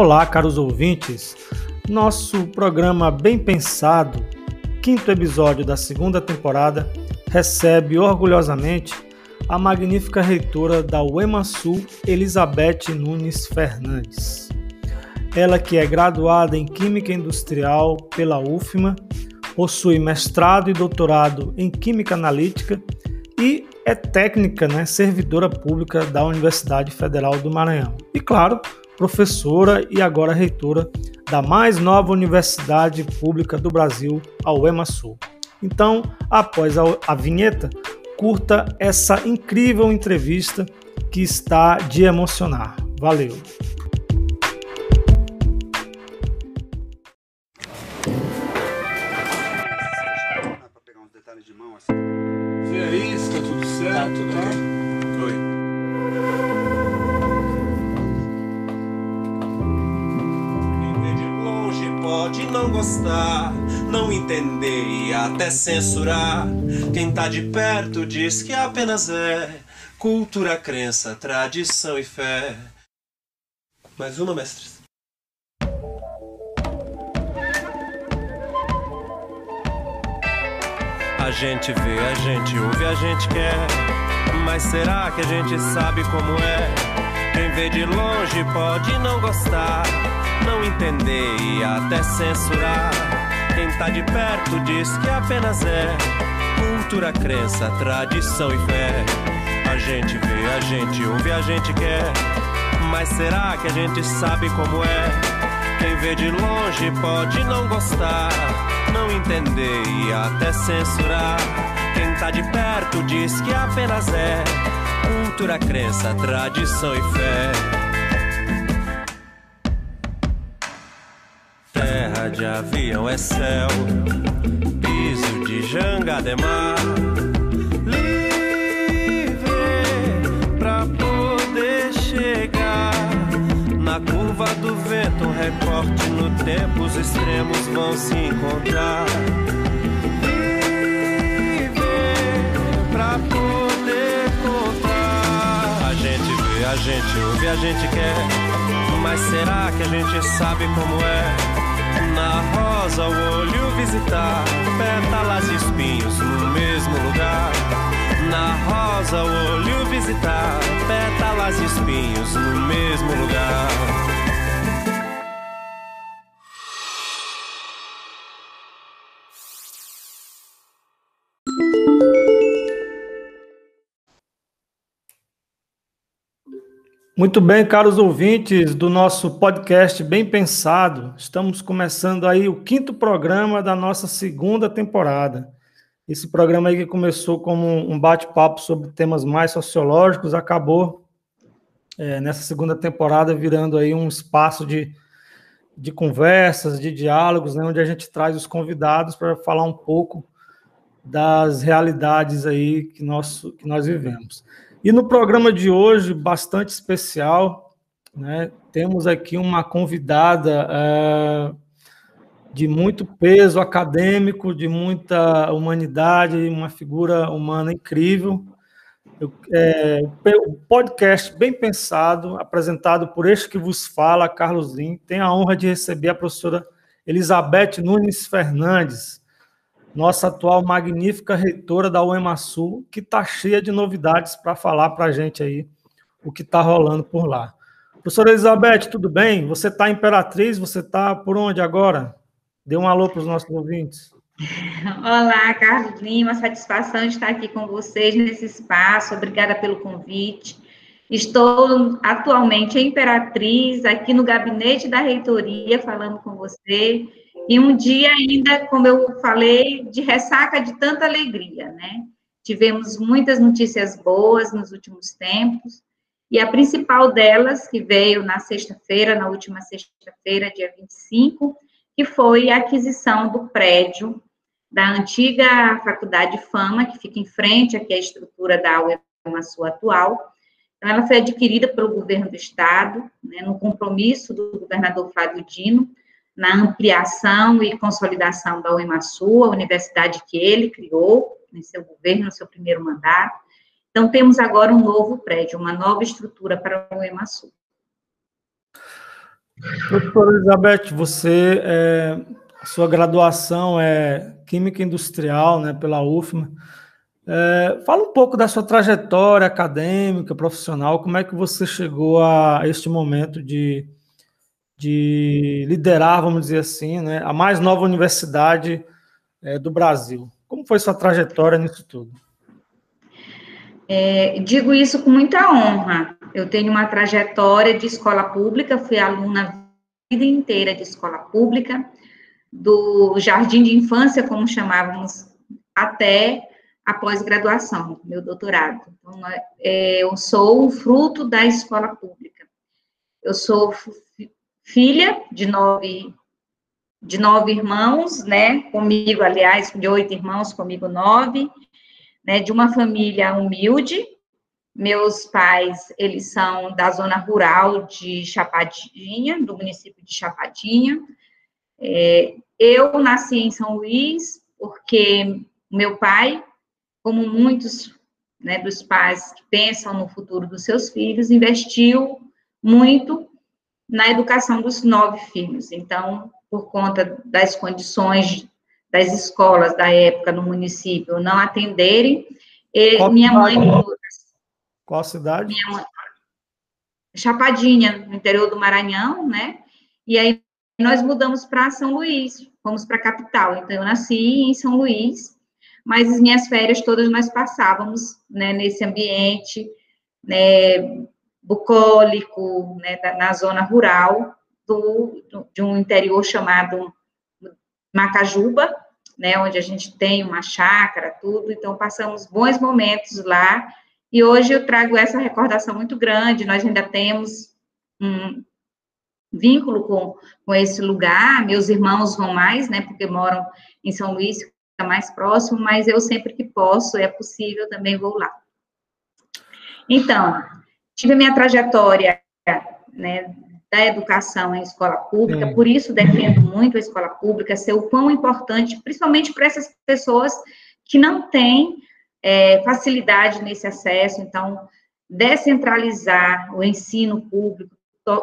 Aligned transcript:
Olá, 0.00 0.24
caros 0.24 0.56
ouvintes. 0.58 1.36
Nosso 1.88 2.46
programa 2.46 3.10
Bem 3.10 3.36
Pensado, 3.36 4.24
quinto 4.80 5.10
episódio 5.10 5.64
da 5.64 5.76
segunda 5.76 6.20
temporada, 6.20 6.88
recebe 7.28 7.98
orgulhosamente 7.98 8.94
a 9.48 9.58
magnífica 9.58 10.22
reitora 10.22 10.84
da 10.84 11.02
UEMASul, 11.02 11.84
Elizabeth 12.06 12.94
Nunes 12.94 13.48
Fernandes. 13.48 14.48
Ela 15.34 15.58
que 15.58 15.76
é 15.76 15.84
graduada 15.84 16.56
em 16.56 16.64
Química 16.64 17.12
Industrial 17.12 17.96
pela 17.96 18.38
UFMA, 18.38 18.94
possui 19.56 19.98
mestrado 19.98 20.70
e 20.70 20.74
doutorado 20.74 21.52
em 21.56 21.68
Química 21.68 22.14
Analítica 22.14 22.80
e 23.36 23.66
é 23.84 23.96
técnica, 23.96 24.68
né, 24.68 24.86
servidora 24.86 25.50
pública 25.50 26.04
da 26.04 26.24
Universidade 26.24 26.92
Federal 26.92 27.36
do 27.40 27.50
Maranhão. 27.50 27.96
E 28.14 28.20
claro, 28.20 28.60
professora 28.98 29.86
e 29.88 30.02
agora 30.02 30.32
reitora 30.32 30.90
da 31.30 31.40
mais 31.40 31.78
nova 31.78 32.10
universidade 32.10 33.04
pública 33.04 33.56
do 33.56 33.70
Brasil, 33.70 34.20
a 34.44 34.52
UEMASul. 34.52 35.16
Então, 35.62 36.02
após 36.28 36.76
a, 36.76 36.82
a 37.06 37.14
vinheta, 37.14 37.70
curta 38.16 38.66
essa 38.80 39.26
incrível 39.26 39.92
entrevista 39.92 40.66
que 41.12 41.22
está 41.22 41.76
de 41.76 42.02
emocionar. 42.02 42.76
Valeu! 43.00 43.38
Vê 52.66 52.82
aí, 52.82 53.14
está 53.14 53.38
tudo 53.38 53.64
certo, 53.64 54.18
tá? 54.32 54.56
Né? 54.56 54.67
Pode 62.08 62.46
não 62.46 62.70
gostar, 62.70 63.52
não 63.92 64.10
entender 64.10 64.82
e 64.82 65.12
até 65.12 65.50
censurar. 65.50 66.46
Quem 66.94 67.12
tá 67.12 67.28
de 67.28 67.42
perto 67.42 68.06
diz 68.06 68.42
que 68.42 68.54
apenas 68.54 69.10
é 69.10 69.60
cultura, 69.98 70.56
crença, 70.56 71.14
tradição 71.14 71.98
e 71.98 72.02
fé. 72.02 72.56
Mais 73.98 74.18
uma, 74.18 74.34
mestres. 74.34 74.78
A 81.18 81.30
gente 81.30 81.74
vê, 81.74 81.98
a 81.98 82.14
gente 82.14 82.58
ouve, 82.58 82.84
a 82.86 82.94
gente 82.94 83.28
quer. 83.28 83.66
Mas 84.46 84.62
será 84.62 85.10
que 85.10 85.20
a 85.20 85.24
gente 85.24 85.60
sabe 85.74 86.02
como 86.04 86.38
é? 86.38 86.74
Quem 87.34 87.50
vê 87.54 87.68
de 87.68 87.84
longe 87.84 88.44
pode 88.54 88.98
não 89.00 89.20
gostar 89.20 89.82
não 90.44 90.64
entender 90.64 91.36
e 91.40 91.64
até 91.64 92.02
censurar. 92.02 92.90
Quem 93.54 93.70
tá 93.78 93.88
de 93.88 94.02
perto 94.02 94.60
diz 94.60 94.96
que 94.98 95.08
apenas 95.08 95.64
é 95.64 95.96
cultura, 96.58 97.12
crença, 97.12 97.70
tradição 97.78 98.52
e 98.52 98.58
fé. 98.66 99.04
A 99.70 99.76
gente 99.76 100.16
vê, 100.18 100.46
a 100.56 100.60
gente 100.60 101.04
ouve, 101.04 101.30
a 101.30 101.40
gente 101.42 101.72
quer. 101.74 102.04
Mas 102.90 103.08
será 103.10 103.56
que 103.56 103.66
a 103.66 103.70
gente 103.70 104.02
sabe 104.04 104.48
como 104.50 104.84
é? 104.84 105.38
Quem 105.78 105.96
vê 105.96 106.14
de 106.14 106.30
longe 106.30 106.90
pode 107.00 107.44
não 107.44 107.68
gostar, 107.68 108.30
não 108.92 109.10
entender 109.10 109.82
e 109.86 110.12
até 110.12 110.52
censurar. 110.52 111.36
Quem 111.94 112.14
tá 112.14 112.30
de 112.30 112.42
perto 112.50 113.02
diz 113.04 113.40
que 113.42 113.52
apenas 113.52 114.08
é 114.08 114.42
cultura, 115.06 115.58
crença, 115.58 116.14
tradição 116.14 116.94
e 116.94 117.02
fé. 117.12 117.77
De 122.30 122.44
avião 122.44 123.08
é 123.08 123.16
céu, 123.16 123.68
piso 124.82 125.44
de 125.46 125.62
jangada 125.62 126.30
é 126.30 126.36
mar. 126.36 126.76
Livre 127.86 129.38
pra 130.58 130.84
poder 130.86 131.92
chegar 131.94 132.92
na 133.78 133.98
curva 134.00 134.44
do 134.56 134.76
vento, 134.76 135.24
um 135.24 135.32
recorte 135.32 136.10
no 136.10 136.28
tempo, 136.44 136.84
os 136.84 136.96
extremos 136.96 137.66
vão 137.68 137.96
se 137.96 138.14
encontrar. 138.14 139.06
Livre 141.40 141.82
pra 142.92 143.18
poder 143.18 144.30
contar. 144.42 145.88
A 145.88 145.94
gente 145.94 146.30
vê, 146.42 146.64
a 146.64 146.76
gente 146.76 147.18
ouve, 147.18 147.48
a 147.48 147.56
gente 147.56 147.88
quer. 147.88 148.14
Mas 149.02 149.20
será 149.20 149.72
que 149.76 149.82
a 149.82 149.86
gente 149.86 150.26
sabe 150.26 150.64
como 150.74 151.00
é? 151.02 151.67
Na 152.18 152.40
rosa 152.52 153.06
o 153.06 153.38
olho 153.38 153.70
visitar, 153.76 154.44
pétalas 154.76 155.48
e 155.48 155.54
espinhos 155.54 156.18
no 156.18 156.48
mesmo 156.48 156.98
lugar. 157.06 157.52
Na 158.28 158.56
rosa 158.66 159.22
o 159.22 159.54
olho 159.54 159.86
visitar, 159.86 160.58
pétalas 160.88 161.60
e 161.60 161.64
espinhos 161.64 162.34
no 162.34 162.60
mesmo 162.62 163.14
lugar. 163.14 164.17
Muito 177.18 177.40
bem, 177.40 177.66
caros 177.66 177.98
ouvintes 177.98 178.76
do 178.76 178.88
nosso 178.88 179.40
podcast 179.40 180.04
Bem 180.04 180.24
Pensado, 180.24 181.14
estamos 181.18 181.60
começando 181.60 182.28
aí 182.28 182.48
o 182.48 182.62
quinto 182.62 182.94
programa 182.94 183.60
da 183.60 183.74
nossa 183.74 184.06
segunda 184.06 184.70
temporada. 184.70 185.52
Esse 186.06 186.28
programa 186.28 186.68
aí 186.68 186.76
que 186.76 186.86
começou 186.86 187.40
como 187.40 187.66
um 187.66 187.98
bate-papo 187.98 188.60
sobre 188.60 188.92
temas 188.92 189.24
mais 189.24 189.50
sociológicos, 189.50 190.32
acabou 190.32 191.04
é, 191.98 192.20
nessa 192.20 192.42
segunda 192.42 192.76
temporada 192.76 193.34
virando 193.34 193.76
aí 193.76 193.92
um 193.92 194.06
espaço 194.06 194.64
de, 194.64 194.94
de 195.76 195.90
conversas, 195.90 196.78
de 196.78 196.92
diálogos, 196.92 197.56
né, 197.56 197.64
onde 197.64 197.80
a 197.80 197.84
gente 197.84 198.08
traz 198.12 198.36
os 198.36 198.46
convidados 198.46 199.16
para 199.16 199.34
falar 199.38 199.64
um 199.64 199.72
pouco 199.72 200.24
das 201.04 201.62
realidades 201.62 202.46
aí 202.46 202.84
que 202.84 203.02
nós, 203.02 203.44
que 203.58 203.66
nós 203.66 203.86
vivemos. 203.86 204.44
E 204.88 204.92
no 204.92 205.04
programa 205.04 205.52
de 205.52 205.68
hoje, 205.68 206.14
bastante 206.14 206.70
especial, 206.70 207.76
né, 208.16 208.50
temos 208.72 209.06
aqui 209.06 209.36
uma 209.36 209.62
convidada 209.62 210.66
é, 210.70 211.52
de 212.54 212.66
muito 212.66 213.04
peso 213.04 213.60
acadêmico, 213.60 214.54
de 214.54 214.66
muita 214.66 215.52
humanidade, 215.52 216.48
uma 216.48 216.70
figura 216.70 217.28
humana 217.28 217.70
incrível. 217.70 218.42
Eu, 219.20 219.30
é, 219.52 220.00
o 220.46 220.54
podcast 220.54 221.36
Bem 221.36 221.52
Pensado, 221.52 222.38
apresentado 222.38 223.08
por 223.08 223.28
este 223.28 223.46
que 223.46 223.58
vos 223.58 223.86
fala, 223.86 224.26
Carlos 224.26 224.74
Lin, 224.74 224.96
tem 225.06 225.20
a 225.20 225.30
honra 225.30 225.54
de 225.54 225.66
receber 225.66 226.08
a 226.08 226.14
professora 226.14 226.66
Elizabeth 227.06 227.82
Nunes 227.84 228.26
Fernandes, 228.26 229.20
nossa 229.94 230.28
atual 230.28 230.64
magnífica 230.64 231.34
reitora 231.34 231.90
da 231.90 232.02
UEMASU, 232.02 232.84
que 232.90 233.00
está 233.00 233.24
cheia 233.24 233.60
de 233.60 233.72
novidades 233.72 234.36
para 234.36 234.54
falar 234.54 234.90
para 234.90 235.06
a 235.06 235.12
gente 235.12 235.42
aí 235.42 235.66
o 236.24 236.32
que 236.32 236.42
está 236.42 236.60
rolando 236.60 237.04
por 237.04 237.26
lá. 237.26 237.54
Professora 238.02 238.30
Elizabeth, 238.30 238.90
tudo 238.90 239.08
bem? 239.08 239.46
Você 239.46 239.68
está 239.68 239.90
Imperatriz, 239.90 240.58
você 240.58 240.80
está 240.80 241.14
por 241.14 241.36
onde 241.36 241.60
agora? 241.60 242.14
Dê 242.64 242.76
um 242.76 242.86
alô 242.86 243.08
para 243.08 243.20
os 243.20 243.26
nossos 243.26 243.50
ouvintes. 243.50 244.12
Olá, 245.00 245.52
Carlos 245.54 246.00
Lima, 246.00 246.34
satisfação 246.34 247.02
de 247.02 247.14
estar 247.14 247.28
aqui 247.28 247.48
com 247.48 247.66
vocês 247.66 248.14
nesse 248.14 248.44
espaço, 248.44 249.14
obrigada 249.14 249.54
pelo 249.54 249.80
convite. 249.80 250.56
Estou 251.10 251.98
atualmente 252.02 252.78
em 252.78 252.88
Imperatriz, 252.88 253.84
aqui 253.84 254.12
no 254.12 254.22
gabinete 254.22 254.86
da 254.86 255.00
reitoria, 255.00 255.78
falando 255.78 256.18
com 256.18 256.36
você, 256.36 257.08
e 257.48 257.58
um 257.58 257.74
dia 257.74 258.10
ainda, 258.12 258.66
como 258.66 258.86
eu 258.86 259.18
falei, 259.20 259.84
de 259.84 260.02
ressaca 260.02 260.60
de 260.60 260.78
tanta 260.78 261.06
alegria, 261.06 261.72
né? 261.72 262.04
Tivemos 262.44 262.98
muitas 262.98 263.38
notícias 263.38 263.96
boas 263.96 264.52
nos 264.52 264.70
últimos 264.70 265.12
tempos, 265.12 265.82
e 266.30 266.38
a 266.38 266.46
principal 266.46 267.10
delas, 267.10 267.66
que 267.66 267.82
veio 267.82 268.22
na 268.22 268.38
sexta-feira, 268.38 269.14
na 269.14 269.28
última 269.30 269.62
sexta-feira, 269.62 270.52
dia 270.54 270.72
25, 270.78 271.56
que 271.96 272.04
foi 272.04 272.50
a 272.50 272.58
aquisição 272.58 273.32
do 273.32 273.48
prédio 273.48 274.22
da 274.70 274.90
antiga 274.90 275.80
Faculdade 275.82 276.38
Fama, 276.52 276.84
que 276.84 276.98
fica 276.98 277.18
em 277.18 277.24
frente 277.24 277.76
aqui 277.78 277.94
à 277.94 277.98
estrutura 277.98 278.60
da 278.60 279.00
UEMASU 279.26 279.64
atual. 279.64 280.32
Então, 280.76 280.90
ela 280.90 281.06
foi 281.06 281.16
adquirida 281.16 281.66
pelo 281.66 281.94
governo 281.94 282.28
do 282.28 282.36
estado, 282.36 283.10
né, 283.24 283.40
no 283.40 283.58
compromisso 283.58 284.34
do 284.34 284.60
governador 284.60 285.10
Flávio 285.12 285.42
Dino, 285.44 285.88
na 286.38 286.54
ampliação 286.54 287.60
e 287.64 287.76
consolidação 287.76 288.62
da 288.62 288.72
UEMASU, 288.72 289.42
a 289.42 289.50
universidade 289.50 290.22
que 290.28 290.38
ele 290.38 290.70
criou 290.70 291.36
em 291.52 291.64
seu 291.64 291.84
governo, 291.84 292.26
no 292.26 292.32
seu 292.32 292.46
primeiro 292.46 292.84
mandato. 292.84 293.40
Então, 293.90 294.08
temos 294.08 294.38
agora 294.38 294.72
um 294.72 294.78
novo 294.78 295.18
prédio, 295.18 295.58
uma 295.58 295.72
nova 295.72 296.04
estrutura 296.04 296.56
para 296.56 296.86
a 296.88 296.96
UEMASU. 296.96 297.52
Doutora 299.90 300.36
Elizabeth, 300.36 300.94
você, 300.94 301.60
é, 301.64 302.20
sua 302.62 302.86
graduação 302.86 303.80
é 303.80 304.36
Química 304.46 304.80
Industrial, 304.80 305.60
né, 305.60 305.72
pela 305.72 306.04
UFMA. 306.04 306.52
É, 307.26 307.82
fala 307.84 308.04
um 308.04 308.12
pouco 308.12 308.36
da 308.36 308.46
sua 308.46 308.62
trajetória 308.62 309.48
acadêmica, 309.48 310.36
profissional, 310.36 311.02
como 311.02 311.16
é 311.16 311.24
que 311.24 311.34
você 311.34 311.66
chegou 311.66 312.22
a 312.22 312.60
este 312.64 312.88
momento 312.88 313.42
de, 313.42 313.88
de 314.78 315.64
liderar, 315.68 316.22
vamos 316.22 316.42
dizer 316.42 316.58
assim, 316.58 317.00
né, 317.00 317.20
a 317.24 317.32
mais 317.32 317.58
nova 317.58 317.82
universidade 317.82 318.84
é, 319.42 319.58
do 319.58 319.72
Brasil. 319.72 320.30
Como 320.46 320.64
foi 320.64 320.78
sua 320.78 320.94
trajetória 320.94 321.58
nisso 321.58 321.84
tudo? 321.84 322.12
É, 323.88 324.38
digo 324.38 324.72
isso 324.72 325.02
com 325.02 325.10
muita 325.10 325.50
honra. 325.50 326.16
Eu 326.32 326.48
tenho 326.48 326.70
uma 326.70 326.86
trajetória 326.86 327.76
de 327.76 327.86
escola 327.86 328.24
pública, 328.24 328.78
fui 328.78 328.98
aluna 328.98 329.48
a 329.48 330.14
vida 330.14 330.24
inteira 330.24 330.74
de 330.74 330.82
escola 330.82 331.18
pública, 331.18 331.90
do 332.52 333.18
jardim 333.18 333.62
de 333.64 333.76
infância, 333.76 334.26
como 334.26 334.46
chamávamos, 334.46 335.26
até 335.74 336.48
a 336.86 336.94
pós-graduação, 336.94 338.00
meu 338.04 338.22
doutorado. 338.22 338.80
Então, 339.00 339.20
é, 339.58 340.02
eu 340.02 340.16
sou 340.16 340.66
o 340.66 340.70
fruto 340.70 341.28
da 341.28 341.44
escola 341.44 341.96
pública. 341.96 342.46
Eu 343.22 343.34
sou 343.34 343.74
filha 344.68 345.24
de 345.32 345.46
nove, 345.46 346.14
de 347.00 347.18
nove 347.18 347.52
irmãos, 347.52 348.22
né? 348.24 348.62
Comigo, 348.70 349.22
aliás, 349.22 349.72
de 349.74 349.88
oito 349.88 350.12
irmãos, 350.12 350.52
comigo 350.52 350.86
nove, 350.88 351.50
né? 352.22 352.40
De 352.40 352.52
uma 352.52 352.72
família 352.74 353.34
humilde, 353.34 354.06
meus 354.74 355.24
pais, 355.24 355.92
eles 355.98 356.32
são 356.32 356.76
da 356.76 356.90
zona 356.90 357.16
rural 357.16 357.86
de 357.86 358.26
Chapadinha, 358.26 359.42
do 359.42 359.56
município 359.56 360.04
de 360.04 360.14
Chapadinha. 360.14 361.00
É, 361.80 362.36
eu 362.58 362.98
nasci 362.98 363.38
em 363.38 363.50
São 363.50 363.76
Luís 363.76 364.42
porque 364.58 365.40
meu 365.70 365.96
pai, 365.96 366.44
como 367.02 367.26
muitos 367.26 367.94
né, 368.38 368.58
dos 368.58 368.82
pais 368.82 369.32
que 369.32 369.42
pensam 369.50 369.94
no 369.94 370.08
futuro 370.08 370.46
dos 370.46 370.64
seus 370.64 370.90
filhos, 370.90 371.30
investiu 371.30 372.20
muito 372.62 373.27
na 373.88 374.08
educação 374.08 374.60
dos 374.60 374.82
nove 374.82 375.18
filhos. 375.32 375.72
Então, 375.72 376.30
por 376.50 376.70
conta 376.70 377.20
das 377.24 377.56
condições 377.56 378.46
das 378.90 379.12
escolas 379.12 379.76
da 379.76 379.92
época 379.92 380.32
no 380.32 380.42
município 380.42 381.20
não 381.20 381.38
atenderem, 381.38 382.26
minha 383.10 383.32
mãe 383.32 383.56
qual 384.88 385.04
cidade? 385.04 385.52
Minha 385.52 385.86
Chapadinha, 387.14 388.06
no 388.06 388.14
interior 388.14 388.48
do 388.48 388.58
Maranhão, 388.58 389.28
né? 389.28 389.58
E 390.06 390.18
aí 390.18 390.40
nós 390.78 391.02
mudamos 391.02 391.44
para 391.44 391.70
São 391.70 391.92
Luís, 391.92 392.50
fomos 392.62 392.86
para 392.86 392.96
a 392.96 393.02
capital. 393.02 393.56
Então 393.56 393.76
eu 393.76 393.84
nasci 393.84 394.14
em 394.14 394.54
São 394.54 394.76
Luís, 394.76 395.36
mas 395.84 396.10
as 396.10 396.20
minhas 396.20 396.48
férias 396.48 396.80
todas 396.80 397.10
nós 397.10 397.28
passávamos, 397.30 398.16
né, 398.30 398.54
nesse 398.54 398.82
ambiente, 398.82 399.68
né, 400.24 401.06
bucólico, 401.48 402.76
né, 402.78 402.98
na 403.16 403.32
zona 403.32 403.62
rural 403.62 404.36
do, 404.66 405.24
do, 405.30 405.48
de 405.54 405.62
um 405.62 405.78
interior 405.78 406.22
chamado 406.22 406.92
Macajuba, 407.92 408.76
né, 409.18 409.38
onde 409.38 409.56
a 409.56 409.62
gente 409.62 409.96
tem 409.96 410.22
uma 410.22 410.42
chácara, 410.42 411.16
tudo. 411.22 411.50
Então 411.50 411.74
passamos 411.74 412.26
bons 412.26 412.60
momentos 412.60 413.24
lá 413.24 413.66
e 414.12 414.22
hoje 414.22 414.52
eu 414.52 414.66
trago 414.66 414.94
essa 414.94 415.18
recordação 415.18 415.74
muito 415.74 415.96
grande, 415.96 416.44
nós 416.44 416.64
ainda 416.64 416.82
temos 416.82 417.54
um 417.98 418.44
vínculo 419.32 419.84
com, 419.84 420.16
com 420.44 420.54
esse 420.54 420.82
lugar, 420.82 421.46
meus 421.46 421.70
irmãos 421.70 422.14
vão 422.14 422.34
mais, 422.34 422.68
né, 422.68 422.82
porque 422.82 423.06
moram 423.06 423.44
em 423.82 423.90
São 423.90 424.12
Luís, 424.12 424.38
fica 424.38 424.86
mais 424.86 425.10
próximo, 425.10 425.58
mas 425.58 425.88
eu 425.88 425.98
sempre 425.98 426.34
que 426.34 426.44
posso, 426.44 426.98
é 426.98 427.08
possível, 427.08 427.68
também 427.70 427.96
vou 427.96 428.18
lá. 428.18 428.30
Então, 429.88 430.42
tive 430.98 431.12
a 431.12 431.16
minha 431.16 431.32
trajetória, 431.32 432.20
né, 432.92 433.32
da 433.70 433.86
educação 433.86 434.52
em 434.54 434.62
escola 434.62 434.96
pública, 434.96 435.54
por 435.54 435.66
isso 435.66 435.92
defendo 435.92 436.40
muito 436.40 436.76
a 436.76 436.80
escola 436.80 437.08
pública, 437.08 437.54
ser 437.54 437.72
o 437.72 437.82
quão 437.82 438.10
importante, 438.10 438.80
principalmente 438.82 439.32
para 439.32 439.46
essas 439.46 439.72
pessoas 439.86 440.32
que 440.84 440.98
não 440.98 441.30
têm 441.30 441.76
é, 442.20 442.60
facilidade 442.64 443.42
nesse 443.44 443.66
acesso, 443.66 444.20
então, 444.20 444.68
descentralizar 445.08 446.52
o 446.54 446.64
ensino 446.64 447.22
público, 447.22 447.70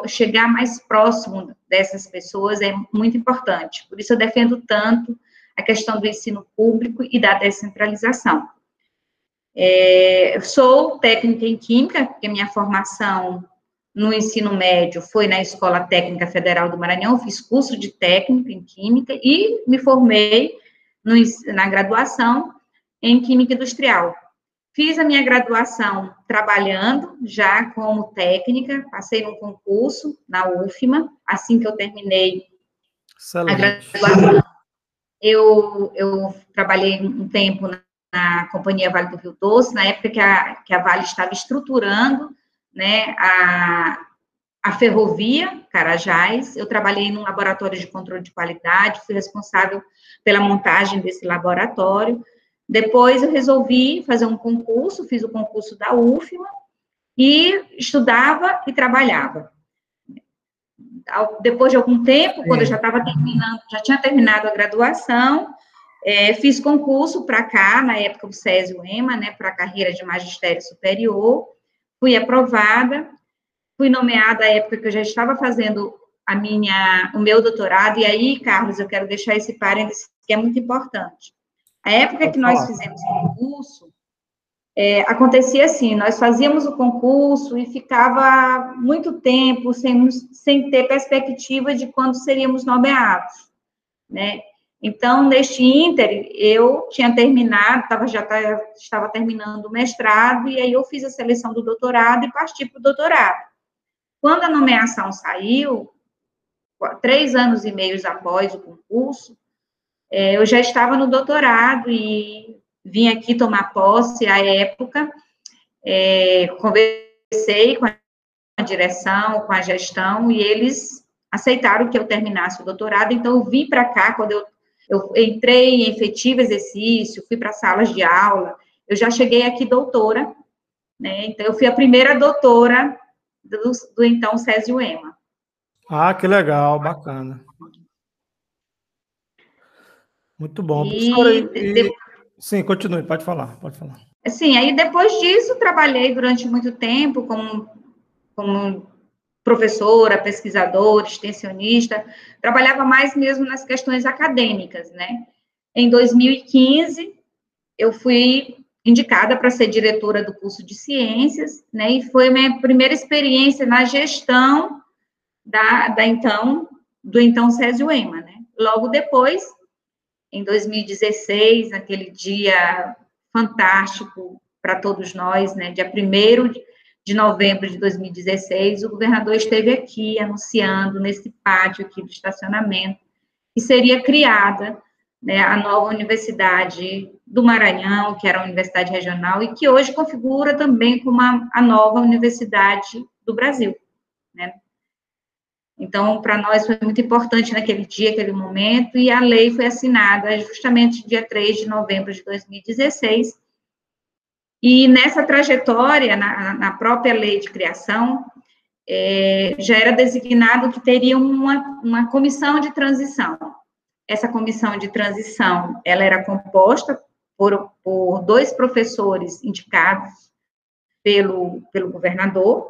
chegar 0.06 0.46
mais 0.48 0.78
próximo 0.80 1.56
dessas 1.68 2.06
pessoas 2.06 2.60
é 2.60 2.74
muito 2.92 3.16
importante. 3.16 3.86
Por 3.88 3.98
isso, 3.98 4.12
eu 4.12 4.18
defendo 4.18 4.60
tanto 4.66 5.18
a 5.56 5.62
questão 5.62 5.98
do 5.98 6.06
ensino 6.06 6.46
público 6.54 7.02
e 7.10 7.18
da 7.18 7.34
descentralização. 7.34 8.46
É, 9.56 10.38
sou 10.42 10.98
técnica 10.98 11.46
em 11.46 11.56
Química, 11.56 12.04
porque 12.04 12.28
minha 12.28 12.46
formação 12.48 13.42
no 13.94 14.12
ensino 14.12 14.54
médio 14.54 15.00
foi 15.00 15.26
na 15.26 15.40
Escola 15.40 15.80
Técnica 15.80 16.26
Federal 16.26 16.68
do 16.68 16.76
Maranhão, 16.76 17.18
fiz 17.18 17.40
curso 17.40 17.78
de 17.78 17.90
técnica 17.90 18.52
em 18.52 18.62
Química 18.62 19.14
e 19.14 19.64
me 19.66 19.78
formei 19.78 20.54
no, 21.02 21.14
na 21.54 21.66
graduação 21.70 22.52
em 23.02 23.22
Química 23.22 23.54
Industrial. 23.54 24.14
Fiz 24.74 24.98
a 24.98 25.04
minha 25.04 25.22
graduação 25.22 26.14
trabalhando 26.28 27.16
já 27.24 27.70
como 27.70 28.12
técnica, 28.12 28.84
passei 28.90 29.22
num 29.22 29.36
concurso 29.36 30.18
na 30.28 30.50
UFMA, 30.50 31.08
assim 31.26 31.58
que 31.58 31.66
eu 31.66 31.72
terminei 31.72 32.44
Excelente. 33.18 33.54
a 33.94 33.98
graduação. 33.98 34.42
Eu, 35.22 35.90
eu 35.94 36.34
trabalhei 36.52 37.00
um 37.00 37.26
tempo 37.26 37.66
na, 37.66 37.80
na, 38.16 38.46
Companhia 38.48 38.90
Vale 38.90 39.08
do 39.08 39.16
Rio 39.16 39.36
Doce, 39.38 39.74
na 39.74 39.84
época 39.84 40.08
que 40.08 40.20
a, 40.20 40.54
que 40.56 40.74
a 40.74 40.82
Vale 40.82 41.04
estava 41.04 41.32
estruturando 41.32 42.34
né, 42.74 43.14
a, 43.18 43.98
a 44.62 44.72
ferrovia 44.72 45.62
Carajás. 45.70 46.56
Eu 46.56 46.66
trabalhei 46.66 47.12
num 47.12 47.22
laboratório 47.22 47.78
de 47.78 47.86
controle 47.86 48.22
de 48.22 48.32
qualidade, 48.32 49.02
fui 49.04 49.14
responsável 49.14 49.82
pela 50.24 50.40
montagem 50.40 51.00
desse 51.00 51.26
laboratório. 51.26 52.24
Depois 52.68 53.22
eu 53.22 53.30
resolvi 53.30 54.02
fazer 54.04 54.26
um 54.26 54.36
concurso, 54.36 55.06
fiz 55.06 55.22
o 55.22 55.28
concurso 55.28 55.76
da 55.76 55.94
UFMA 55.94 56.48
e 57.16 57.64
estudava 57.78 58.62
e 58.66 58.72
trabalhava. 58.72 59.52
Depois 61.40 61.70
de 61.70 61.76
algum 61.76 62.02
tempo, 62.02 62.42
quando 62.44 62.62
eu 62.62 62.66
já 62.66 62.76
estava 62.76 63.04
terminando, 63.04 63.60
já 63.70 63.80
tinha 63.80 63.98
terminado 63.98 64.48
a 64.48 64.52
graduação, 64.52 65.54
é, 66.06 66.32
fiz 66.34 66.60
concurso 66.60 67.26
para 67.26 67.42
cá, 67.42 67.82
na 67.82 67.98
época 67.98 68.28
o 68.28 68.32
Césio 68.32 68.80
EMA, 68.86 69.16
né, 69.16 69.32
para 69.32 69.48
a 69.48 69.56
carreira 69.56 69.92
de 69.92 70.04
magistério 70.04 70.62
superior, 70.62 71.48
fui 71.98 72.14
aprovada, 72.14 73.10
fui 73.76 73.90
nomeada 73.90 74.44
à 74.44 74.48
época 74.48 74.76
que 74.76 74.86
eu 74.86 74.92
já 74.92 75.00
estava 75.00 75.34
fazendo 75.34 75.92
a 76.24 76.36
minha, 76.36 77.10
o 77.12 77.18
meu 77.18 77.42
doutorado, 77.42 77.98
e 77.98 78.06
aí, 78.06 78.38
Carlos, 78.38 78.78
eu 78.78 78.86
quero 78.86 79.08
deixar 79.08 79.34
esse 79.34 79.54
parênteses 79.54 80.08
que 80.24 80.32
é 80.32 80.36
muito 80.36 80.56
importante. 80.56 81.34
A 81.84 81.90
época 81.90 82.30
que 82.30 82.38
nós 82.38 82.66
fizemos 82.66 83.00
o 83.00 83.06
concurso, 83.06 83.92
é, 84.76 85.00
acontecia 85.02 85.64
assim, 85.64 85.96
nós 85.96 86.20
fazíamos 86.20 86.66
o 86.66 86.76
concurso 86.76 87.58
e 87.58 87.66
ficava 87.66 88.74
muito 88.76 89.20
tempo 89.20 89.72
sem, 89.72 90.08
sem 90.10 90.70
ter 90.70 90.86
perspectiva 90.86 91.74
de 91.74 91.88
quando 91.88 92.14
seríamos 92.14 92.64
nomeados, 92.64 93.32
né? 94.08 94.40
Então, 94.86 95.28
neste 95.28 95.64
ínter, 95.64 96.30
eu 96.32 96.88
tinha 96.92 97.12
terminado, 97.12 97.88
tava, 97.88 98.06
já 98.06 98.22
tava, 98.22 98.62
estava 98.76 99.08
terminando 99.08 99.66
o 99.66 99.70
mestrado, 99.70 100.48
e 100.48 100.60
aí 100.60 100.72
eu 100.72 100.84
fiz 100.84 101.02
a 101.02 101.10
seleção 101.10 101.52
do 101.52 101.60
doutorado 101.60 102.24
e 102.24 102.30
parti 102.30 102.64
para 102.66 102.78
o 102.78 102.82
doutorado. 102.82 103.48
Quando 104.20 104.44
a 104.44 104.48
nomeação 104.48 105.10
saiu, 105.10 105.92
três 107.02 107.34
anos 107.34 107.64
e 107.64 107.72
meio 107.72 108.00
após 108.06 108.54
o 108.54 108.60
concurso, 108.60 109.36
é, 110.08 110.36
eu 110.36 110.46
já 110.46 110.60
estava 110.60 110.96
no 110.96 111.08
doutorado 111.08 111.90
e 111.90 112.56
vim 112.84 113.08
aqui 113.08 113.34
tomar 113.34 113.72
posse 113.72 114.24
à 114.28 114.38
época, 114.38 115.12
é, 115.84 116.46
conversei 116.60 117.76
com 117.76 117.86
a 117.86 118.62
direção, 118.62 119.40
com 119.40 119.52
a 119.52 119.62
gestão, 119.62 120.30
e 120.30 120.40
eles 120.40 121.04
aceitaram 121.28 121.90
que 121.90 121.98
eu 121.98 122.06
terminasse 122.06 122.62
o 122.62 122.64
doutorado, 122.64 123.12
então 123.12 123.34
eu 123.34 123.42
vim 123.42 123.68
para 123.68 123.84
cá, 123.86 124.12
quando 124.12 124.30
eu, 124.30 124.46
eu 124.88 125.12
entrei 125.16 125.70
em 125.70 125.90
efetivo 125.90 126.40
exercício, 126.40 127.24
fui 127.26 127.36
para 127.36 127.52
salas 127.52 127.92
de 127.92 128.02
aula, 128.02 128.56
eu 128.88 128.96
já 128.96 129.10
cheguei 129.10 129.42
aqui 129.42 129.64
doutora, 129.64 130.34
né, 130.98 131.26
então 131.26 131.44
eu 131.46 131.54
fui 131.54 131.66
a 131.66 131.74
primeira 131.74 132.18
doutora 132.18 132.98
do, 133.44 133.72
do 133.96 134.04
então 134.04 134.38
Césio 134.38 134.80
Ema. 134.80 135.16
Ah, 135.88 136.14
que 136.14 136.26
legal, 136.26 136.80
bacana. 136.80 137.44
Muito 140.38 140.62
bom. 140.62 140.84
E, 140.84 141.10
e... 141.54 141.92
Sim, 142.38 142.62
continue, 142.62 143.02
pode 143.02 143.24
falar, 143.24 143.56
pode 143.58 143.78
falar. 143.78 143.98
Sim, 144.28 144.56
aí 144.56 144.74
depois 144.74 145.12
disso 145.20 145.58
trabalhei 145.58 146.14
durante 146.14 146.46
muito 146.48 146.72
tempo 146.72 147.26
como, 147.26 147.68
como 148.34 148.90
professora, 149.46 150.18
pesquisadora, 150.18 151.06
extensionista, 151.06 152.04
trabalhava 152.42 152.84
mais 152.84 153.14
mesmo 153.14 153.44
nas 153.44 153.64
questões 153.64 154.04
acadêmicas, 154.04 154.90
né? 154.90 155.24
Em 155.72 155.88
2015, 155.88 157.14
eu 157.78 157.92
fui 157.92 158.56
indicada 158.84 159.36
para 159.36 159.50
ser 159.50 159.68
diretora 159.68 160.24
do 160.24 160.34
curso 160.34 160.66
de 160.66 160.74
ciências, 160.74 161.64
né? 161.72 161.92
E 161.92 162.02
foi 162.10 162.28
minha 162.28 162.58
primeira 162.58 162.92
experiência 162.92 163.64
na 163.64 163.84
gestão 163.84 164.82
da, 165.44 165.90
da 165.90 166.04
então 166.04 166.68
do 167.04 167.20
então 167.20 167.48
Césio 167.48 167.88
Ema, 167.88 168.22
né? 168.22 168.34
Logo 168.58 168.88
depois, 168.88 169.44
em 170.32 170.42
2016, 170.42 171.70
naquele 171.70 172.10
dia 172.10 172.96
fantástico 173.32 174.42
para 174.60 174.80
todos 174.80 175.14
nós, 175.14 175.54
né? 175.54 175.70
Dia 175.70 175.88
1 175.88 176.65
de 177.06 177.14
novembro 177.14 177.70
de 177.70 177.78
2016, 177.78 178.82
o 178.82 178.90
governador 178.90 179.36
esteve 179.36 179.70
aqui 179.70 180.18
anunciando 180.18 180.98
nesse 180.98 181.30
pátio 181.44 181.86
aqui 181.86 182.02
do 182.02 182.10
estacionamento 182.10 182.98
que 183.54 183.60
seria 183.60 184.02
criada 184.02 184.76
né, 185.22 185.38
a 185.38 185.56
nova 185.56 185.86
universidade 185.94 187.10
do 187.24 187.44
Maranhão, 187.44 188.16
que 188.16 188.26
era 188.26 188.40
a 188.40 188.44
universidade 188.44 188.90
regional 188.90 189.40
e 189.40 189.54
que 189.54 189.68
hoje 189.68 189.92
configura 189.92 190.56
também 190.56 190.98
como 190.98 191.20
a, 191.20 191.48
a 191.54 191.62
nova 191.62 192.00
universidade 192.00 193.04
do 193.24 193.32
Brasil, 193.32 193.74
né? 194.34 194.54
Então, 195.78 196.20
para 196.22 196.38
nós 196.38 196.66
foi 196.66 196.78
muito 196.82 197.00
importante 197.00 197.52
naquele 197.52 197.84
dia, 197.86 198.10
aquele 198.10 198.32
momento, 198.32 198.98
e 198.98 199.10
a 199.10 199.20
lei 199.20 199.50
foi 199.50 199.66
assinada 199.66 200.38
justamente 200.40 201.06
dia 201.06 201.26
3 201.26 201.58
de 201.58 201.68
novembro 201.68 202.12
de 202.12 202.24
2016. 202.24 203.38
E 204.68 204.88
nessa 204.88 205.22
trajetória, 205.22 206.16
na, 206.16 206.52
na 206.54 206.72
própria 206.72 207.14
lei 207.14 207.38
de 207.38 207.48
criação, 207.48 208.24
é, 208.88 209.54
já 209.60 209.78
era 209.78 209.92
designado 209.92 210.72
que 210.72 210.80
teria 210.80 211.16
uma, 211.16 211.80
uma 211.84 212.10
comissão 212.10 212.58
de 212.58 212.74
transição. 212.74 213.38
Essa 214.08 214.26
comissão 214.26 214.76
de 214.76 214.88
transição, 214.88 215.80
ela 215.84 216.02
era 216.02 216.24
composta 216.24 217.00
por, 217.38 217.70
por 217.84 218.24
dois 218.24 218.52
professores 218.52 219.40
indicados 219.44 220.10
pelo, 221.00 221.62
pelo 221.72 221.92
governador, 221.92 222.68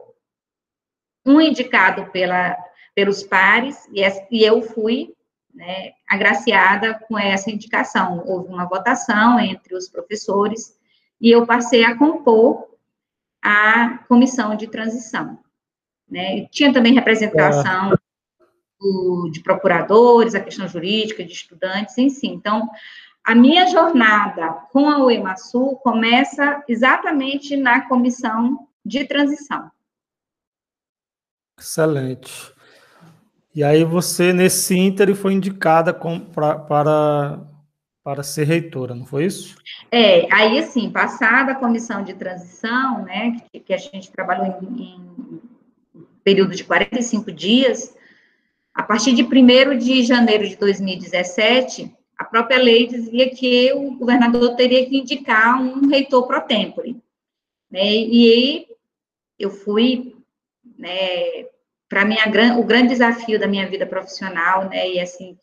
um 1.24 1.40
indicado 1.40 2.10
pela 2.10 2.58
pelos 2.94 3.22
pares, 3.22 3.86
e, 3.92 4.02
e 4.30 4.42
eu 4.44 4.60
fui 4.62 5.14
né, 5.54 5.92
agraciada 6.06 6.94
com 7.08 7.18
essa 7.18 7.50
indicação. 7.50 8.22
Houve 8.26 8.48
uma 8.48 8.66
votação 8.66 9.40
entre 9.40 9.74
os 9.74 9.88
professores, 9.88 10.75
e 11.20 11.30
eu 11.30 11.46
passei 11.46 11.84
a 11.84 11.96
compor 11.96 12.66
a 13.42 13.98
comissão 14.08 14.56
de 14.56 14.66
transição. 14.66 15.38
Né? 16.08 16.46
Tinha 16.46 16.72
também 16.72 16.94
representação 16.94 17.96
do, 18.78 19.30
de 19.32 19.40
procuradores, 19.40 20.34
a 20.34 20.40
questão 20.40 20.66
jurídica, 20.68 21.24
de 21.24 21.32
estudantes, 21.32 21.94
si. 21.94 22.26
Então, 22.26 22.68
a 23.24 23.34
minha 23.34 23.66
jornada 23.66 24.52
com 24.70 24.88
a 24.88 25.04
UEMASU 25.04 25.76
começa 25.82 26.62
exatamente 26.68 27.56
na 27.56 27.88
comissão 27.88 28.68
de 28.84 29.04
transição. 29.04 29.70
Excelente. 31.58 32.54
E 33.54 33.64
aí 33.64 33.84
você, 33.84 34.32
nesse 34.32 34.76
ínter, 34.76 35.14
foi 35.14 35.32
indicada 35.32 35.92
com, 35.92 36.20
pra, 36.20 36.58
para, 36.58 37.40
para 38.06 38.22
ser 38.22 38.44
reitora, 38.44 38.94
não 38.94 39.04
foi 39.04 39.24
isso? 39.24 39.56
É, 39.90 40.32
aí 40.32 40.60
assim, 40.60 40.88
passada 40.92 41.50
a 41.50 41.54
comissão 41.56 42.04
de 42.04 42.14
transição, 42.14 43.02
né, 43.02 43.36
que, 43.50 43.58
que 43.58 43.74
a 43.74 43.76
gente 43.76 44.12
trabalhou 44.12 44.46
em, 44.62 44.80
em 44.80 46.00
período 46.22 46.54
de 46.54 46.62
45 46.62 47.32
dias, 47.32 47.96
a 48.72 48.84
partir 48.84 49.12
de 49.12 49.24
1 49.24 49.76
de 49.76 50.04
janeiro 50.04 50.48
de 50.48 50.54
2017, 50.54 51.92
a 52.16 52.24
própria 52.24 52.62
lei 52.62 52.86
dizia 52.86 53.28
que 53.28 53.72
o 53.72 53.96
governador 53.96 54.54
teria 54.54 54.88
que 54.88 54.98
indicar 54.98 55.60
um 55.60 55.88
reitor 55.88 56.28
pro 56.28 56.40
tempore. 56.42 56.96
Né, 57.68 57.84
e 57.84 58.32
aí 58.32 58.66
eu 59.36 59.50
fui 59.50 60.14
né, 60.78 61.46
para 61.88 62.04
mim, 62.04 62.14
o 62.56 62.62
grande 62.62 62.90
desafio 62.90 63.36
da 63.36 63.48
minha 63.48 63.68
vida 63.68 63.84
profissional, 63.84 64.68
né, 64.68 64.88
e 64.88 65.00
assim, 65.00 65.36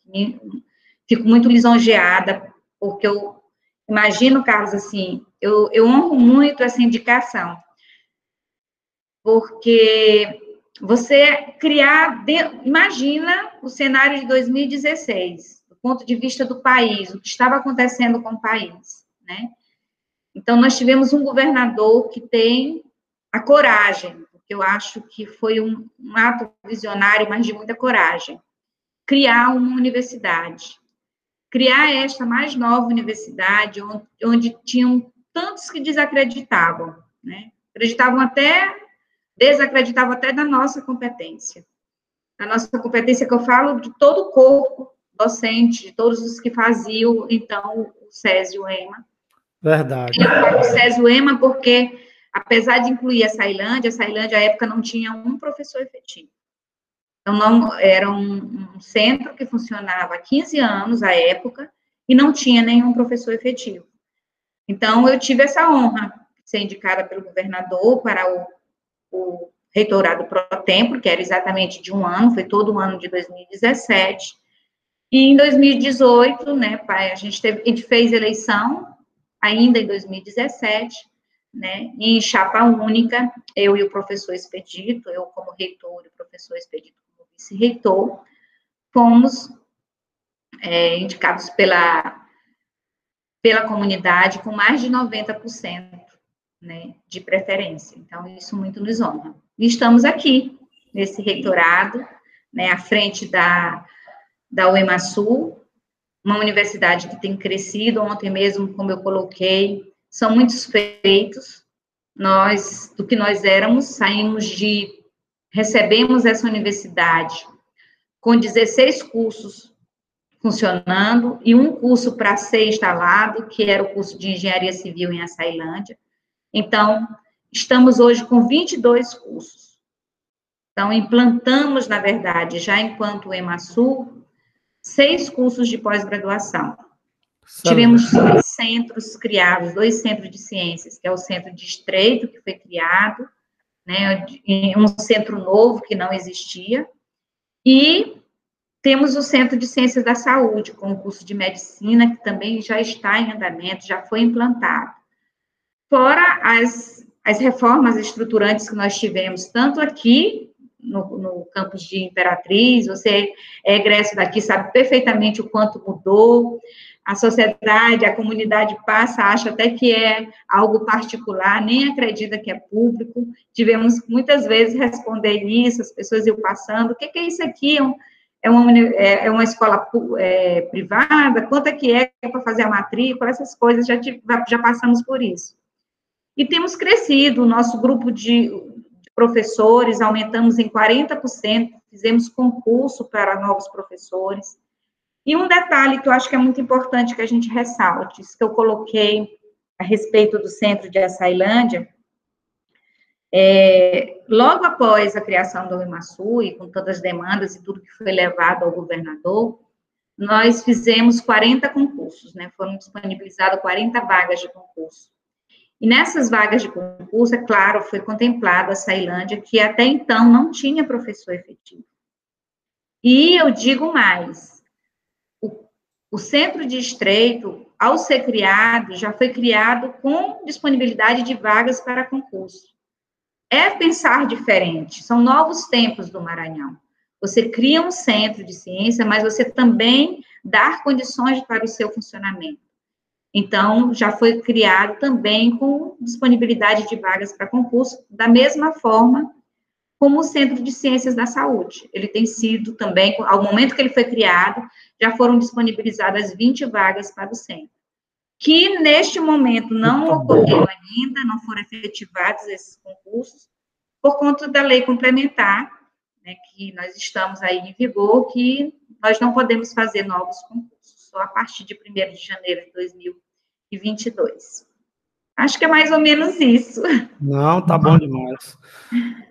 fico 1.06 1.28
muito 1.28 1.46
lisonjeada, 1.46 2.53
porque 2.84 3.06
eu 3.06 3.42
imagino, 3.88 4.44
Carlos, 4.44 4.74
assim, 4.74 5.24
eu, 5.40 5.70
eu 5.72 5.86
honro 5.86 6.14
muito 6.16 6.62
essa 6.62 6.82
indicação, 6.82 7.56
porque 9.22 10.58
você 10.80 11.54
criar, 11.60 12.24
imagina 12.64 13.52
o 13.62 13.68
cenário 13.68 14.20
de 14.20 14.26
2016, 14.26 15.62
do 15.68 15.76
ponto 15.76 16.04
de 16.04 16.16
vista 16.16 16.44
do 16.44 16.60
país, 16.60 17.14
o 17.14 17.20
que 17.20 17.28
estava 17.28 17.56
acontecendo 17.56 18.22
com 18.22 18.30
o 18.30 18.40
país, 18.40 19.04
né? 19.22 19.50
Então, 20.34 20.60
nós 20.60 20.76
tivemos 20.76 21.12
um 21.12 21.22
governador 21.22 22.08
que 22.08 22.20
tem 22.20 22.82
a 23.32 23.40
coragem 23.40 24.24
eu 24.48 24.62
acho 24.62 25.00
que 25.02 25.26
foi 25.26 25.60
um, 25.60 25.88
um 25.98 26.16
ato 26.16 26.50
visionário, 26.64 27.28
mas 27.28 27.46
de 27.46 27.52
muita 27.52 27.74
coragem. 27.74 28.40
Criar 29.06 29.50
uma 29.50 29.76
universidade. 29.76 30.78
Criar 31.54 31.94
esta 31.94 32.26
mais 32.26 32.56
nova 32.56 32.88
universidade, 32.88 33.80
onde, 33.80 34.02
onde 34.24 34.56
tinham 34.64 35.08
tantos 35.32 35.70
que 35.70 35.78
desacreditavam, 35.78 36.96
né? 37.22 37.52
Acreditavam 37.72 38.18
até, 38.18 38.74
desacreditavam 39.36 40.14
até 40.14 40.32
da 40.32 40.44
nossa 40.44 40.82
competência. 40.82 41.64
Da 42.36 42.44
nossa 42.44 42.68
competência 42.80 43.24
que 43.24 43.32
eu 43.32 43.44
falo 43.44 43.78
de 43.78 43.96
todo 44.00 44.22
o 44.22 44.30
corpo 44.32 44.90
docente, 45.12 45.86
de 45.86 45.92
todos 45.92 46.20
os 46.20 46.40
que 46.40 46.50
faziam, 46.50 47.28
então, 47.30 47.82
o 47.82 48.10
Césio 48.10 48.68
Ema. 48.68 49.06
Verdade. 49.62 50.18
Eu 50.20 50.28
falo 50.28 50.64
Césio 50.64 51.08
Ema 51.08 51.38
porque 51.38 52.04
apesar 52.32 52.78
de 52.78 52.90
incluir 52.90 53.22
a 53.22 53.28
Sailândia, 53.28 53.90
a 53.90 53.92
Sailândia, 53.92 54.38
à 54.38 54.40
época, 54.40 54.66
não 54.66 54.82
tinha 54.82 55.12
um 55.12 55.38
professor 55.38 55.82
efetivo. 55.82 56.28
Não, 57.26 57.72
era 57.78 58.10
um, 58.10 58.68
um, 58.76 58.80
centro 58.80 59.34
que 59.34 59.46
funcionava 59.46 60.14
há 60.14 60.18
15 60.18 60.58
anos, 60.58 61.02
à 61.02 61.14
época, 61.14 61.72
e 62.06 62.14
não 62.14 62.32
tinha 62.32 62.62
nenhum 62.62 62.92
professor 62.92 63.32
efetivo. 63.32 63.86
Então, 64.68 65.08
eu 65.08 65.18
tive 65.18 65.42
essa 65.42 65.70
honra 65.70 66.12
de 66.36 66.50
ser 66.50 66.58
indicada 66.58 67.02
pelo 67.02 67.24
governador 67.24 68.02
para 68.02 68.30
o, 68.30 68.46
o 69.10 69.50
reitorado 69.74 70.24
pro 70.26 70.44
templo, 70.64 71.00
que 71.00 71.08
era 71.08 71.20
exatamente 71.20 71.80
de 71.80 71.92
um 71.92 72.06
ano, 72.06 72.32
foi 72.32 72.44
todo 72.44 72.74
o 72.74 72.78
ano 72.78 72.98
de 72.98 73.08
2017. 73.08 74.34
E 75.10 75.30
em 75.30 75.36
2018, 75.36 76.54
né, 76.54 76.76
pai, 76.76 77.10
a 77.10 77.14
gente, 77.14 77.40
teve, 77.40 77.62
a 77.62 77.64
gente 77.64 77.82
fez 77.84 78.12
eleição, 78.12 78.86
ainda 79.40 79.78
em 79.78 79.86
2017, 79.86 80.94
né, 81.54 81.90
em 81.98 82.20
chapa 82.20 82.62
única, 82.64 83.32
eu 83.56 83.76
e 83.76 83.82
o 83.82 83.90
professor 83.90 84.34
Expedito, 84.34 85.08
eu 85.08 85.22
como 85.26 85.54
reitor 85.58 86.02
e 86.04 86.08
o 86.08 86.12
professor 86.12 86.56
Expedito 86.56 87.03
vice-reitor, 87.38 88.20
fomos 88.92 89.50
é, 90.60 90.98
indicados 90.98 91.50
pela, 91.50 92.26
pela 93.42 93.68
comunidade 93.68 94.38
com 94.40 94.52
mais 94.52 94.80
de 94.80 94.90
90% 94.90 96.04
né, 96.64 96.94
de 97.06 97.20
preferência. 97.20 97.96
Então, 97.98 98.26
isso 98.26 98.56
muito 98.56 98.82
nos 98.82 99.00
honra. 99.00 99.34
E 99.58 99.66
estamos 99.66 100.04
aqui, 100.04 100.58
nesse 100.92 101.20
reitorado, 101.20 102.06
né, 102.52 102.70
à 102.70 102.78
frente 102.78 103.26
da, 103.26 103.84
da 104.50 104.70
UEMASU, 104.70 105.56
uma 106.24 106.38
universidade 106.38 107.08
que 107.08 107.20
tem 107.20 107.36
crescido, 107.36 108.00
ontem 108.00 108.30
mesmo, 108.30 108.72
como 108.72 108.90
eu 108.90 109.02
coloquei, 109.02 109.92
são 110.08 110.34
muitos 110.34 110.64
feitos. 110.64 111.62
Nós, 112.16 112.94
do 112.96 113.06
que 113.06 113.16
nós 113.16 113.44
éramos, 113.44 113.86
saímos 113.86 114.46
de, 114.46 115.03
recebemos 115.54 116.26
essa 116.26 116.48
universidade 116.48 117.46
com 118.20 118.36
16 118.36 119.04
cursos 119.04 119.72
funcionando 120.42 121.38
e 121.44 121.54
um 121.54 121.70
curso 121.72 122.16
para 122.16 122.36
ser 122.36 122.66
instalado, 122.66 123.46
que 123.46 123.62
era 123.62 123.82
o 123.82 123.94
curso 123.94 124.18
de 124.18 124.30
Engenharia 124.30 124.72
Civil 124.72 125.12
em 125.12 125.22
Açailândia. 125.22 125.96
Então, 126.52 127.06
estamos 127.52 128.00
hoje 128.00 128.24
com 128.26 128.48
22 128.48 129.14
cursos. 129.14 129.78
Então, 130.72 130.92
implantamos, 130.92 131.86
na 131.86 132.00
verdade, 132.00 132.58
já 132.58 132.80
enquanto 132.80 133.32
EMASUL, 133.32 134.24
seis 134.82 135.30
cursos 135.30 135.68
de 135.68 135.78
pós-graduação. 135.78 136.76
Tivemos 137.64 138.10
dois 138.10 138.44
centros 138.46 139.14
criados, 139.14 139.72
dois 139.72 140.02
centros 140.02 140.30
de 140.30 140.38
ciências, 140.38 140.98
que 140.98 141.06
é 141.06 141.12
o 141.12 141.16
Centro 141.16 141.54
de 141.54 141.64
Estreito, 141.64 142.26
que 142.26 142.42
foi 142.42 142.54
criado, 142.54 143.28
né, 143.86 144.26
um 144.76 144.86
centro 144.98 145.38
novo 145.38 145.82
que 145.82 145.94
não 145.94 146.12
existia, 146.12 146.86
e 147.64 148.16
temos 148.82 149.16
o 149.16 149.22
Centro 149.22 149.58
de 149.58 149.66
Ciências 149.66 150.04
da 150.04 150.14
Saúde, 150.14 150.72
com 150.72 150.92
o 150.92 150.98
curso 150.98 151.24
de 151.24 151.32
medicina, 151.32 152.14
que 152.14 152.22
também 152.22 152.60
já 152.60 152.78
está 152.78 153.18
em 153.18 153.32
andamento, 153.32 153.86
já 153.86 154.02
foi 154.02 154.20
implantado. 154.20 154.92
Fora 155.88 156.40
as, 156.42 157.06
as 157.24 157.38
reformas 157.38 157.96
estruturantes 157.96 158.68
que 158.68 158.76
nós 158.76 158.98
tivemos, 158.98 159.46
tanto 159.46 159.80
aqui 159.80 160.50
no, 160.78 161.16
no 161.16 161.46
campus 161.46 161.82
de 161.84 162.04
Imperatriz, 162.04 162.86
você 162.86 163.32
é 163.64 163.76
egresso 163.76 164.14
daqui, 164.14 164.40
sabe 164.42 164.70
perfeitamente 164.70 165.40
o 165.40 165.48
quanto 165.48 165.82
mudou, 165.86 166.60
a 167.04 167.14
sociedade, 167.14 168.06
a 168.06 168.16
comunidade 168.16 168.76
passa, 168.86 169.22
acha 169.22 169.50
até 169.50 169.70
que 169.70 169.92
é 169.92 170.26
algo 170.48 170.86
particular, 170.86 171.62
nem 171.62 171.90
acredita 171.90 172.38
que 172.38 172.50
é 172.50 172.58
público. 172.58 173.26
Tivemos 173.52 174.02
muitas 174.08 174.46
vezes 174.46 174.78
responder 174.78 175.42
isso, 175.42 175.82
as 175.82 175.92
pessoas 175.92 176.26
iam 176.26 176.40
passando, 176.40 176.92
o 176.92 176.94
que, 176.94 177.08
que 177.08 177.18
é 177.18 177.26
isso 177.26 177.42
aqui? 177.42 177.76
É 178.42 178.50
uma, 178.50 178.72
é, 178.72 179.26
é 179.26 179.30
uma 179.30 179.44
escola 179.44 179.86
é, 180.18 180.62
privada? 180.62 181.42
Quanto 181.46 181.66
é 181.66 181.72
que 181.72 181.92
é 181.92 182.10
para 182.30 182.40
fazer 182.40 182.62
a 182.62 182.70
matrícula? 182.70 183.30
Essas 183.30 183.54
coisas, 183.54 183.86
já, 183.86 184.00
já 184.48 184.58
passamos 184.58 185.02
por 185.02 185.22
isso. 185.22 185.56
E 186.36 186.44
temos 186.46 186.74
crescido, 186.74 187.42
o 187.42 187.46
nosso 187.46 187.80
grupo 187.80 188.10
de 188.10 188.50
professores, 189.14 190.00
aumentamos 190.00 190.58
em 190.58 190.68
40%, 190.68 191.70
fizemos 191.90 192.28
concurso 192.28 193.04
para 193.04 193.40
novos 193.40 193.68
professores, 193.68 194.58
e 195.26 195.34
um 195.36 195.48
detalhe 195.48 196.00
que 196.00 196.08
eu 196.08 196.12
acho 196.12 196.28
que 196.28 196.34
é 196.34 196.38
muito 196.38 196.60
importante 196.60 197.14
que 197.14 197.22
a 197.22 197.26
gente 197.26 197.48
ressalte, 197.48 198.20
isso 198.20 198.36
que 198.36 198.44
eu 198.44 198.50
coloquei 198.50 199.38
a 199.78 199.84
respeito 199.84 200.38
do 200.38 200.48
centro 200.48 200.90
de 200.90 200.98
Açailândia, 200.98 201.88
é, 203.36 204.22
logo 204.28 204.64
após 204.64 205.16
a 205.16 205.20
criação 205.20 205.66
do 205.66 205.82
Imaçu, 205.82 206.40
e 206.40 206.54
com 206.54 206.70
todas 206.70 206.96
as 206.96 207.02
demandas 207.02 207.56
e 207.56 207.62
tudo 207.64 207.80
que 207.80 207.90
foi 207.90 208.12
levado 208.12 208.64
ao 208.64 208.70
governador, 208.70 209.58
nós 210.16 210.62
fizemos 210.62 211.20
40 211.20 211.68
concursos, 211.70 212.32
né, 212.34 212.52
foram 212.56 212.76
disponibilizadas 212.76 213.60
40 213.60 214.00
vagas 214.02 214.38
de 214.38 214.48
concurso. 214.52 215.10
E 215.80 215.86
nessas 215.88 216.30
vagas 216.30 216.62
de 216.62 216.70
concurso, 216.70 217.34
é 217.34 217.44
claro, 217.44 217.82
foi 217.82 217.98
contemplado 217.98 218.70
a 218.70 218.76
Sailândia, 218.76 219.40
que 219.40 219.58
até 219.58 219.82
então 219.82 220.30
não 220.30 220.52
tinha 220.52 220.86
professor 220.86 221.34
efetivo. 221.34 221.84
E 223.02 223.36
eu 223.36 223.50
digo 223.50 223.92
mais, 223.92 224.53
o 226.14 226.18
centro 226.18 226.64
de 226.64 226.78
estreito, 226.78 227.66
ao 227.76 227.98
ser 227.98 228.24
criado, 228.24 228.94
já 228.94 229.12
foi 229.12 229.30
criado 229.30 229.92
com 230.00 230.44
disponibilidade 230.44 231.24
de 231.24 231.34
vagas 231.34 231.80
para 231.80 232.04
concurso. 232.04 232.68
É 233.50 233.70
pensar 233.70 234.24
diferente, 234.24 235.02
são 235.02 235.20
novos 235.20 235.66
tempos 235.66 236.08
do 236.08 236.20
Maranhão. 236.20 236.76
Você 237.20 237.48
cria 237.48 237.82
um 237.82 237.90
centro 237.90 238.44
de 238.44 238.52
ciência, 238.52 239.04
mas 239.04 239.24
você 239.24 239.44
também 239.44 240.22
dá 240.44 240.78
condições 240.84 241.40
para 241.40 241.64
o 241.64 241.68
seu 241.68 241.90
funcionamento. 241.90 242.60
Então, 243.34 243.92
já 243.92 244.12
foi 244.12 244.40
criado 244.40 245.00
também 245.00 245.56
com 245.56 245.96
disponibilidade 246.00 246.88
de 246.88 246.94
vagas 246.94 247.32
para 247.32 247.48
concurso, 247.48 248.04
da 248.08 248.28
mesma 248.28 248.72
forma 248.74 249.33
como 250.04 250.20
o 250.20 250.22
Centro 250.22 250.62
de 250.62 250.70
Ciências 250.70 251.14
da 251.14 251.24
Saúde. 251.24 251.88
Ele 251.90 252.06
tem 252.06 252.26
sido 252.26 252.74
também, 252.74 253.16
ao 253.20 253.42
momento 253.42 253.74
que 253.74 253.80
ele 253.80 253.88
foi 253.88 254.04
criado, 254.04 254.60
já 255.00 255.16
foram 255.16 255.38
disponibilizadas 255.38 256.36
20 256.36 256.66
vagas 256.66 257.10
para 257.10 257.32
o 257.32 257.34
centro. 257.34 257.70
Que 258.38 258.78
neste 258.80 259.18
momento 259.18 259.72
não 259.72 260.10
ocorreu 260.10 260.58
ainda, 260.58 261.24
não 261.24 261.40
foram 261.40 261.62
efetivados 261.62 262.46
esses 262.48 262.78
concursos, 262.82 263.48
por 264.02 264.18
conta 264.18 264.46
da 264.46 264.60
lei 264.60 264.82
complementar, 264.82 265.72
né, 266.22 266.34
que 266.52 266.70
nós 266.74 266.94
estamos 266.98 267.42
aí 267.42 267.60
em 267.60 267.72
vigor, 267.72 268.30
que 268.30 268.74
nós 269.02 269.18
não 269.18 269.32
podemos 269.32 269.72
fazer 269.72 270.02
novos 270.02 270.36
concursos, 270.42 271.08
só 271.10 271.18
a 271.22 271.28
partir 271.28 271.64
de 271.64 271.72
1 271.74 272.12
de 272.12 272.16
janeiro 272.16 272.66
de 272.66 272.72
2022. 272.72 274.66
Acho 275.36 275.58
que 275.58 275.64
é 275.64 275.68
mais 275.68 275.90
ou 275.90 275.98
menos 275.98 276.40
isso. 276.40 276.82
Não, 277.20 277.60
tá 277.60 277.76
bom 277.76 277.98
demais. 277.98 278.56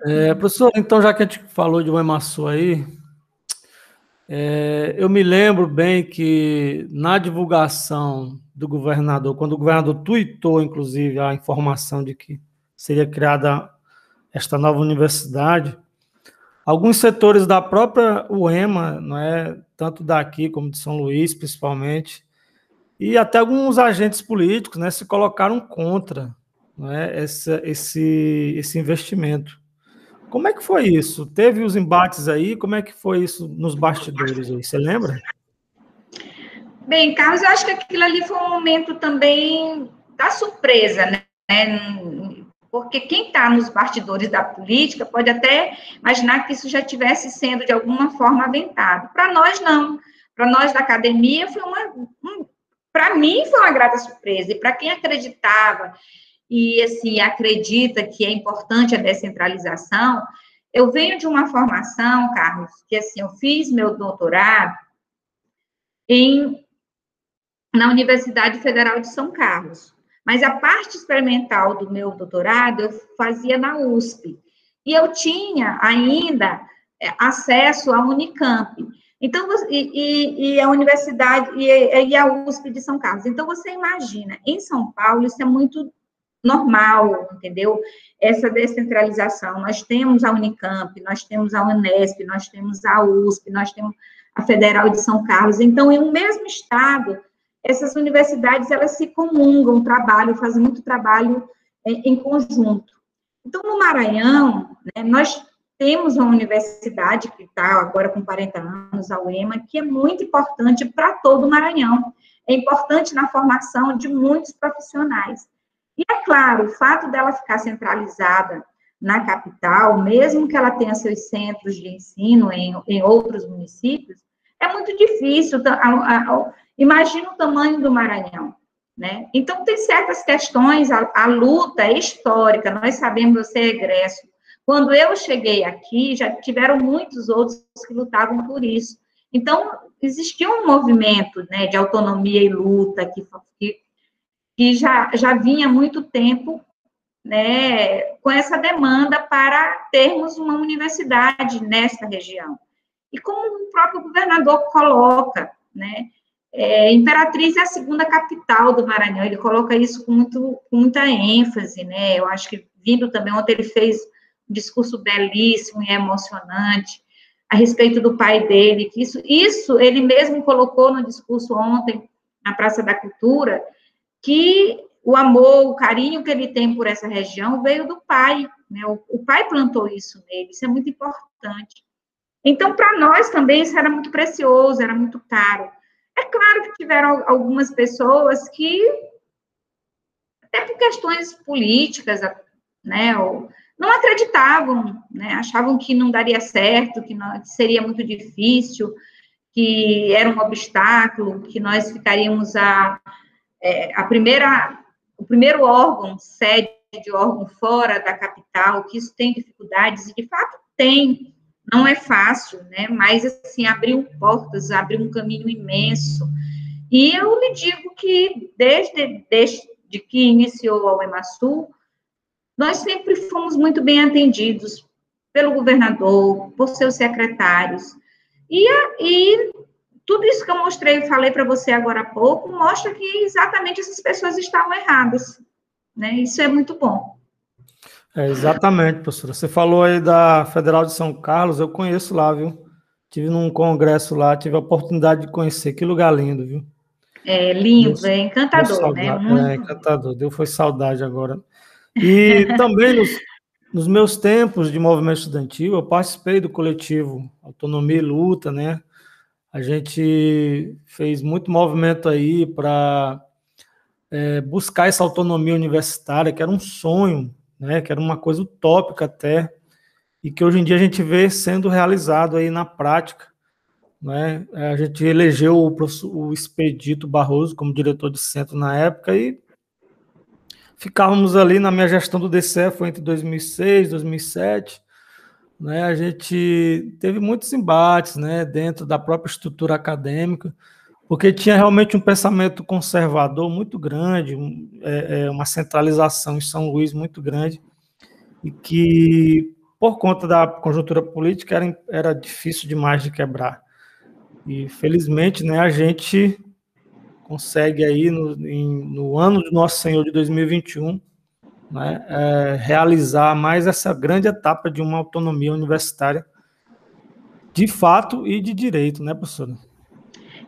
É, 0.05 0.33
professor, 0.33 0.71
então, 0.75 1.01
já 1.01 1.13
que 1.13 1.23
a 1.23 1.25
gente 1.25 1.39
falou 1.49 1.81
de 1.81 1.89
Emaçu 1.89 2.47
aí, 2.47 2.85
é, 4.27 4.95
eu 4.97 5.09
me 5.09 5.23
lembro 5.23 5.67
bem 5.67 6.03
que 6.03 6.87
na 6.89 7.17
divulgação 7.17 8.39
do 8.53 8.67
governador, 8.67 9.35
quando 9.35 9.53
o 9.53 9.57
governador 9.57 9.95
tuitou, 10.03 10.61
inclusive, 10.61 11.19
a 11.19 11.33
informação 11.33 12.03
de 12.03 12.13
que 12.13 12.39
seria 12.75 13.05
criada 13.05 13.69
esta 14.33 14.57
nova 14.57 14.79
universidade, 14.79 15.77
alguns 16.65 16.97
setores 16.97 17.47
da 17.47 17.61
própria 17.61 18.25
UEMA, 18.29 18.99
não 18.99 19.17
é, 19.17 19.57
tanto 19.77 20.03
daqui 20.03 20.49
como 20.49 20.69
de 20.69 20.77
São 20.77 20.97
Luís, 20.97 21.33
principalmente, 21.33 22.25
e 22.99 23.17
até 23.17 23.39
alguns 23.39 23.77
agentes 23.77 24.21
políticos 24.21 24.79
né, 24.79 24.89
se 24.91 25.05
colocaram 25.05 25.59
contra 25.59 26.35
né, 26.77 27.11
essa, 27.17 27.61
esse, 27.63 28.55
esse 28.57 28.79
investimento. 28.79 29.59
Como 30.29 30.47
é 30.47 30.53
que 30.53 30.63
foi 30.63 30.87
isso? 30.87 31.25
Teve 31.27 31.63
os 31.63 31.75
embates 31.75 32.27
aí? 32.27 32.55
Como 32.55 32.75
é 32.75 32.81
que 32.81 32.93
foi 32.93 33.23
isso 33.23 33.47
nos 33.47 33.75
bastidores 33.75 34.49
aí? 34.49 34.63
Você 34.63 34.77
lembra? 34.77 35.21
Bem, 36.87 37.13
Carlos, 37.13 37.41
eu 37.41 37.49
acho 37.49 37.65
que 37.65 37.71
aquilo 37.71 38.03
ali 38.03 38.25
foi 38.27 38.37
um 38.37 38.49
momento 38.49 38.95
também 38.95 39.89
da 40.17 40.31
surpresa, 40.31 41.05
né? 41.05 41.23
Porque 42.71 43.01
quem 43.01 43.27
está 43.27 43.49
nos 43.49 43.69
bastidores 43.69 44.29
da 44.29 44.43
política 44.43 45.05
pode 45.05 45.29
até 45.29 45.77
imaginar 45.99 46.47
que 46.47 46.53
isso 46.53 46.67
já 46.67 46.81
tivesse 46.81 47.29
sendo 47.29 47.65
de 47.65 47.71
alguma 47.71 48.17
forma 48.17 48.45
aventado. 48.45 49.13
Para 49.13 49.31
nós, 49.31 49.61
não. 49.61 49.99
Para 50.35 50.47
nós 50.47 50.73
da 50.73 50.79
academia, 50.79 51.47
foi 51.51 51.61
uma, 51.61 51.93
um, 52.23 52.45
para 52.93 53.15
mim 53.15 53.45
foi 53.47 53.59
uma 53.59 53.71
grata 53.71 53.97
surpresa, 53.97 54.51
e 54.51 54.59
para 54.59 54.71
quem 54.71 54.91
acreditava 54.91 55.93
e 56.49 56.81
assim 56.83 57.19
acredita 57.19 58.03
que 58.03 58.23
é 58.23 58.29
importante 58.29 58.95
a 58.95 59.01
descentralização, 59.01 60.21
eu 60.71 60.91
venho 60.91 61.17
de 61.17 61.25
uma 61.27 61.47
formação, 61.47 62.33
Carlos, 62.33 62.71
que 62.87 62.95
assim, 62.95 63.21
eu 63.21 63.29
fiz 63.29 63.71
meu 63.71 63.97
doutorado 63.97 64.77
em 66.07 66.63
na 67.73 67.89
Universidade 67.89 68.59
Federal 68.59 68.99
de 68.99 69.07
São 69.07 69.31
Carlos. 69.31 69.93
Mas 70.25 70.43
a 70.43 70.51
parte 70.51 70.95
experimental 70.95 71.75
do 71.75 71.91
meu 71.91 72.11
doutorado 72.11 72.81
eu 72.81 72.91
fazia 73.17 73.57
na 73.57 73.77
USP. 73.77 74.39
E 74.85 74.93
eu 74.93 75.11
tinha 75.11 75.79
ainda 75.81 76.61
é, 77.01 77.13
acesso 77.19 77.91
à 77.91 77.99
Unicamp. 78.05 78.75
Então, 79.25 79.47
e, 79.69 79.89
e, 79.93 80.55
e 80.55 80.59
a 80.59 80.69
universidade, 80.69 81.51
e, 81.57 82.09
e, 82.09 82.13
a 82.13 82.25
USP 82.25 82.69
de 82.69 82.81
São 82.81 82.99
Carlos. 82.99 83.25
Então, 83.25 83.45
você 83.45 83.71
imagina, 83.71 84.37
em 84.45 84.59
São 84.59 84.91
Paulo, 84.91 85.25
isso 85.25 85.41
é 85.41 85.45
muito 85.45 85.89
normal, 86.43 87.29
entendeu? 87.31 87.79
Essa 88.19 88.49
descentralização. 88.49 89.61
Nós 89.61 89.81
temos 89.81 90.25
a 90.25 90.31
Unicamp, 90.31 91.01
nós 91.01 91.23
temos 91.23 91.53
a 91.53 91.63
Unesp, 91.63 92.21
nós 92.25 92.49
temos 92.49 92.83
a 92.83 93.01
USP, 93.01 93.49
nós 93.49 93.71
temos 93.71 93.95
a 94.35 94.41
Federal 94.41 94.89
de 94.89 94.99
São 94.99 95.23
Carlos. 95.23 95.61
Então, 95.61 95.89
em 95.89 95.99
um 95.99 96.11
mesmo 96.11 96.45
estado, 96.45 97.17
essas 97.63 97.95
universidades, 97.95 98.71
elas 98.71 98.97
se 98.97 99.07
comungam, 99.07 99.85
trabalham, 99.85 100.35
fazem 100.35 100.61
muito 100.61 100.81
trabalho 100.81 101.47
em, 101.87 102.11
em 102.11 102.15
conjunto. 102.17 102.91
Então, 103.45 103.61
no 103.63 103.79
Maranhão, 103.79 104.75
né, 104.83 105.01
nós 105.01 105.41
temos 105.83 106.15
uma 106.15 106.29
universidade 106.29 107.29
que 107.31 107.43
está 107.43 107.81
agora 107.81 108.07
com 108.07 108.23
40 108.23 108.57
anos, 108.57 109.11
a 109.11 109.21
UEMA, 109.21 109.65
que 109.67 109.79
é 109.79 109.81
muito 109.81 110.23
importante 110.23 110.85
para 110.85 111.11
todo 111.15 111.45
o 111.45 111.49
Maranhão. 111.49 112.13
É 112.47 112.53
importante 112.53 113.13
na 113.13 113.27
formação 113.27 113.97
de 113.97 114.07
muitos 114.07 114.53
profissionais. 114.53 115.45
E 115.97 116.03
é 116.09 116.23
claro, 116.23 116.67
o 116.67 116.69
fato 116.69 117.11
dela 117.11 117.33
ficar 117.33 117.57
centralizada 117.57 118.63
na 119.01 119.25
capital, 119.25 120.01
mesmo 120.01 120.47
que 120.47 120.55
ela 120.55 120.71
tenha 120.71 120.95
seus 120.95 121.27
centros 121.27 121.75
de 121.75 121.89
ensino 121.89 122.49
em, 122.49 122.81
em 122.87 123.03
outros 123.03 123.45
municípios, 123.45 124.21
é 124.61 124.71
muito 124.71 124.95
difícil. 124.95 125.61
Imagina 126.77 127.31
o 127.31 127.35
tamanho 127.35 127.81
do 127.81 127.91
Maranhão. 127.91 128.55
Né? 128.97 129.27
Então, 129.33 129.65
tem 129.65 129.75
certas 129.75 130.23
questões, 130.23 130.89
a, 130.91 131.11
a 131.13 131.25
luta 131.25 131.83
é 131.83 131.97
histórica, 131.97 132.71
nós 132.71 132.95
sabemos, 132.95 133.47
você 133.47 133.59
é 133.59 133.65
egresso, 133.65 134.32
quando 134.65 134.93
eu 134.93 135.15
cheguei 135.15 135.63
aqui, 135.63 136.15
já 136.15 136.31
tiveram 136.31 136.77
muitos 136.77 137.29
outros 137.29 137.63
que 137.85 137.93
lutavam 137.93 138.45
por 138.47 138.63
isso. 138.63 138.97
Então, 139.31 139.71
existia 140.01 140.49
um 140.49 140.65
movimento 140.65 141.45
né, 141.49 141.67
de 141.67 141.75
autonomia 141.75 142.41
e 142.41 142.49
luta 142.49 143.05
que, 143.05 143.27
que, 143.59 143.79
que 144.55 144.73
já, 144.73 145.11
já 145.15 145.33
vinha 145.33 145.67
há 145.67 145.71
muito 145.71 146.01
tempo 146.01 146.61
né, 147.23 148.01
com 148.21 148.29
essa 148.29 148.57
demanda 148.57 149.19
para 149.19 149.87
termos 149.91 150.37
uma 150.37 150.55
universidade 150.55 151.63
nessa 151.63 152.05
região. 152.05 152.59
E 153.11 153.19
como 153.19 153.63
o 153.63 153.71
próprio 153.71 154.01
governador 154.01 154.69
coloca, 154.71 155.51
né, 155.73 156.09
é, 156.53 156.91
Imperatriz 156.91 157.55
é 157.55 157.61
a 157.61 157.65
segunda 157.65 158.05
capital 158.05 158.73
do 158.73 158.85
Maranhão, 158.85 159.25
ele 159.25 159.37
coloca 159.37 159.75
isso 159.75 160.05
com, 160.05 160.11
muito, 160.11 160.59
com 160.69 160.77
muita 160.77 161.07
ênfase, 161.07 161.83
né, 161.83 162.19
eu 162.19 162.27
acho 162.27 162.49
que 162.49 162.67
vindo 162.85 163.09
também, 163.09 163.33
ontem 163.33 163.53
ele 163.53 163.63
fez 163.63 163.97
discurso 164.53 164.97
belíssimo 164.99 165.83
e 165.83 165.91
emocionante 165.91 167.03
a 167.49 167.55
respeito 167.55 168.01
do 168.01 168.17
pai 168.17 168.47
dele, 168.47 168.89
que 168.89 169.01
isso, 169.01 169.21
isso 169.25 169.79
ele 169.79 170.01
mesmo 170.01 170.41
colocou 170.43 170.93
no 170.93 171.05
discurso 171.05 171.53
ontem 171.53 172.09
na 172.43 172.53
Praça 172.53 172.81
da 172.81 172.95
Cultura, 172.95 173.63
que 174.21 174.79
o 175.03 175.15
amor, 175.15 175.67
o 175.67 175.75
carinho 175.75 176.23
que 176.23 176.31
ele 176.31 176.47
tem 176.47 176.73
por 176.73 176.87
essa 176.87 177.07
região 177.07 177.61
veio 177.61 177.87
do 177.87 178.01
pai, 178.01 178.49
né? 178.69 178.85
O, 178.85 179.03
o 179.09 179.23
pai 179.25 179.47
plantou 179.47 179.87
isso 179.87 180.23
nele, 180.27 180.51
isso 180.51 180.63
é 180.65 180.67
muito 180.67 180.89
importante. 180.89 181.83
Então, 182.43 182.75
para 182.75 182.97
nós 182.97 183.29
também 183.29 183.61
isso 183.61 183.77
era 183.77 183.89
muito 183.89 184.09
precioso, 184.09 184.81
era 184.81 184.95
muito 184.95 185.19
caro. 185.29 185.69
É 186.17 186.25
claro 186.25 186.63
que 186.63 186.73
tiveram 186.73 187.23
algumas 187.27 187.71
pessoas 187.71 188.49
que, 188.49 188.81
até 190.41 190.61
por 190.65 190.77
questões 190.77 191.33
políticas, 191.33 192.21
né, 192.83 193.17
ou, 193.17 193.49
não 193.83 193.91
acreditavam, 193.91 195.03
né, 195.11 195.33
achavam 195.33 195.77
que 195.77 195.93
não 195.93 196.09
daria 196.09 196.39
certo, 196.39 197.03
que, 197.03 197.13
não, 197.13 197.41
que 197.41 197.49
seria 197.49 197.81
muito 197.81 198.01
difícil, 198.01 198.95
que 199.51 200.13
era 200.13 200.29
um 200.29 200.39
obstáculo, 200.39 201.41
que 201.41 201.59
nós 201.59 201.91
ficaríamos 201.91 202.55
a, 202.55 202.97
é, 203.61 203.93
a 203.93 204.05
primeira, 204.05 204.79
o 205.17 205.25
primeiro 205.25 205.65
órgão, 205.65 206.17
sede 206.17 206.69
de 207.03 207.11
órgão 207.11 207.45
fora 207.45 207.99
da 207.99 208.13
capital, 208.13 208.85
que 208.85 208.97
isso 208.97 209.13
tem 209.17 209.33
dificuldades, 209.33 210.07
e 210.07 210.13
de 210.15 210.27
fato 210.29 210.57
tem, 210.77 211.35
não 211.71 211.85
é 211.85 211.93
fácil, 211.93 212.63
né? 212.69 212.87
Mas, 212.89 213.25
assim, 213.25 213.65
abriu 213.65 214.07
portas, 214.17 214.71
abriu 214.71 215.01
um 215.01 215.11
caminho 215.11 215.49
imenso. 215.49 216.25
E 216.89 217.13
eu 217.13 217.37
lhe 217.37 217.51
digo 217.53 217.93
que, 217.95 218.53
desde, 218.57 219.25
desde 219.29 219.67
que 220.07 220.23
iniciou 220.23 220.87
a 220.87 220.97
UEMASU, 220.99 221.67
nós 222.57 222.77
sempre 222.77 223.15
fomos 223.15 223.55
muito 223.55 223.81
bem 223.81 224.03
atendidos 224.03 224.85
pelo 225.31 225.53
governador, 225.53 226.51
por 226.55 226.69
seus 226.69 226.95
secretários. 226.95 227.95
E, 228.49 228.69
e 228.99 229.51
tudo 230.05 230.25
isso 230.25 230.45
que 230.45 230.51
eu 230.51 230.59
mostrei 230.59 230.99
e 230.99 231.07
falei 231.07 231.31
para 231.31 231.43
você 231.43 231.71
agora 231.71 232.01
há 232.01 232.05
pouco 232.05 232.51
mostra 232.51 232.93
que 232.93 233.03
exatamente 233.23 233.81
essas 233.81 233.99
pessoas 234.01 234.37
estavam 234.37 234.73
erradas. 234.73 235.41
Né? 235.95 236.13
Isso 236.13 236.41
é 236.41 236.47
muito 236.47 236.77
bom. 236.77 237.17
É, 238.15 238.27
exatamente, 238.27 238.99
professora. 238.99 239.33
Você 239.33 239.47
falou 239.47 239.83
aí 239.83 239.99
da 239.99 240.45
Federal 240.45 240.85
de 240.85 240.93
São 240.93 241.13
Carlos, 241.13 241.59
eu 241.59 241.67
conheço 241.67 242.13
lá, 242.13 242.31
viu? 242.31 242.63
Tive 243.09 243.29
num 243.29 243.49
congresso 243.49 244.15
lá, 244.15 244.37
tive 244.37 244.55
a 244.55 244.59
oportunidade 244.59 245.21
de 245.21 245.31
conhecer. 245.31 245.73
Que 245.73 245.83
lugar 245.83 246.13
lindo, 246.13 246.45
viu? 246.45 246.63
É 247.25 247.53
lindo, 247.53 247.89
Deus, 247.89 248.03
é 248.03 248.17
encantador, 248.17 248.93
né? 248.93 249.17
Muito... 249.17 249.47
É 249.47 249.55
encantador. 249.55 250.13
Deu 250.13 250.29
foi 250.29 250.45
saudade 250.45 251.03
agora. 251.03 251.39
E 251.95 252.45
também 252.57 252.93
nos, 252.93 253.09
nos 253.73 253.87
meus 253.87 254.17
tempos 254.17 254.71
de 254.71 254.79
movimento 254.79 255.19
estudantil, 255.19 255.73
eu 255.73 255.83
participei 255.83 256.39
do 256.39 256.49
coletivo 256.49 257.29
Autonomia 257.41 257.97
e 257.97 258.01
Luta, 258.01 258.51
né? 258.51 258.81
A 259.51 259.61
gente 259.61 260.75
fez 260.85 261.21
muito 261.21 261.51
movimento 261.51 262.09
aí 262.09 262.45
para 262.45 263.23
é, 264.09 264.41
buscar 264.41 264.87
essa 264.87 265.03
autonomia 265.03 265.53
universitária, 265.53 266.31
que 266.31 266.41
era 266.41 266.51
um 266.51 266.59
sonho, 266.59 267.33
né? 267.59 267.81
Que 267.81 267.91
era 267.91 268.01
uma 268.01 268.17
coisa 268.17 268.41
utópica 268.41 269.05
até, 269.05 269.53
e 270.23 270.31
que 270.31 270.43
hoje 270.43 270.59
em 270.59 270.63
dia 270.63 270.75
a 270.75 270.79
gente 270.79 271.03
vê 271.03 271.29
sendo 271.29 271.69
realizado 271.69 272.37
aí 272.37 272.49
na 272.49 272.65
prática. 272.65 273.27
Né? 274.01 274.45
A 274.53 274.75
gente 274.75 275.05
elegeu 275.05 275.57
o, 275.57 275.75
o 276.05 276.33
Expedito 276.33 277.07
Barroso 277.07 277.55
como 277.55 277.73
diretor 277.73 278.09
de 278.09 278.19
centro 278.19 278.57
na 278.57 278.77
época 278.77 279.15
e 279.15 279.39
ficávamos 280.83 281.33
ali 281.37 281.59
na 281.59 281.71
minha 281.71 281.87
gestão 281.87 282.19
do 282.19 282.27
DCE, 282.27 282.69
foi 282.69 282.89
entre 282.89 283.01
2006 283.01 283.87
e 283.87 283.91
2007, 283.91 284.81
né, 285.57 285.83
a 285.83 285.95
gente 285.95 286.93
teve 286.99 287.21
muitos 287.21 287.53
embates 287.53 288.17
né, 288.17 288.43
dentro 288.43 288.85
da 288.85 288.99
própria 288.99 289.31
estrutura 289.31 289.75
acadêmica, 289.75 290.53
porque 291.07 291.31
tinha 291.31 291.55
realmente 291.55 291.95
um 291.95 292.01
pensamento 292.01 292.65
conservador 292.65 293.49
muito 293.49 293.79
grande, 293.79 294.35
é, 294.81 295.21
é, 295.21 295.29
uma 295.29 295.45
centralização 295.45 296.37
em 296.37 296.41
São 296.41 296.69
Luís 296.69 296.91
muito 296.91 297.21
grande, 297.21 297.61
e 298.43 298.51
que, 298.51 299.55
por 299.79 299.97
conta 299.97 300.27
da 300.27 300.45
conjuntura 300.45 301.01
política, 301.01 301.55
era, 301.55 301.77
era 301.89 302.13
difícil 302.13 302.67
demais 302.67 303.01
de 303.01 303.09
quebrar. 303.09 303.61
E, 304.45 304.67
felizmente, 304.67 305.45
né, 305.45 305.59
a 305.59 305.69
gente 305.69 306.37
consegue 307.33 307.83
aí 307.83 308.11
no, 308.11 308.47
em, 308.47 308.93
no 308.93 309.17
ano 309.17 309.41
do 309.41 309.51
nosso 309.51 309.79
Senhor 309.79 310.03
de 310.03 310.11
2021 310.11 311.01
né, 311.71 312.05
é, 312.07 312.55
realizar 312.61 313.33
mais 313.33 313.65
essa 313.65 313.91
grande 313.91 314.27
etapa 314.27 314.69
de 314.69 314.83
uma 314.83 314.99
autonomia 314.99 315.51
universitária 315.51 316.23
de 317.51 317.67
fato 317.67 318.27
e 318.27 318.39
de 318.39 318.53
direito, 318.53 319.03
né, 319.03 319.15
professora? 319.15 319.57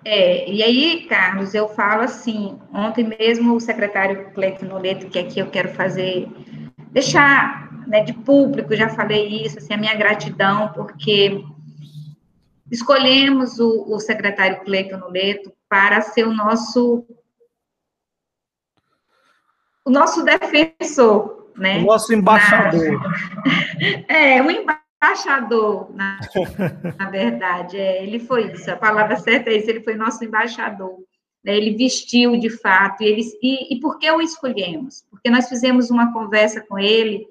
É, 0.04 0.48
e 0.48 0.62
aí, 0.62 1.08
Carlos, 1.10 1.56
eu 1.56 1.68
falo 1.70 2.04
assim, 2.04 2.56
ontem 2.72 3.12
mesmo 3.20 3.56
o 3.56 3.60
secretário 3.60 4.32
Cleiton 4.36 4.68
Noleto, 4.68 5.08
que 5.08 5.18
aqui 5.18 5.40
eu 5.40 5.48
quero 5.48 5.70
fazer, 5.70 6.28
deixar 6.92 7.88
né, 7.88 8.04
de 8.04 8.14
público, 8.14 8.76
já 8.76 8.90
falei 8.90 9.44
isso, 9.44 9.58
assim, 9.58 9.74
a 9.74 9.78
minha 9.78 9.96
gratidão, 9.96 10.72
porque 10.74 11.44
escolhemos 12.76 13.60
o, 13.60 13.86
o 13.94 14.00
secretário 14.00 14.62
Cleiton 14.64 14.98
Noleto 14.98 15.52
para 15.70 16.02
ser 16.02 16.28
o 16.28 16.34
nosso 16.34 17.06
o 19.84 19.90
nosso 19.90 20.24
defensor, 20.24 21.52
né? 21.56 21.80
O 21.80 21.86
nosso 21.86 22.12
embaixador. 22.12 23.00
Na, 23.00 23.14
é, 24.10 24.42
o 24.42 24.50
embaixador, 24.50 25.96
na, 25.96 26.20
na 26.98 27.10
verdade, 27.10 27.78
é, 27.78 28.04
ele 28.04 28.20
foi 28.20 28.52
isso, 28.52 28.70
a 28.72 28.76
palavra 28.76 29.16
certa 29.16 29.52
é 29.52 29.58
isso, 29.58 29.70
ele 29.70 29.84
foi 29.84 29.96
nosso 29.96 30.24
embaixador. 30.24 30.98
Né? 31.44 31.56
Ele 31.56 31.78
vestiu 31.78 32.36
de 32.40 32.50
fato, 32.50 33.04
e, 33.04 33.06
ele, 33.06 33.22
e, 33.44 33.76
e 33.76 33.80
por 33.80 34.00
que 34.00 34.10
o 34.10 34.22
escolhemos? 34.22 35.06
Porque 35.12 35.30
nós 35.30 35.48
fizemos 35.48 35.92
uma 35.92 36.12
conversa 36.12 36.62
com 36.62 36.80
ele 36.80 37.24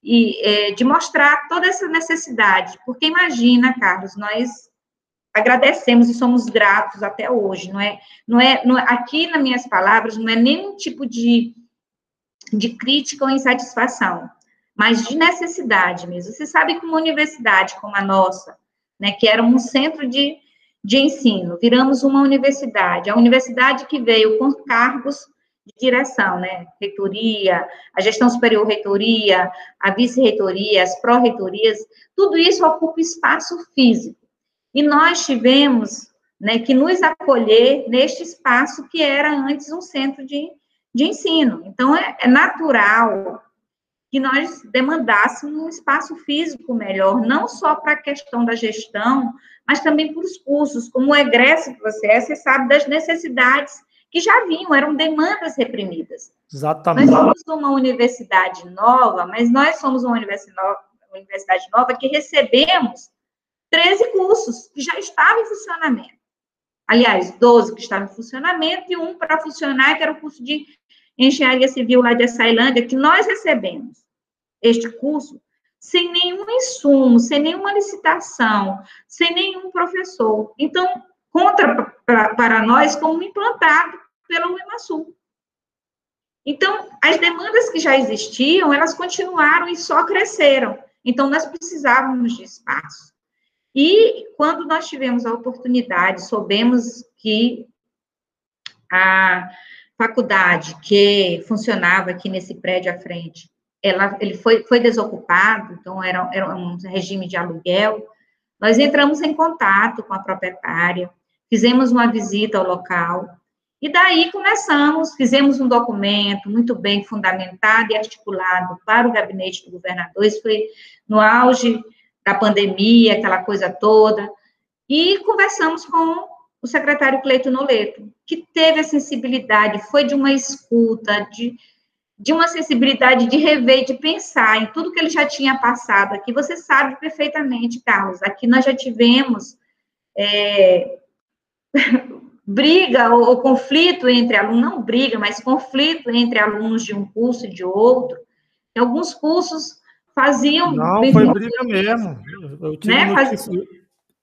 e 0.00 0.40
é, 0.46 0.70
de 0.70 0.84
mostrar 0.84 1.48
toda 1.48 1.66
essa 1.66 1.88
necessidade, 1.88 2.78
porque 2.86 3.06
imagina, 3.06 3.74
Carlos, 3.80 4.16
nós 4.16 4.65
agradecemos 5.36 6.08
e 6.08 6.14
somos 6.14 6.46
gratos 6.46 7.02
até 7.02 7.30
hoje, 7.30 7.70
não 7.70 7.78
é, 7.78 8.00
não 8.26 8.40
é, 8.40 8.64
não 8.64 8.78
é 8.78 8.84
aqui 8.88 9.26
nas 9.26 9.42
minhas 9.42 9.66
palavras, 9.68 10.16
não 10.16 10.32
é 10.32 10.34
nenhum 10.34 10.76
tipo 10.76 11.04
de, 11.06 11.54
de 12.50 12.70
crítica 12.70 13.26
ou 13.26 13.30
insatisfação, 13.30 14.30
mas 14.74 15.06
de 15.06 15.14
necessidade 15.14 16.06
mesmo. 16.06 16.32
Você 16.32 16.46
sabe 16.46 16.80
que 16.80 16.86
uma 16.86 16.96
universidade 16.96 17.78
como 17.80 17.94
a 17.94 18.02
nossa, 18.02 18.56
né, 18.98 19.12
que 19.12 19.28
era 19.28 19.42
um 19.42 19.58
centro 19.58 20.08
de, 20.08 20.38
de 20.82 20.96
ensino, 20.96 21.58
viramos 21.60 22.02
uma 22.02 22.22
universidade, 22.22 23.10
a 23.10 23.16
universidade 23.16 23.86
que 23.86 24.00
veio 24.00 24.38
com 24.38 24.54
cargos 24.64 25.18
de 25.66 25.74
direção, 25.78 26.40
né, 26.40 26.66
reitoria, 26.80 27.68
a 27.94 28.00
gestão 28.00 28.30
superior 28.30 28.66
reitoria, 28.66 29.52
a 29.78 29.90
vice-reitoria, 29.90 30.82
as 30.82 30.98
pró-reitorias, 31.02 31.78
tudo 32.16 32.38
isso 32.38 32.64
ocupa 32.64 33.02
espaço 33.02 33.54
físico. 33.74 34.25
E 34.76 34.82
nós 34.82 35.24
tivemos 35.24 36.06
né, 36.38 36.58
que 36.58 36.74
nos 36.74 37.02
acolher 37.02 37.88
neste 37.88 38.22
espaço 38.22 38.86
que 38.90 39.02
era 39.02 39.34
antes 39.34 39.72
um 39.72 39.80
centro 39.80 40.26
de, 40.26 40.50
de 40.94 41.04
ensino. 41.04 41.62
Então, 41.64 41.96
é, 41.96 42.14
é 42.20 42.28
natural 42.28 43.42
que 44.10 44.20
nós 44.20 44.60
demandássemos 44.70 45.56
um 45.56 45.68
espaço 45.70 46.14
físico 46.16 46.74
melhor, 46.74 47.22
não 47.22 47.48
só 47.48 47.74
para 47.74 47.92
a 47.92 48.02
questão 48.02 48.44
da 48.44 48.54
gestão, 48.54 49.32
mas 49.66 49.80
também 49.80 50.12
para 50.12 50.22
os 50.22 50.36
cursos, 50.36 50.90
como 50.90 51.12
o 51.12 51.16
egresso 51.16 51.72
que 51.72 51.80
você 51.80 52.06
é, 52.08 52.20
você 52.20 52.36
sabe 52.36 52.68
das 52.68 52.86
necessidades 52.86 53.82
que 54.10 54.20
já 54.20 54.44
vinham, 54.44 54.74
eram 54.74 54.94
demandas 54.94 55.56
reprimidas. 55.56 56.30
Exatamente. 56.52 57.10
Nós 57.10 57.40
somos 57.46 57.64
uma 57.64 57.72
universidade 57.72 58.68
nova, 58.68 59.24
mas 59.24 59.50
nós 59.50 59.76
somos 59.76 60.04
uma 60.04 60.18
universidade 60.18 61.64
nova 61.72 61.96
que 61.96 62.08
recebemos 62.08 63.08
13 63.76 64.10
cursos 64.12 64.68
que 64.68 64.80
já 64.80 64.98
estavam 64.98 65.42
em 65.42 65.44
funcionamento. 65.44 66.16
Aliás, 66.88 67.32
12 67.32 67.74
que 67.74 67.82
estavam 67.82 68.06
em 68.06 68.16
funcionamento 68.16 68.90
e 68.90 68.96
um 68.96 69.18
para 69.18 69.38
funcionar, 69.38 69.98
que 69.98 70.02
era 70.02 70.12
o 70.12 70.20
curso 70.20 70.42
de 70.42 70.64
engenharia 71.18 71.68
civil 71.68 72.00
lá 72.00 72.14
de 72.14 72.24
Açailândia, 72.24 72.86
que 72.86 72.96
nós 72.96 73.26
recebemos 73.26 73.98
este 74.62 74.88
curso 74.92 75.38
sem 75.78 76.10
nenhum 76.10 76.46
insumo, 76.48 77.20
sem 77.20 77.38
nenhuma 77.38 77.74
licitação, 77.74 78.82
sem 79.06 79.34
nenhum 79.34 79.70
professor. 79.70 80.54
Então, 80.58 80.88
contra 81.30 81.84
para 82.06 82.62
nós 82.62 82.96
como 82.96 83.22
implantado 83.22 84.00
pela 84.26 84.50
UEMASU. 84.50 85.14
Então, 86.46 86.88
as 87.04 87.18
demandas 87.18 87.68
que 87.68 87.78
já 87.78 87.94
existiam, 87.98 88.72
elas 88.72 88.94
continuaram 88.94 89.68
e 89.68 89.76
só 89.76 90.02
cresceram. 90.06 90.82
Então, 91.04 91.28
nós 91.28 91.44
precisávamos 91.44 92.38
de 92.38 92.44
espaço. 92.44 93.15
E 93.78 94.24
quando 94.38 94.64
nós 94.64 94.88
tivemos 94.88 95.26
a 95.26 95.34
oportunidade, 95.34 96.26
soubemos 96.26 97.04
que 97.18 97.66
a 98.90 99.50
faculdade 99.98 100.74
que 100.80 101.44
funcionava 101.46 102.10
aqui 102.10 102.30
nesse 102.30 102.54
prédio 102.54 102.90
à 102.90 102.98
frente, 102.98 103.50
ela, 103.82 104.16
ele 104.18 104.32
foi, 104.32 104.62
foi 104.64 104.80
desocupado, 104.80 105.74
então 105.74 106.02
era, 106.02 106.30
era 106.32 106.56
um 106.56 106.78
regime 106.78 107.28
de 107.28 107.36
aluguel. 107.36 108.06
Nós 108.58 108.78
entramos 108.78 109.20
em 109.20 109.34
contato 109.34 110.02
com 110.02 110.14
a 110.14 110.20
proprietária, 110.20 111.10
fizemos 111.50 111.92
uma 111.92 112.06
visita 112.06 112.56
ao 112.56 112.66
local 112.66 113.28
E 113.82 113.92
daí 113.92 114.32
começamos, 114.32 115.14
fizemos 115.16 115.60
um 115.60 115.68
documento 115.68 116.48
muito 116.48 116.74
bem 116.74 117.04
fundamentado 117.04 117.92
e 117.92 117.96
articulado 117.96 118.78
para 118.86 119.06
o 119.06 119.12
gabinete 119.12 119.66
do 119.66 119.72
governador. 119.72 120.24
Isso 120.24 120.40
foi 120.40 120.64
no 121.06 121.20
auge 121.20 121.78
da 122.26 122.34
pandemia, 122.34 123.14
aquela 123.14 123.44
coisa 123.44 123.70
toda. 123.70 124.28
E 124.88 125.18
conversamos 125.20 125.86
com 125.86 126.28
o 126.60 126.66
secretário 126.66 127.22
Cleito 127.22 127.50
Noleto, 127.50 128.12
que 128.26 128.44
teve 128.52 128.80
a 128.80 128.84
sensibilidade, 128.84 129.86
foi 129.88 130.02
de 130.02 130.14
uma 130.14 130.32
escuta, 130.32 131.20
de, 131.30 131.56
de 132.18 132.32
uma 132.32 132.48
sensibilidade 132.48 133.26
de 133.26 133.36
rever, 133.36 133.84
de 133.84 133.94
pensar 133.94 134.60
em 134.60 134.66
tudo 134.66 134.90
que 134.90 134.98
ele 134.98 135.10
já 135.10 135.24
tinha 135.24 135.56
passado 135.58 136.14
aqui. 136.14 136.32
Você 136.32 136.56
sabe 136.56 136.98
perfeitamente, 136.98 137.80
Carlos, 137.80 138.20
aqui 138.24 138.48
nós 138.48 138.64
já 138.64 138.74
tivemos 138.74 139.56
é, 140.18 140.98
briga 142.44 143.14
ou, 143.14 143.28
ou, 143.28 143.40
conflito 143.40 144.08
entre 144.08 144.36
alunos, 144.36 144.60
não 144.60 144.82
briga, 144.82 145.16
mas 145.16 145.38
conflito 145.38 146.10
entre 146.10 146.40
alunos 146.40 146.84
de 146.84 146.92
um 146.92 147.06
curso 147.06 147.46
e 147.46 147.50
de 147.50 147.62
outro. 147.62 148.18
Em 148.74 148.80
alguns 148.80 149.14
cursos 149.14 149.80
faziam. 150.16 150.72
Não, 150.72 151.12
foi 151.12 151.26
briga 151.26 151.62
mesmo. 151.62 152.18
Eu 152.62 152.76
tive 152.78 152.94
né? 152.94 153.12
Faz... 153.12 153.46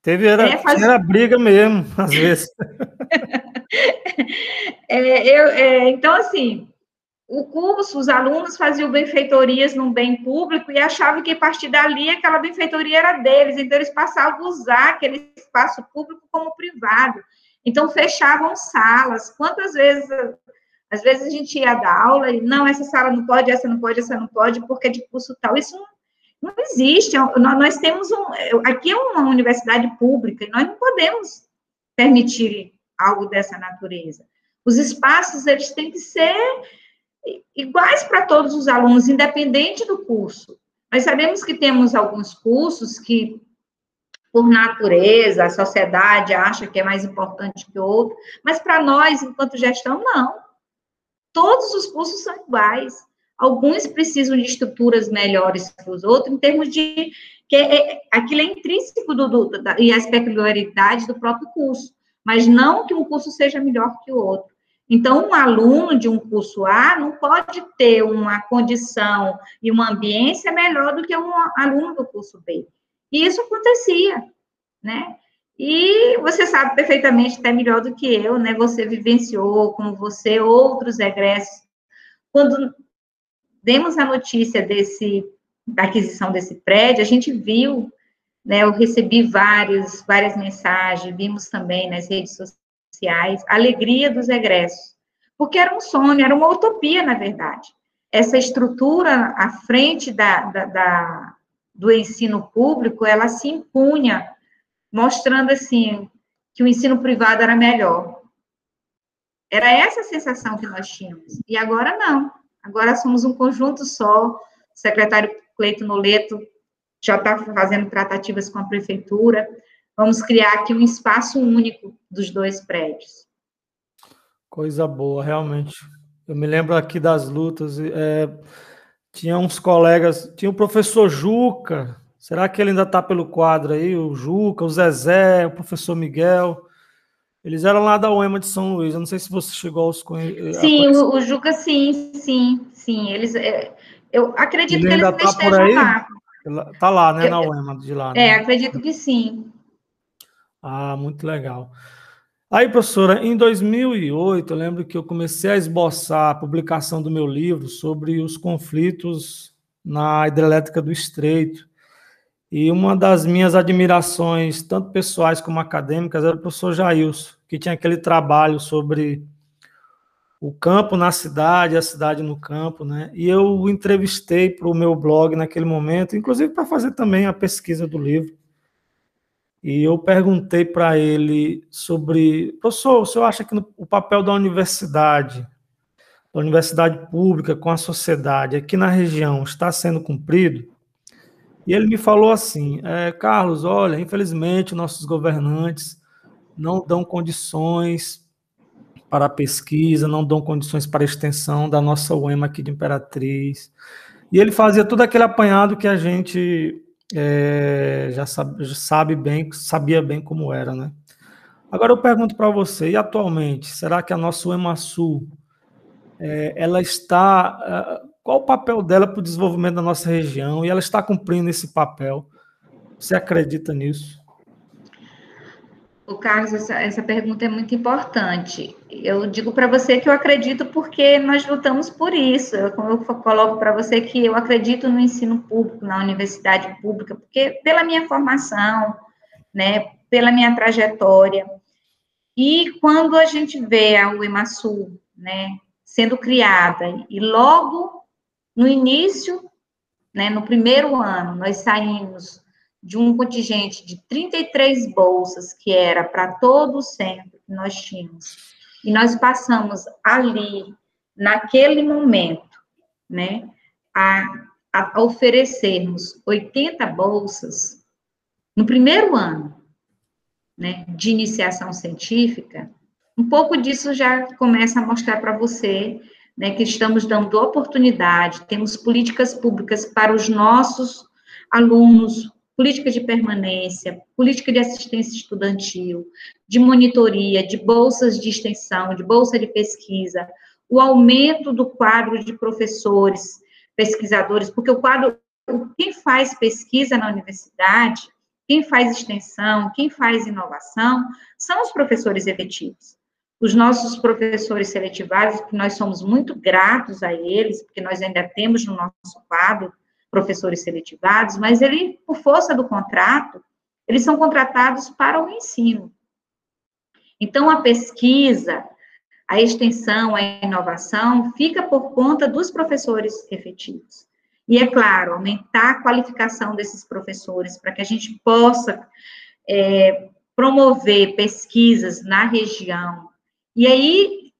Teve, 0.01 0.27
era, 0.27 0.49
é, 0.49 0.58
faz... 0.58 0.82
era 0.82 0.97
briga 0.97 1.38
mesmo, 1.38 1.86
às 1.95 2.12
vezes. 2.12 2.49
é, 4.89 5.25
eu, 5.25 5.47
é, 5.47 5.89
então, 5.89 6.13
assim, 6.15 6.67
o 7.29 7.45
curso, 7.45 7.99
os 7.99 8.10
alunos 8.10 8.58
faziam 8.58 8.91
benfeitorias 8.91 9.75
num 9.75 9.93
bem 9.93 10.21
público 10.21 10.69
e 10.71 10.79
achavam 10.79 11.23
que 11.23 11.32
a 11.32 11.38
partir 11.38 11.69
dali 11.69 12.10
aquela 12.10 12.39
benfeitoria 12.39 12.99
era 12.99 13.19
deles, 13.19 13.58
então 13.58 13.77
eles 13.77 13.93
passavam 13.93 14.45
a 14.45 14.49
usar 14.49 14.89
aquele 14.89 15.32
espaço 15.38 15.82
público 15.93 16.27
como 16.29 16.53
privado. 16.56 17.23
Então, 17.65 17.89
fechavam 17.89 18.53
salas. 18.58 19.34
Quantas 19.38 19.71
vezes, 19.71 20.06
às 20.93 21.01
vezes 21.01 21.25
a 21.25 21.29
gente 21.32 21.58
ia 21.58 21.73
dar 21.73 22.06
aula 22.06 22.29
e, 22.29 22.39
não, 22.39 22.67
essa 22.67 22.84
sala 22.84 23.10
não 23.10 23.25
pode, 23.25 23.49
essa 23.49 23.67
não 23.67 23.79
pode, 23.79 23.99
essa 23.99 24.15
não 24.15 24.27
pode, 24.27 24.62
porque 24.67 24.88
é 24.88 24.91
de 24.91 25.08
curso 25.08 25.36
tal. 25.41 25.58
Isso 25.58 25.75
não, 25.75 25.88
não 26.39 26.53
existe. 26.60 27.17
Nós 27.17 27.77
temos 27.77 28.12
um. 28.12 28.25
Aqui 28.63 28.91
é 28.91 28.95
uma 28.95 29.27
universidade 29.27 29.88
pública 29.97 30.45
e 30.45 30.49
nós 30.51 30.67
não 30.67 30.75
podemos 30.75 31.47
permitir 31.95 32.75
algo 32.95 33.25
dessa 33.25 33.58
natureza. 33.58 34.23
Os 34.63 34.77
espaços, 34.77 35.47
eles 35.47 35.71
têm 35.71 35.89
que 35.89 35.97
ser 35.97 36.36
iguais 37.56 38.03
para 38.03 38.27
todos 38.27 38.53
os 38.53 38.67
alunos, 38.67 39.10
independente 39.10 39.88
do 39.88 40.06
curso. 40.06 40.56
Nós 40.91 41.03
sabemos 41.03 41.43
que 41.43 41.56
temos 41.56 41.95
alguns 41.95 42.36
cursos 42.36 42.99
que 42.99 43.41
por 44.32 44.47
natureza, 44.47 45.45
a 45.45 45.49
sociedade 45.49 46.34
acha 46.34 46.67
que 46.67 46.79
é 46.79 46.84
mais 46.84 47.03
importante 47.03 47.71
que 47.71 47.79
outro, 47.79 48.15
mas 48.43 48.60
para 48.60 48.82
nós, 48.82 49.21
enquanto 49.21 49.58
gestão, 49.58 50.03
não. 50.03 50.42
Todos 51.34 51.74
os 51.74 51.88
cursos 51.88 52.24
são 52.24 52.36
iguais. 52.48 53.06
Alguns 53.38 53.88
precisam 53.88 54.38
de 54.38 54.43
estruturas 54.43 55.10
melhores 55.10 55.72
que 55.72 55.89
os 55.89 56.04
outros, 56.04 56.34
em 56.34 56.38
termos 56.38 56.69
de 56.69 57.12
que 57.50 57.56
é, 57.56 58.02
aquilo 58.12 58.41
é 58.41 58.46
intrínseco 58.46 59.13
do, 59.13 59.28
do, 59.28 59.50
da, 59.62 59.76
e 59.80 59.91
as 59.91 60.06
peculiaridades 60.06 61.06
do 61.06 61.19
próprio 61.19 61.50
curso, 61.50 61.93
mas 62.24 62.48
não 62.48 62.88
que 62.88 62.93
um 62.93 63.04
curso 63.04 63.32
seja 63.32 63.60
melhor 63.60 63.93
que 64.04 64.12
o 64.12 64.17
outro. 64.17 64.54
Então, 64.89 65.28
um 65.28 65.34
aluno 65.34 65.98
de 65.98 66.08
um 66.08 66.19
curso 66.19 66.65
A 66.65 67.00
não 67.00 67.13
pode 67.13 67.63
ter 67.78 68.04
uma 68.04 68.41
condição 68.41 69.38
e 69.62 69.72
uma 69.72 69.91
ambiência 69.91 70.52
melhor 70.52 70.96
do 70.96 71.04
que 71.04 71.15
um 71.17 71.32
aluno 71.58 71.96
do 71.96 72.06
curso 72.06 72.41
B. 72.46 72.67
E 73.12 73.26
isso 73.26 73.41
acontecia, 73.41 74.24
né? 74.82 75.17
E 75.58 76.18
você 76.18 76.48
sabe 76.48 76.76
perfeitamente, 76.76 77.39
até 77.39 77.52
melhor 77.52 77.82
do 77.82 77.96
que 77.96 78.13
eu, 78.13 78.39
né? 78.39 78.54
Você 78.56 78.86
vivenciou, 78.86 79.74
como 79.74 79.96
você, 79.96 80.39
outros 80.39 81.00
egressos. 81.00 81.63
Quando 82.32 82.74
demos 83.62 83.98
a 83.98 84.06
notícia 84.06 84.62
desse, 84.62 85.24
da 85.66 85.84
aquisição 85.84 86.32
desse 86.32 86.56
prédio, 86.56 87.02
a 87.02 87.06
gente 87.06 87.32
viu, 87.32 87.92
né? 88.44 88.63
Eu 88.63 88.72
recebi 88.72 89.24
vários, 89.24 90.04
várias 90.08 90.36
mensagens, 90.36 91.16
vimos 91.16 91.48
também 91.50 91.89
nas 91.89 92.10
redes 92.10 92.36
sociais, 92.36 93.44
a 93.48 93.56
alegria 93.56 94.10
dos 94.10 94.30
egressos. 94.30 94.94
Porque 95.38 95.60
era 95.60 95.76
um 95.76 95.82
sonho, 95.82 96.24
era 96.24 96.36
uma 96.36 96.50
utopia, 96.50 97.04
na 97.04 97.13
verdade. 97.13 97.74
Essa 98.12 98.38
estrutura 98.38 99.34
à 99.38 99.50
frente 99.50 100.12
da, 100.12 100.46
da, 100.46 100.66
da 100.66 101.36
do 101.74 101.92
ensino 101.92 102.44
público, 102.54 103.06
ela 103.06 103.28
se 103.28 103.48
impunha, 103.48 104.30
mostrando 104.93 105.51
assim 105.51 106.08
que 106.53 106.62
o 106.62 106.67
ensino 106.67 107.01
privado 107.01 107.41
era 107.41 107.56
melhor. 107.56 108.21
Era 109.51 109.71
essa 109.71 110.01
a 110.01 110.03
sensação 110.03 110.56
que 110.56 110.67
nós 110.67 110.88
tínhamos. 110.88 111.41
E 111.47 111.58
agora 111.58 111.97
não. 111.97 112.32
Agora 112.62 112.95
somos 112.95 113.25
um 113.25 113.34
conjunto 113.34 113.84
só. 113.86 114.27
O 114.27 114.39
secretário 114.75 115.36
Cleito 115.58 115.84
Noleto 115.84 116.39
já 117.03 117.15
está 117.15 117.38
fazendo 117.38 117.89
tratativas 117.89 118.49
com 118.49 118.60
a 118.60 118.65
prefeitura. 118.65 119.47
Vamos 119.97 120.21
criar 120.21 120.53
aqui 120.53 120.73
um 120.73 120.82
espaço 120.82 121.39
único 121.39 121.97
dos 122.10 122.29
dois 122.29 122.62
prédios. 122.62 123.27
Coisa 124.49 124.88
boa, 124.88 125.23
realmente. 125.23 125.75
Eu 126.27 126.36
me 126.36 126.45
lembro 126.45 126.75
aqui 126.75 126.99
das 126.99 127.27
lutas. 127.27 127.79
É, 127.79 128.29
tinha 129.12 129.38
uns 129.38 129.60
colegas, 129.60 130.32
tinha 130.36 130.49
o 130.49 130.53
professor 130.53 131.10
Juca, 131.10 132.03
será 132.24 132.48
que 132.48 132.62
ele 132.62 132.70
ainda 132.70 132.84
está 132.84 133.02
pelo 133.02 133.26
quadro 133.26 133.74
aí? 133.74 133.98
O 133.98 134.16
Juca, 134.16 134.64
o 134.64 134.70
Zezé, 134.70 135.46
o 135.46 135.52
professor 135.52 135.94
Miguel. 135.94 136.70
Eles 137.44 137.66
eram 137.66 137.84
lá 137.84 137.98
da 137.98 138.10
UEMA 138.10 138.40
de 138.40 138.46
São 138.46 138.76
Luís. 138.76 138.94
Eu 138.94 139.02
não 139.02 139.06
sei 139.06 139.20
se 139.20 139.30
você 139.30 139.54
chegou 139.54 139.84
aos 139.84 140.02
conhecer. 140.02 140.54
Sim, 140.54 140.88
o, 140.88 141.16
o, 141.16 141.20
Juca, 141.20 141.52
sim, 141.52 142.14
sim, 142.14 142.66
sim. 142.72 143.12
Eles, 143.12 143.36
é, 143.36 143.76
eu 144.10 144.34
acredito 144.38 144.80
ele 144.80 144.88
que 144.88 144.94
eles 144.94 145.04
ainda 145.04 145.18
tá 145.18 145.26
estejam 145.26 145.74
lá. 145.74 146.08
Tá 146.80 146.90
lá, 146.90 147.12
né, 147.12 147.30
na 147.30 147.42
UEMA 147.42 147.78
de 147.78 147.94
lá. 147.94 148.14
Né? 148.14 148.28
É, 148.28 148.36
acredito 148.36 148.80
que 148.80 148.94
sim. 148.94 149.52
Ah, 150.62 150.96
muito 150.96 151.28
legal. 151.28 151.72
Aí, 152.50 152.70
professora, 152.70 153.22
em 153.22 153.36
2008, 153.36 154.54
eu 154.54 154.58
lembro 154.58 154.86
que 154.86 154.98
eu 154.98 155.04
comecei 155.04 155.52
a 155.52 155.58
esboçar 155.58 156.30
a 156.30 156.36
publicação 156.36 157.02
do 157.02 157.12
meu 157.12 157.28
livro 157.28 157.68
sobre 157.68 158.22
os 158.22 158.38
conflitos 158.38 159.54
na 159.84 160.26
hidrelétrica 160.26 160.82
do 160.82 160.90
Estreito. 160.90 161.73
E 162.56 162.70
uma 162.70 162.96
das 162.96 163.26
minhas 163.26 163.56
admirações, 163.56 164.62
tanto 164.62 164.92
pessoais 164.92 165.42
como 165.42 165.60
acadêmicas, 165.60 166.24
era 166.24 166.36
o 166.36 166.39
professor 166.39 166.72
Jailson, 166.72 167.32
que 167.48 167.58
tinha 167.58 167.74
aquele 167.74 167.98
trabalho 167.98 168.60
sobre 168.60 169.26
o 170.39 170.54
campo 170.54 170.96
na 170.96 171.12
cidade, 171.12 171.76
a 171.76 171.82
cidade 171.82 172.22
no 172.22 172.39
campo, 172.39 172.86
né? 172.86 173.10
E 173.16 173.28
eu 173.28 173.44
o 173.44 173.68
entrevistei 173.68 174.52
para 174.52 174.68
o 174.68 174.76
meu 174.76 174.96
blog 174.96 175.36
naquele 175.36 175.66
momento, 175.66 176.16
inclusive 176.16 176.54
para 176.54 176.63
fazer 176.63 176.92
também 176.92 177.26
a 177.26 177.34
pesquisa 177.34 177.88
do 177.88 177.98
livro. 177.98 178.38
E 179.63 179.82
eu 179.82 179.98
perguntei 179.98 180.63
para 180.63 180.96
ele 180.96 181.66
sobre, 181.72 182.52
professor, 182.62 183.02
o 183.02 183.06
senhor 183.08 183.26
acha 183.26 183.44
que 183.44 183.56
no, 183.56 183.68
o 183.76 183.86
papel 183.88 184.22
da 184.22 184.32
universidade, 184.32 185.42
da 186.32 186.39
universidade 186.39 187.10
pública 187.10 187.56
com 187.56 187.72
a 187.72 187.78
sociedade 187.78 188.56
aqui 188.56 188.78
na 188.78 188.89
região 188.89 189.42
está 189.42 189.72
sendo 189.72 190.00
cumprido? 190.00 190.72
E 191.65 191.73
ele 191.73 191.88
me 191.88 191.97
falou 191.97 192.32
assim, 192.32 192.82
é, 192.84 193.12
Carlos, 193.12 193.63
olha, 193.63 193.99
infelizmente 193.99 194.76
nossos 194.76 195.06
governantes 195.06 196.02
não 196.58 196.86
dão 196.86 197.04
condições 197.04 198.23
para 199.10 199.26
a 199.26 199.30
pesquisa, 199.30 200.08
não 200.08 200.23
dão 200.23 200.41
condições 200.41 200.88
para 200.88 201.04
a 201.04 201.06
extensão 201.06 201.69
da 201.69 201.80
nossa 201.80 202.15
UEMA 202.15 202.47
aqui 202.47 202.62
de 202.62 202.71
Imperatriz. 202.71 203.71
E 204.32 204.39
ele 204.39 204.52
fazia 204.52 204.84
todo 204.84 205.02
aquele 205.02 205.23
apanhado 205.23 205.78
que 205.78 205.88
a 205.88 205.95
gente 205.95 206.84
é, 207.13 208.10
já, 208.12 208.26
sabe, 208.26 208.63
já 208.63 208.76
sabe 208.76 209.15
bem, 209.15 209.52
sabia 209.52 210.02
bem 210.02 210.19
como 210.19 210.52
era, 210.52 210.73
né? 210.73 210.91
Agora 211.71 211.91
eu 211.91 211.97
pergunto 212.02 212.36
para 212.36 212.49
você, 212.49 212.91
e 212.91 212.95
atualmente, 212.95 213.67
será 213.67 214.02
que 214.02 214.13
a 214.13 214.17
nossa 214.17 214.49
UEMASUL, 214.49 215.28
é, 216.19 216.54
ela 216.56 216.82
está, 216.82 218.02
é, 218.02 218.12
qual 218.24 218.38
o 218.38 218.46
papel 218.46 218.82
dela 218.82 219.06
para 219.06 219.20
o 219.20 219.24
desenvolvimento 219.24 219.76
da 219.76 219.82
nossa 219.82 220.10
região, 220.10 220.64
e 220.64 220.70
ela 220.70 220.80
está 220.80 221.04
cumprindo 221.04 221.50
esse 221.50 221.74
papel? 221.74 222.26
Você 222.98 223.16
acredita 223.16 223.74
nisso? 223.74 224.24
O 226.08 226.16
Carlos, 226.16 226.54
essa, 226.54 226.74
essa 226.76 227.02
pergunta 227.02 227.46
é 227.46 227.50
muito 227.50 227.74
importante. 227.76 228.76
Eu 228.90 229.26
digo 229.26 229.52
para 229.52 229.68
você 229.68 230.00
que 230.00 230.08
eu 230.08 230.14
acredito 230.14 230.66
porque 230.66 231.18
nós 231.20 231.46
lutamos 231.48 231.90
por 231.90 232.14
isso. 232.14 232.56
Eu, 232.56 232.68
eu 232.68 233.16
coloco 233.16 233.58
para 233.58 233.74
você 233.74 234.02
que 234.02 234.26
eu 234.26 234.36
acredito 234.36 234.90
no 234.90 235.00
ensino 235.00 235.40
público, 235.40 235.86
na 235.86 236.00
universidade 236.00 236.82
pública, 236.82 237.16
porque 237.16 237.62
pela 237.64 237.84
minha 237.84 238.08
formação, 238.08 238.96
né, 239.54 239.92
pela 240.10 240.32
minha 240.32 240.54
trajetória. 240.56 241.46
E 242.36 242.72
quando 242.82 243.16
a 243.16 243.26
gente 243.26 243.60
vê 243.66 243.96
a 243.96 244.12
UEMASUL, 244.12 245.00
né, 245.18 245.58
sendo 245.86 246.18
criada, 246.18 247.06
e 247.10 247.20
logo 247.20 247.92
no 248.56 248.68
início, 248.68 249.50
né, 250.13 250.30
no 250.30 250.44
primeiro 250.44 250.96
ano, 250.96 251.36
nós 251.36 251.58
saímos 251.58 252.44
de 252.82 252.98
um 252.98 253.16
contingente 253.16 253.86
de 253.86 254.02
33 254.08 254.94
bolsas, 254.94 255.54
que 255.54 255.72
era 255.72 256.04
para 256.04 256.34
todo 256.34 256.78
o 256.78 256.82
centro 256.82 257.39
que 257.46 257.52
nós 257.54 257.74
tínhamos, 257.74 258.54
e 258.84 258.92
nós 258.92 259.16
passamos 259.16 259.86
ali, 260.04 260.76
naquele 261.16 261.82
momento, 261.82 262.60
né, 263.10 263.50
a, 263.96 264.24
a 264.72 265.02
oferecermos 265.02 266.22
80 266.26 266.86
bolsas 266.88 267.84
no 268.56 268.66
primeiro 268.66 269.16
ano, 269.16 269.56
né, 270.58 270.86
de 270.89 271.12
iniciação 271.12 271.72
científica, 271.72 272.70
um 273.18 273.28
pouco 273.28 273.56
disso 273.56 273.94
já 273.94 274.36
começa 274.36 274.80
a 274.80 274.86
mostrar 274.86 275.22
para 275.22 275.38
você 275.38 276.02
né, 276.38 276.52
que 276.52 276.63
estamos 276.63 277.06
dando 277.06 277.39
oportunidade, 277.39 278.46
temos 278.46 278.76
políticas 278.76 279.34
públicas 279.34 279.86
para 279.86 280.13
os 280.13 280.28
nossos 280.28 281.06
alunos, 281.52 282.32
política 282.58 282.91
de 282.91 283.02
permanência, 283.02 284.02
política 284.15 284.52
de 284.52 284.60
assistência 284.60 285.15
estudantil, 285.15 286.06
de 286.48 286.60
monitoria, 286.60 287.46
de 287.46 287.58
bolsas 287.58 288.19
de 288.19 288.30
extensão, 288.30 288.96
de 288.96 289.04
bolsa 289.04 289.39
de 289.39 289.48
pesquisa, 289.48 290.28
o 290.69 290.80
aumento 290.80 291.54
do 291.54 291.65
quadro 291.65 292.24
de 292.24 292.34
professores, 292.34 293.41
pesquisadores, 293.76 294.50
porque 294.50 294.72
o 294.72 294.80
quadro, 294.80 295.19
quem 295.78 295.93
faz 295.93 296.38
pesquisa 296.38 296.98
na 296.98 297.12
universidade, 297.12 298.02
quem 298.48 298.63
faz 298.63 298.98
extensão, 298.98 299.72
quem 299.76 299.89
faz 299.89 300.28
inovação, 300.28 301.04
são 301.38 301.62
os 301.62 301.72
professores 301.72 302.28
efetivos 302.28 302.98
os 303.43 303.53
nossos 303.53 303.97
professores 303.97 304.69
seletivados, 304.69 305.41
que 305.41 305.53
nós 305.53 305.73
somos 305.73 306.01
muito 306.01 306.34
gratos 306.34 307.03
a 307.03 307.13
eles, 307.13 307.62
porque 307.62 307.82
nós 307.82 308.01
ainda 308.01 308.23
temos 308.23 308.65
no 308.65 308.73
nosso 308.73 309.21
quadro 309.27 309.73
professores 310.10 310.63
seletivados, 310.63 311.38
mas 311.38 311.62
ele, 311.62 311.99
por 312.08 312.15
força 312.15 312.56
do 312.56 312.63
contrato, 312.63 313.43
eles 313.86 314.01
são 314.01 314.15
contratados 314.15 314.89
para 314.91 315.21
o 315.21 315.29
ensino. 315.29 315.91
Então, 317.19 317.49
a 317.49 317.60
pesquisa, 317.60 318.63
a 319.27 319.41
extensão, 319.41 320.15
a 320.15 320.21
inovação, 320.21 321.34
fica 321.34 321.63
por 321.63 321.91
conta 321.91 322.29
dos 322.29 322.49
professores 322.49 323.29
efetivos. 323.29 324.08
E, 324.47 324.58
é 324.58 324.67
claro, 324.67 325.15
aumentar 325.15 325.71
a 325.71 325.84
qualificação 325.84 326.56
desses 326.56 326.86
professores 326.86 327.58
para 327.58 327.73
que 327.73 327.82
a 327.82 327.86
gente 327.86 328.21
possa 328.23 328.88
é, 329.49 330.08
promover 330.34 331.17
pesquisas 331.17 332.01
na 332.06 332.23
região, 332.23 333.12
e 333.56 333.68
aí, 333.68 334.32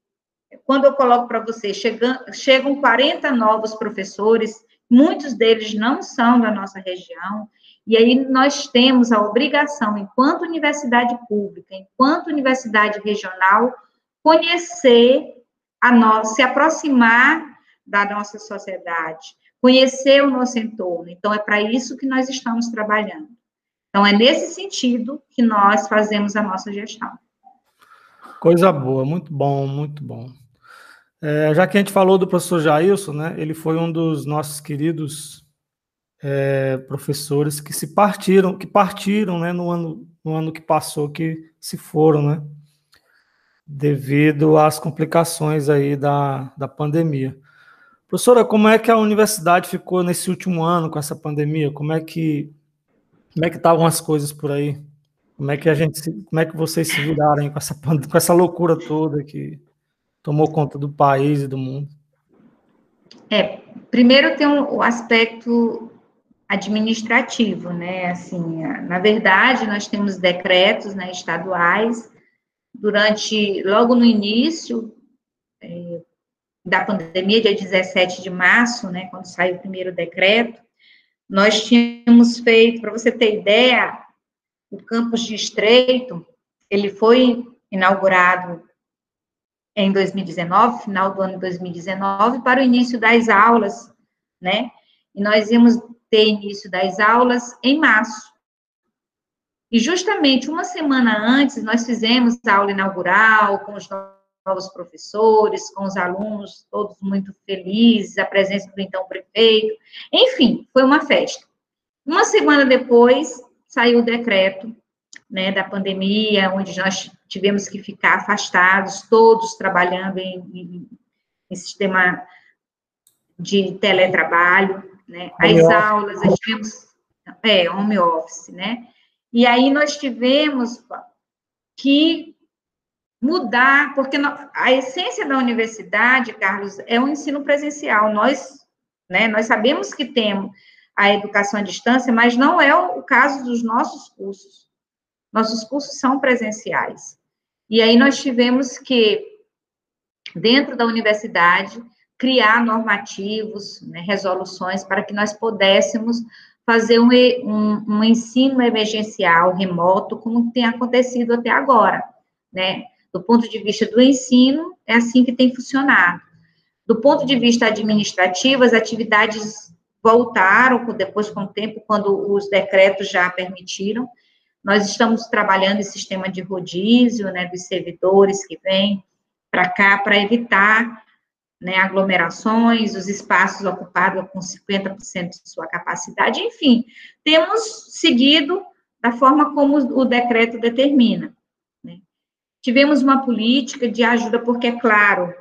quando 0.66 0.86
eu 0.86 0.94
coloco 0.94 1.28
para 1.28 1.40
você, 1.40 1.74
chegam, 1.74 2.18
chegam 2.32 2.80
40 2.80 3.32
novos 3.32 3.76
professores, 3.76 4.66
muitos 4.90 5.34
deles 5.34 5.74
não 5.74 6.02
são 6.02 6.40
da 6.40 6.52
nossa 6.52 6.80
região, 6.80 7.50
e 7.86 7.98
aí 7.98 8.16
nós 8.16 8.68
temos 8.68 9.12
a 9.12 9.22
obrigação, 9.22 9.98
enquanto 9.98 10.44
universidade 10.44 11.18
pública, 11.28 11.76
enquanto 11.76 12.28
universidade 12.28 13.00
regional, 13.04 13.74
conhecer 14.24 15.36
a 15.82 15.92
nossa, 15.92 16.36
se 16.36 16.42
aproximar 16.42 17.54
da 17.86 18.06
nossa 18.06 18.40
sociedade, 18.40 19.36
conhecer 19.62 20.24
o 20.24 20.30
nosso 20.30 20.58
entorno. 20.58 21.10
Então, 21.10 21.34
é 21.34 21.40
para 21.40 21.62
isso 21.62 21.98
que 21.98 22.08
nós 22.08 22.30
estamos 22.30 22.70
trabalhando. 22.70 23.30
Então, 23.90 24.06
é 24.06 24.14
nesse 24.14 24.56
sentido 24.56 25.22
que 25.30 25.44
nós 25.44 25.88
fazemos 25.88 26.36
a 26.36 26.42
nossa 26.42 26.72
gestão. 26.72 27.12
Coisa 28.44 28.74
boa, 28.74 29.06
muito 29.06 29.34
bom, 29.34 29.66
muito 29.66 30.04
bom. 30.04 30.30
É, 31.22 31.54
já 31.54 31.66
que 31.66 31.78
a 31.78 31.80
gente 31.80 31.94
falou 31.94 32.18
do 32.18 32.28
professor 32.28 32.60
Jailson, 32.60 33.14
né, 33.14 33.36
ele 33.38 33.54
foi 33.54 33.78
um 33.78 33.90
dos 33.90 34.26
nossos 34.26 34.60
queridos 34.60 35.48
é, 36.22 36.76
professores 36.76 37.62
que 37.62 37.72
se 37.72 37.94
partiram, 37.94 38.58
que 38.58 38.68
partiram, 38.68 39.40
né, 39.40 39.54
no 39.54 39.72
ano, 39.72 40.06
no 40.26 40.34
ano 40.36 40.52
que 40.52 40.60
passou, 40.60 41.10
que 41.10 41.54
se 41.58 41.78
foram, 41.78 42.22
né, 42.22 42.44
devido 43.66 44.58
às 44.58 44.78
complicações 44.78 45.70
aí 45.70 45.96
da, 45.96 46.54
da 46.58 46.68
pandemia. 46.68 47.40
Professora, 48.10 48.44
como 48.44 48.68
é 48.68 48.78
que 48.78 48.92
a 48.92 48.98
universidade 48.98 49.70
ficou 49.70 50.04
nesse 50.04 50.30
último 50.30 50.64
ano 50.66 50.90
com 50.90 51.00
essa 51.00 51.16
pandemia? 51.16 51.72
Como 51.72 51.94
é 51.94 52.02
que 52.02 52.54
como 53.34 53.46
é 53.46 53.50
que 53.50 53.56
estavam 53.56 53.86
as 53.86 54.02
coisas 54.02 54.34
por 54.34 54.52
aí? 54.52 54.84
Como 55.38 55.52
é 55.52 55.58
que 55.58 55.70
a 55.70 55.74
gente, 55.74 56.02
como 56.02 56.40
é 56.40 56.46
que 56.46 56.56
vocês 56.56 56.88
se 56.88 57.02
viraram 57.02 57.50
com 57.50 57.58
essa, 57.58 57.76
com 57.76 58.18
essa 58.18 58.34
loucura 58.34 58.78
toda 58.78 59.24
que 59.24 59.60
tomou 60.22 60.52
conta 60.52 60.78
do 60.78 60.90
país 60.90 61.42
e 61.42 61.48
do 61.48 61.58
mundo? 61.58 61.90
É, 63.30 63.60
primeiro 63.90 64.38
tem 64.38 64.48
um, 64.48 64.76
o 64.76 64.82
aspecto 64.82 65.92
administrativo, 66.48 67.74
né? 67.74 68.12
Assim, 68.12 68.62
na 68.88 69.00
verdade, 69.00 69.66
nós 69.66 69.88
temos 69.88 70.18
decretos 70.18 70.94
né, 70.94 71.10
estaduais 71.12 72.12
durante, 72.74 73.64
logo 73.64 73.96
no 73.96 74.06
início 74.06 74.96
é, 75.62 76.02
da 76.66 76.86
pandemia, 76.86 77.42
dia 77.42 77.56
17 77.56 78.22
de 78.22 78.30
março, 78.30 78.90
né, 78.90 79.08
quando 79.08 79.26
saiu 79.26 79.56
o 79.56 79.60
primeiro 79.60 79.92
decreto, 79.92 80.62
nós 81.30 81.66
tínhamos 81.66 82.40
feito, 82.40 82.82
para 82.82 82.92
você 82.92 83.12
ter 83.12 83.40
ideia, 83.40 84.03
o 84.74 84.84
campus 84.84 85.22
de 85.22 85.36
Estreito, 85.36 86.26
ele 86.68 86.90
foi 86.90 87.46
inaugurado 87.72 88.68
em 89.76 89.92
2019, 89.92 90.84
final 90.84 91.14
do 91.14 91.22
ano 91.22 91.34
de 91.34 91.40
2019, 91.42 92.42
para 92.42 92.60
o 92.60 92.64
início 92.64 93.00
das 93.00 93.30
aulas, 93.30 93.94
né? 94.42 94.72
E 95.14 95.22
nós 95.22 95.52
íamos 95.52 95.76
ter 96.10 96.26
início 96.26 96.72
das 96.72 97.00
aulas 97.00 97.56
em 97.64 97.78
março. 97.78 98.34
E 99.72 99.80
justamente 99.80 100.50
uma 100.50 100.64
semana 100.64 101.20
antes, 101.20 101.64
nós 101.64 101.86
fizemos 101.86 102.40
a 102.46 102.56
aula 102.56 102.72
inaugural 102.72 103.60
com 103.60 103.76
os 103.76 103.88
novos 104.46 104.70
professores, 104.70 105.72
com 105.72 105.84
os 105.84 105.96
alunos, 105.96 106.66
todos 106.72 106.98
muito 107.00 107.34
felizes, 107.46 108.18
a 108.18 108.26
presença 108.26 108.72
do 108.72 108.82
então 108.82 109.08
prefeito. 109.08 109.76
Enfim, 110.12 110.68
foi 110.74 110.84
uma 110.84 111.06
festa. 111.06 111.46
Uma 112.06 112.26
semana 112.26 112.66
depois, 112.66 113.42
saiu 113.74 114.00
o 114.00 114.06
decreto 114.06 114.76
né, 115.28 115.52
da 115.52 115.64
pandemia, 115.64 116.54
onde 116.54 116.78
nós 116.78 117.10
tivemos 117.28 117.68
que 117.68 117.82
ficar 117.82 118.20
afastados, 118.20 119.02
todos 119.10 119.56
trabalhando 119.56 120.20
em, 120.20 120.38
em, 120.54 120.90
em 121.50 121.56
sistema 121.56 122.24
de 123.40 123.74
teletrabalho, 123.80 124.84
né, 125.08 125.32
as 125.40 125.66
aulas, 125.66 126.22
nós 126.22 126.38
tivemos, 126.38 126.88
é, 127.42 127.68
home 127.68 127.98
office, 127.98 128.50
né, 128.50 128.88
e 129.34 129.48
aí 129.48 129.72
nós 129.72 129.98
tivemos 129.98 130.80
que 131.76 132.36
mudar, 133.20 133.96
porque 133.96 134.18
a 134.54 134.72
essência 134.72 135.26
da 135.26 135.36
universidade, 135.36 136.32
Carlos, 136.34 136.78
é 136.86 137.00
o 137.00 137.08
ensino 137.08 137.44
presencial, 137.44 138.14
nós, 138.14 138.60
né, 139.10 139.28
nós 139.28 139.48
sabemos 139.48 139.96
que 139.96 140.06
temos, 140.06 140.52
a 140.96 141.14
educação 141.14 141.60
à 141.60 141.64
distância, 141.64 142.14
mas 142.14 142.38
não 142.38 142.62
é 142.62 142.76
o 142.76 143.02
caso 143.02 143.44
dos 143.44 143.64
nossos 143.64 144.10
cursos. 144.10 144.68
Nossos 145.32 145.64
cursos 145.64 146.00
são 146.00 146.20
presenciais. 146.20 147.18
E 147.70 147.82
aí 147.82 147.98
nós 147.98 148.22
tivemos 148.22 148.78
que, 148.78 149.24
dentro 150.36 150.78
da 150.78 150.86
universidade, 150.86 151.84
criar 152.18 152.64
normativos, 152.64 153.82
né, 153.82 154.02
resoluções, 154.02 154.84
para 154.84 155.04
que 155.04 155.14
nós 155.14 155.34
pudéssemos 155.34 156.18
fazer 156.66 157.00
um, 157.00 157.10
um, 157.10 157.86
um, 157.88 158.04
ensino 158.04 158.62
emergencial 158.62 159.54
remoto, 159.54 160.18
como 160.18 160.52
tem 160.52 160.66
acontecido 160.66 161.34
até 161.34 161.50
agora, 161.50 162.02
né? 162.54 162.86
Do 163.14 163.22
ponto 163.22 163.50
de 163.50 163.60
vista 163.60 163.86
do 163.86 164.02
ensino, 164.02 164.74
é 164.88 164.96
assim 164.96 165.26
que 165.26 165.34
tem 165.34 165.54
funcionado. 165.54 166.22
Do 166.88 167.02
ponto 167.02 167.26
de 167.26 167.38
vista 167.38 167.68
administrativo, 167.68 168.64
as 168.64 168.74
atividades 168.74 169.73
voltaram 170.04 170.86
depois 170.94 171.30
com 171.30 171.44
o 171.44 171.48
tempo, 171.48 171.82
quando 171.88 172.32
os 172.34 172.50
decretos 172.50 173.10
já 173.10 173.30
permitiram. 173.30 174.10
Nós 174.62 174.86
estamos 174.86 175.28
trabalhando 175.28 175.80
em 175.80 175.84
sistema 175.84 176.30
de 176.30 176.42
rodízio, 176.42 177.32
né, 177.32 177.46
dos 177.46 177.64
servidores 177.64 178.46
que 178.46 178.60
vêm 178.62 179.04
para 179.50 179.70
cá 179.70 179.98
para 180.00 180.18
evitar 180.18 181.04
né, 181.62 181.78
aglomerações, 181.78 182.96
os 182.96 183.08
espaços 183.08 183.66
ocupados 183.66 184.30
com 184.32 184.40
50% 184.40 185.30
de 185.30 185.50
sua 185.50 185.66
capacidade, 185.66 186.42
enfim, 186.42 186.84
temos 187.24 187.88
seguido 187.92 188.62
da 189.00 189.14
forma 189.14 189.54
como 189.54 189.78
o 189.78 190.04
decreto 190.04 190.60
determina. 190.60 191.34
Né. 191.82 192.00
Tivemos 192.62 193.02
uma 193.02 193.24
política 193.24 193.88
de 193.88 194.04
ajuda, 194.04 194.40
porque, 194.40 194.68
é 194.68 194.80
claro, 194.80 195.34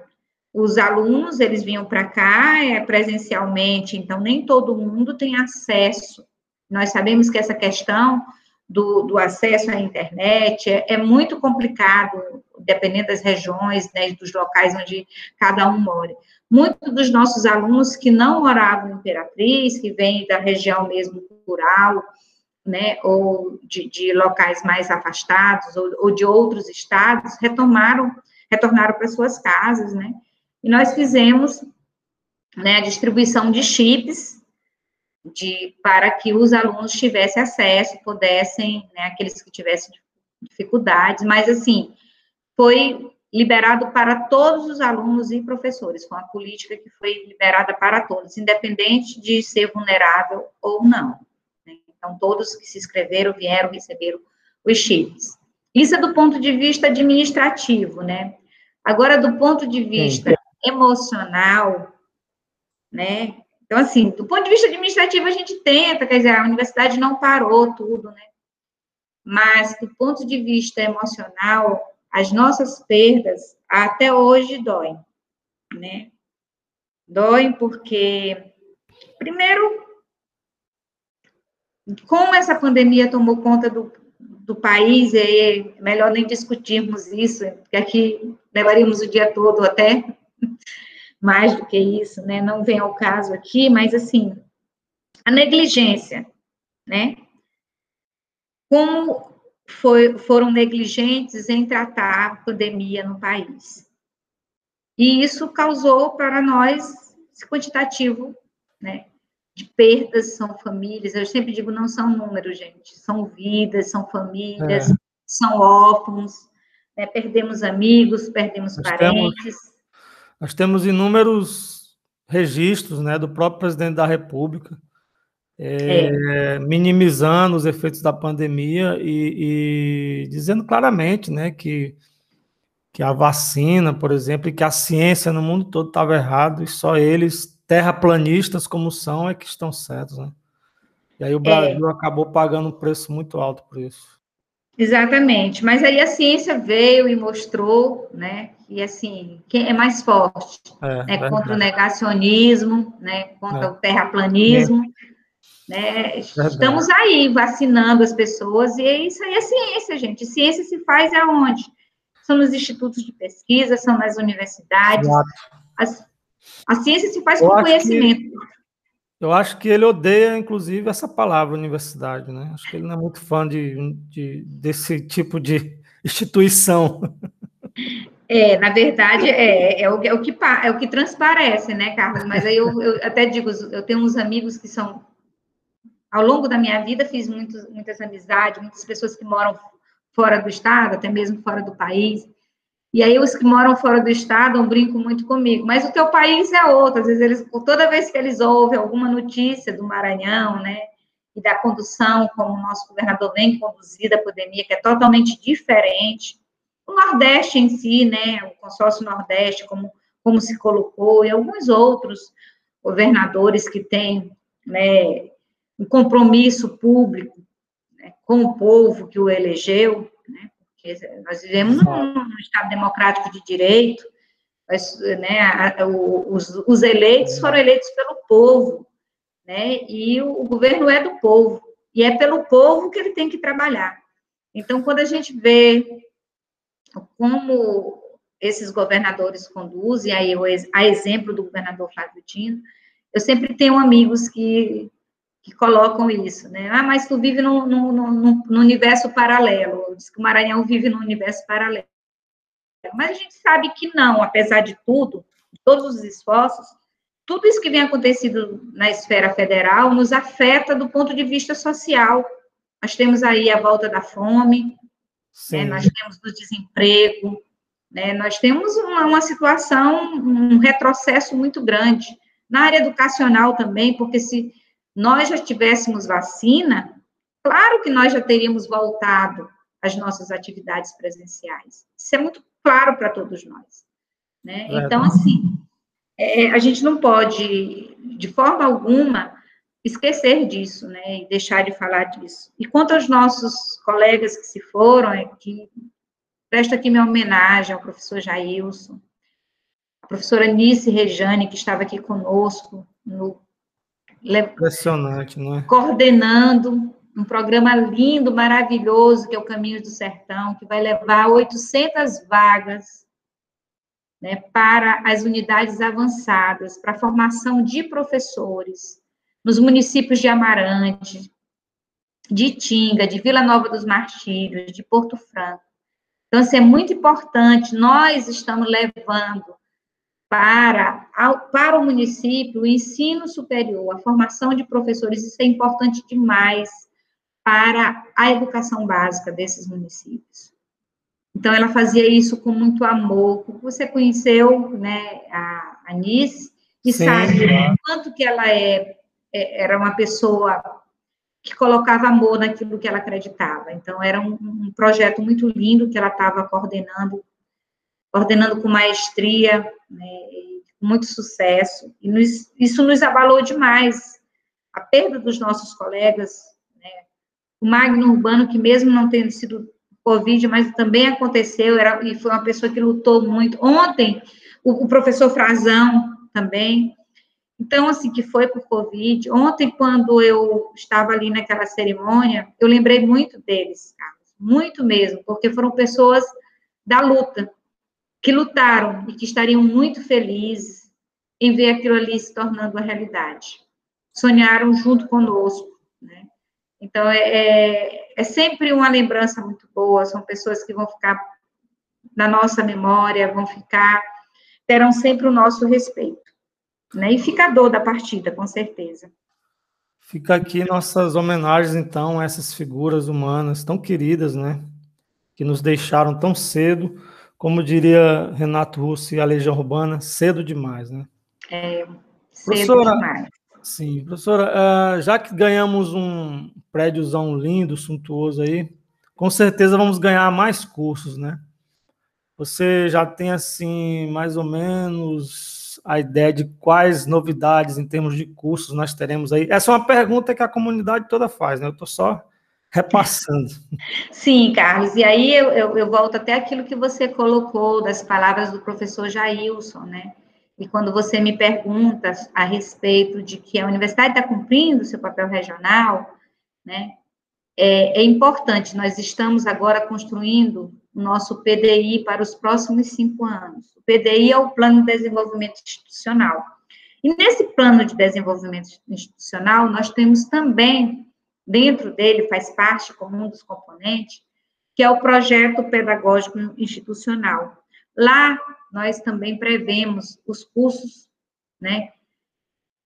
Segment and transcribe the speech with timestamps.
[0.52, 6.24] os alunos, eles vinham para cá é, presencialmente, então nem todo mundo tem acesso.
[6.70, 8.22] Nós sabemos que essa questão
[8.68, 14.74] do, do acesso à internet é, é, muito complicado, dependendo das regiões, né, dos locais
[14.74, 15.06] onde
[15.38, 16.14] cada um mora.
[16.50, 22.02] Muitos dos nossos alunos que não moravam em Imperatriz, que vêm da região mesmo rural,
[22.64, 28.14] né, ou de, de locais mais afastados, ou, ou de outros estados, retomaram
[28.50, 30.12] retornaram para suas casas, né?
[30.62, 31.64] E nós fizemos
[32.56, 34.40] né, a distribuição de chips
[35.24, 39.94] de, para que os alunos tivessem acesso, pudessem, né, aqueles que tivessem
[40.40, 41.94] dificuldades, mas assim,
[42.56, 48.02] foi liberado para todos os alunos e professores, foi uma política que foi liberada para
[48.02, 51.18] todos, independente de ser vulnerável ou não.
[51.66, 51.74] Né?
[51.96, 54.18] Então, todos que se inscreveram vieram receber
[54.64, 55.38] os chips.
[55.74, 58.36] Isso é do ponto de vista administrativo, né?
[58.84, 60.34] Agora, do ponto de vista.
[60.64, 61.92] Emocional,
[62.90, 63.42] né?
[63.64, 67.16] Então, assim, do ponto de vista administrativo, a gente tenta, quer dizer, a universidade não
[67.16, 68.22] parou tudo, né?
[69.24, 71.82] Mas, do ponto de vista emocional,
[72.12, 74.98] as nossas perdas até hoje doem,
[75.72, 76.10] né?
[77.08, 78.52] Doem porque,
[79.18, 79.86] primeiro,
[82.06, 88.36] como essa pandemia tomou conta do, do país, é melhor nem discutirmos isso, porque aqui
[88.54, 90.04] levaríamos o dia todo até
[91.22, 92.42] mais do que isso, né?
[92.42, 94.36] Não vem ao caso aqui, mas assim,
[95.24, 96.26] a negligência,
[96.84, 97.16] né?
[98.68, 99.32] Como
[99.64, 103.88] foi, foram negligentes em tratar a pandemia no país.
[104.98, 108.34] E isso causou para nós esse quantitativo,
[108.80, 109.06] né?
[109.54, 114.90] De perdas, são famílias, eu sempre digo, não são números, gente, são vidas, são famílias,
[114.90, 114.94] é.
[115.24, 116.50] são órfãos,
[116.96, 117.06] né?
[117.06, 119.44] perdemos amigos, perdemos nós parentes.
[119.44, 119.71] Temos,
[120.42, 121.96] nós temos inúmeros
[122.28, 124.76] registros, né, do próprio presidente da República,
[125.56, 126.58] é, é.
[126.58, 131.94] minimizando os efeitos da pandemia e, e, dizendo claramente né, que,
[132.92, 136.66] que a vacina, por exemplo, e que a ciência no mundo todo estava errado e
[136.66, 140.18] só eles, terraplanistas como são, é que estão certos.
[140.18, 140.32] Né?
[141.20, 141.92] E aí o Brasil é.
[141.92, 144.20] acabou pagando um preço muito alto por isso.
[144.76, 150.60] Exatamente, mas aí a ciência veio e mostrou, né, que assim, quem é mais forte,
[150.82, 153.68] é, né, contra o negacionismo, né, contra é.
[153.68, 154.82] o terraplanismo,
[155.68, 156.18] né?
[156.18, 160.26] Estamos aí vacinando as pessoas, e isso aí é ciência, gente.
[160.26, 161.62] Ciência se faz aonde?
[162.24, 165.08] São nos institutos de pesquisa, são nas universidades.
[165.78, 166.04] As,
[166.66, 168.20] a ciência se faz eu com conhecimento.
[168.20, 168.32] Que,
[169.22, 172.50] eu acho que ele odeia, inclusive, essa palavra universidade, né?
[172.52, 177.00] Acho que ele não é muito fã de, de desse tipo de instituição.
[178.28, 182.24] É, na verdade, é, é, o, é, o que, é o que transparece, né, Carlos?
[182.24, 185.04] Mas aí eu, eu até digo, eu tenho uns amigos que são
[186.10, 189.56] ao longo da minha vida, fiz muitos, muitas amizades, muitas pessoas que moram
[190.12, 192.28] fora do estado, até mesmo fora do país.
[192.92, 195.64] E aí, os que moram fora do estado um brinco muito comigo.
[195.64, 197.00] Mas o teu país é outro.
[197.00, 200.78] Às vezes, eles, toda vez que eles ouvem alguma notícia do Maranhão, né,
[201.34, 206.38] e da condução, como o nosso governador vem conduzir a pandemia, que é totalmente diferente,
[206.86, 209.90] o Nordeste em si, né, o consórcio Nordeste, como,
[210.22, 212.32] como se colocou, e alguns outros
[212.82, 214.30] governadores que têm,
[214.66, 215.30] né,
[215.78, 217.40] um compromisso público
[217.96, 220.11] né, com o povo que o elegeu,
[221.24, 224.04] nós vivemos num, num, Estado democrático de direito,
[224.68, 228.86] mas, né, a, o, os, os, eleitos foram eleitos pelo povo,
[229.46, 231.62] né, e o, o governo é do povo,
[231.94, 234.02] e é pelo povo que ele tem que trabalhar.
[234.54, 236.04] Então, quando a gente vê
[237.16, 238.02] como
[238.40, 240.34] esses governadores conduzem, aí
[240.74, 242.60] a exemplo do governador Flávio Dino,
[243.14, 244.90] eu sempre tenho amigos que
[245.42, 246.68] que colocam isso, né?
[246.70, 248.12] Ah, mas tu vive no, no, no,
[248.46, 249.94] no universo paralelo.
[249.96, 251.86] Diz que o Maranhão vive no universo paralelo.
[252.94, 256.66] Mas a gente sabe que não, apesar de tudo, de todos os esforços,
[257.26, 262.24] tudo isso que vem acontecendo na esfera federal nos afeta do ponto de vista social.
[262.80, 264.76] Nós temos aí a volta da fome,
[265.50, 265.64] né?
[265.64, 267.42] nós temos o desemprego,
[267.90, 268.12] né?
[268.12, 272.06] nós temos uma, uma situação, um retrocesso muito grande.
[272.50, 274.52] Na área educacional também, porque se
[274.94, 277.00] nós já tivéssemos vacina,
[277.44, 279.48] claro que nós já teríamos voltado
[279.80, 281.86] às nossas atividades presenciais.
[281.96, 283.84] Isso é muito claro para todos nós.
[284.44, 284.68] Né?
[284.70, 285.58] É, então, assim,
[286.18, 289.36] é, a gente não pode, de forma alguma,
[289.84, 292.52] esquecer disso, né, e deixar de falar disso.
[292.58, 295.68] E quanto aos nossos colegas que se foram, é que
[296.48, 299.00] presto aqui minha homenagem ao professor Jailson,
[300.02, 303.40] a professora Nice Rejane, que estava aqui conosco no
[304.22, 305.62] Impressionante, não é?
[305.62, 312.26] Coordenando um programa lindo, maravilhoso, que é o Caminho do Sertão, que vai levar 800
[312.26, 313.06] vagas
[314.20, 319.00] né, para as unidades avançadas, para a formação de professores,
[319.44, 321.30] nos municípios de Amarante,
[322.30, 325.62] de Tinga, de Vila Nova dos Martírios, de Porto Franco.
[326.28, 329.54] Então, assim, é muito importante, nós estamos levando
[330.32, 331.10] para,
[331.52, 336.70] para o município o ensino superior, a formação de professores, isso é importante demais
[337.44, 340.54] para a educação básica desses municípios.
[341.36, 343.44] Então, ela fazia isso com muito amor.
[343.60, 346.50] Você conheceu né, a Anice
[346.82, 348.96] e Sim, sabe o quanto que ela é,
[349.34, 350.62] é, era uma pessoa
[351.42, 353.70] que colocava amor naquilo que ela acreditava.
[353.70, 357.22] Então, era um, um projeto muito lindo que ela estava coordenando
[358.12, 359.60] coordenando com maestria,
[359.90, 360.06] né,
[360.78, 364.20] com muito sucesso, e nos, isso nos abalou demais.
[364.72, 366.42] A perda dos nossos colegas,
[366.76, 366.90] né,
[367.60, 369.68] o Magno Urbano, que mesmo não tendo sido
[370.04, 373.58] Covid, mas também aconteceu, era, e foi uma pessoa que lutou muito.
[373.64, 374.22] Ontem,
[374.62, 376.94] o, o professor Frazão também,
[377.62, 379.30] então, assim, que foi por Covid.
[379.30, 385.48] Ontem, quando eu estava ali naquela cerimônia, eu lembrei muito deles, Carlos, muito mesmo, porque
[385.48, 386.24] foram pessoas
[386.84, 387.48] da luta,
[388.22, 390.90] que lutaram e que estariam muito felizes
[391.40, 393.60] em ver aquilo ali se tornando uma realidade.
[394.14, 395.68] Sonharam junto conosco,
[396.00, 396.26] né?
[396.80, 401.20] Então, é, é, é sempre uma lembrança muito boa, são pessoas que vão ficar
[402.16, 404.02] na nossa memória, vão ficar,
[404.66, 406.22] terão sempre o nosso respeito,
[406.94, 407.12] né?
[407.12, 409.10] E fica a dor da partida, com certeza.
[410.00, 414.62] Fica aqui nossas homenagens, então, a essas figuras humanas tão queridas, né?
[415.34, 417.00] Que nos deixaram tão cedo,
[417.42, 421.08] como diria Renato Russo e a Legião Urbana, cedo demais, né?
[421.50, 421.84] É,
[422.30, 423.28] cedo professora, demais.
[423.60, 424.52] Sim, professora,
[424.96, 428.72] uh, já que ganhamos um prédiozão lindo, suntuoso aí,
[429.16, 431.40] com certeza vamos ganhar mais cursos, né?
[432.38, 438.24] Você já tem, assim, mais ou menos a ideia de quais novidades em termos de
[438.24, 439.48] cursos nós teremos aí?
[439.50, 441.66] Essa é uma pergunta que a comunidade toda faz, né?
[441.66, 442.24] Eu estou só
[442.72, 443.50] repassando.
[444.10, 448.50] Sim, Carlos, e aí eu, eu, eu, volto até aquilo que você colocou das palavras
[448.50, 450.12] do professor Jailson, né?
[450.58, 454.98] E quando você me pergunta a respeito de que a universidade está cumprindo o seu
[454.98, 456.16] papel regional,
[456.64, 456.92] né?
[457.58, 463.66] É, é importante, nós estamos agora construindo o nosso PDI para os próximos cinco anos.
[463.76, 466.42] O PDI é o Plano de Desenvolvimento Institucional.
[467.04, 471.01] E nesse plano de desenvolvimento institucional, nós temos também
[471.46, 474.22] dentro dele faz parte como um dos componentes,
[474.74, 477.56] que é o projeto pedagógico institucional.
[477.96, 478.38] Lá
[478.72, 481.08] nós também prevemos os cursos,
[481.60, 481.92] né?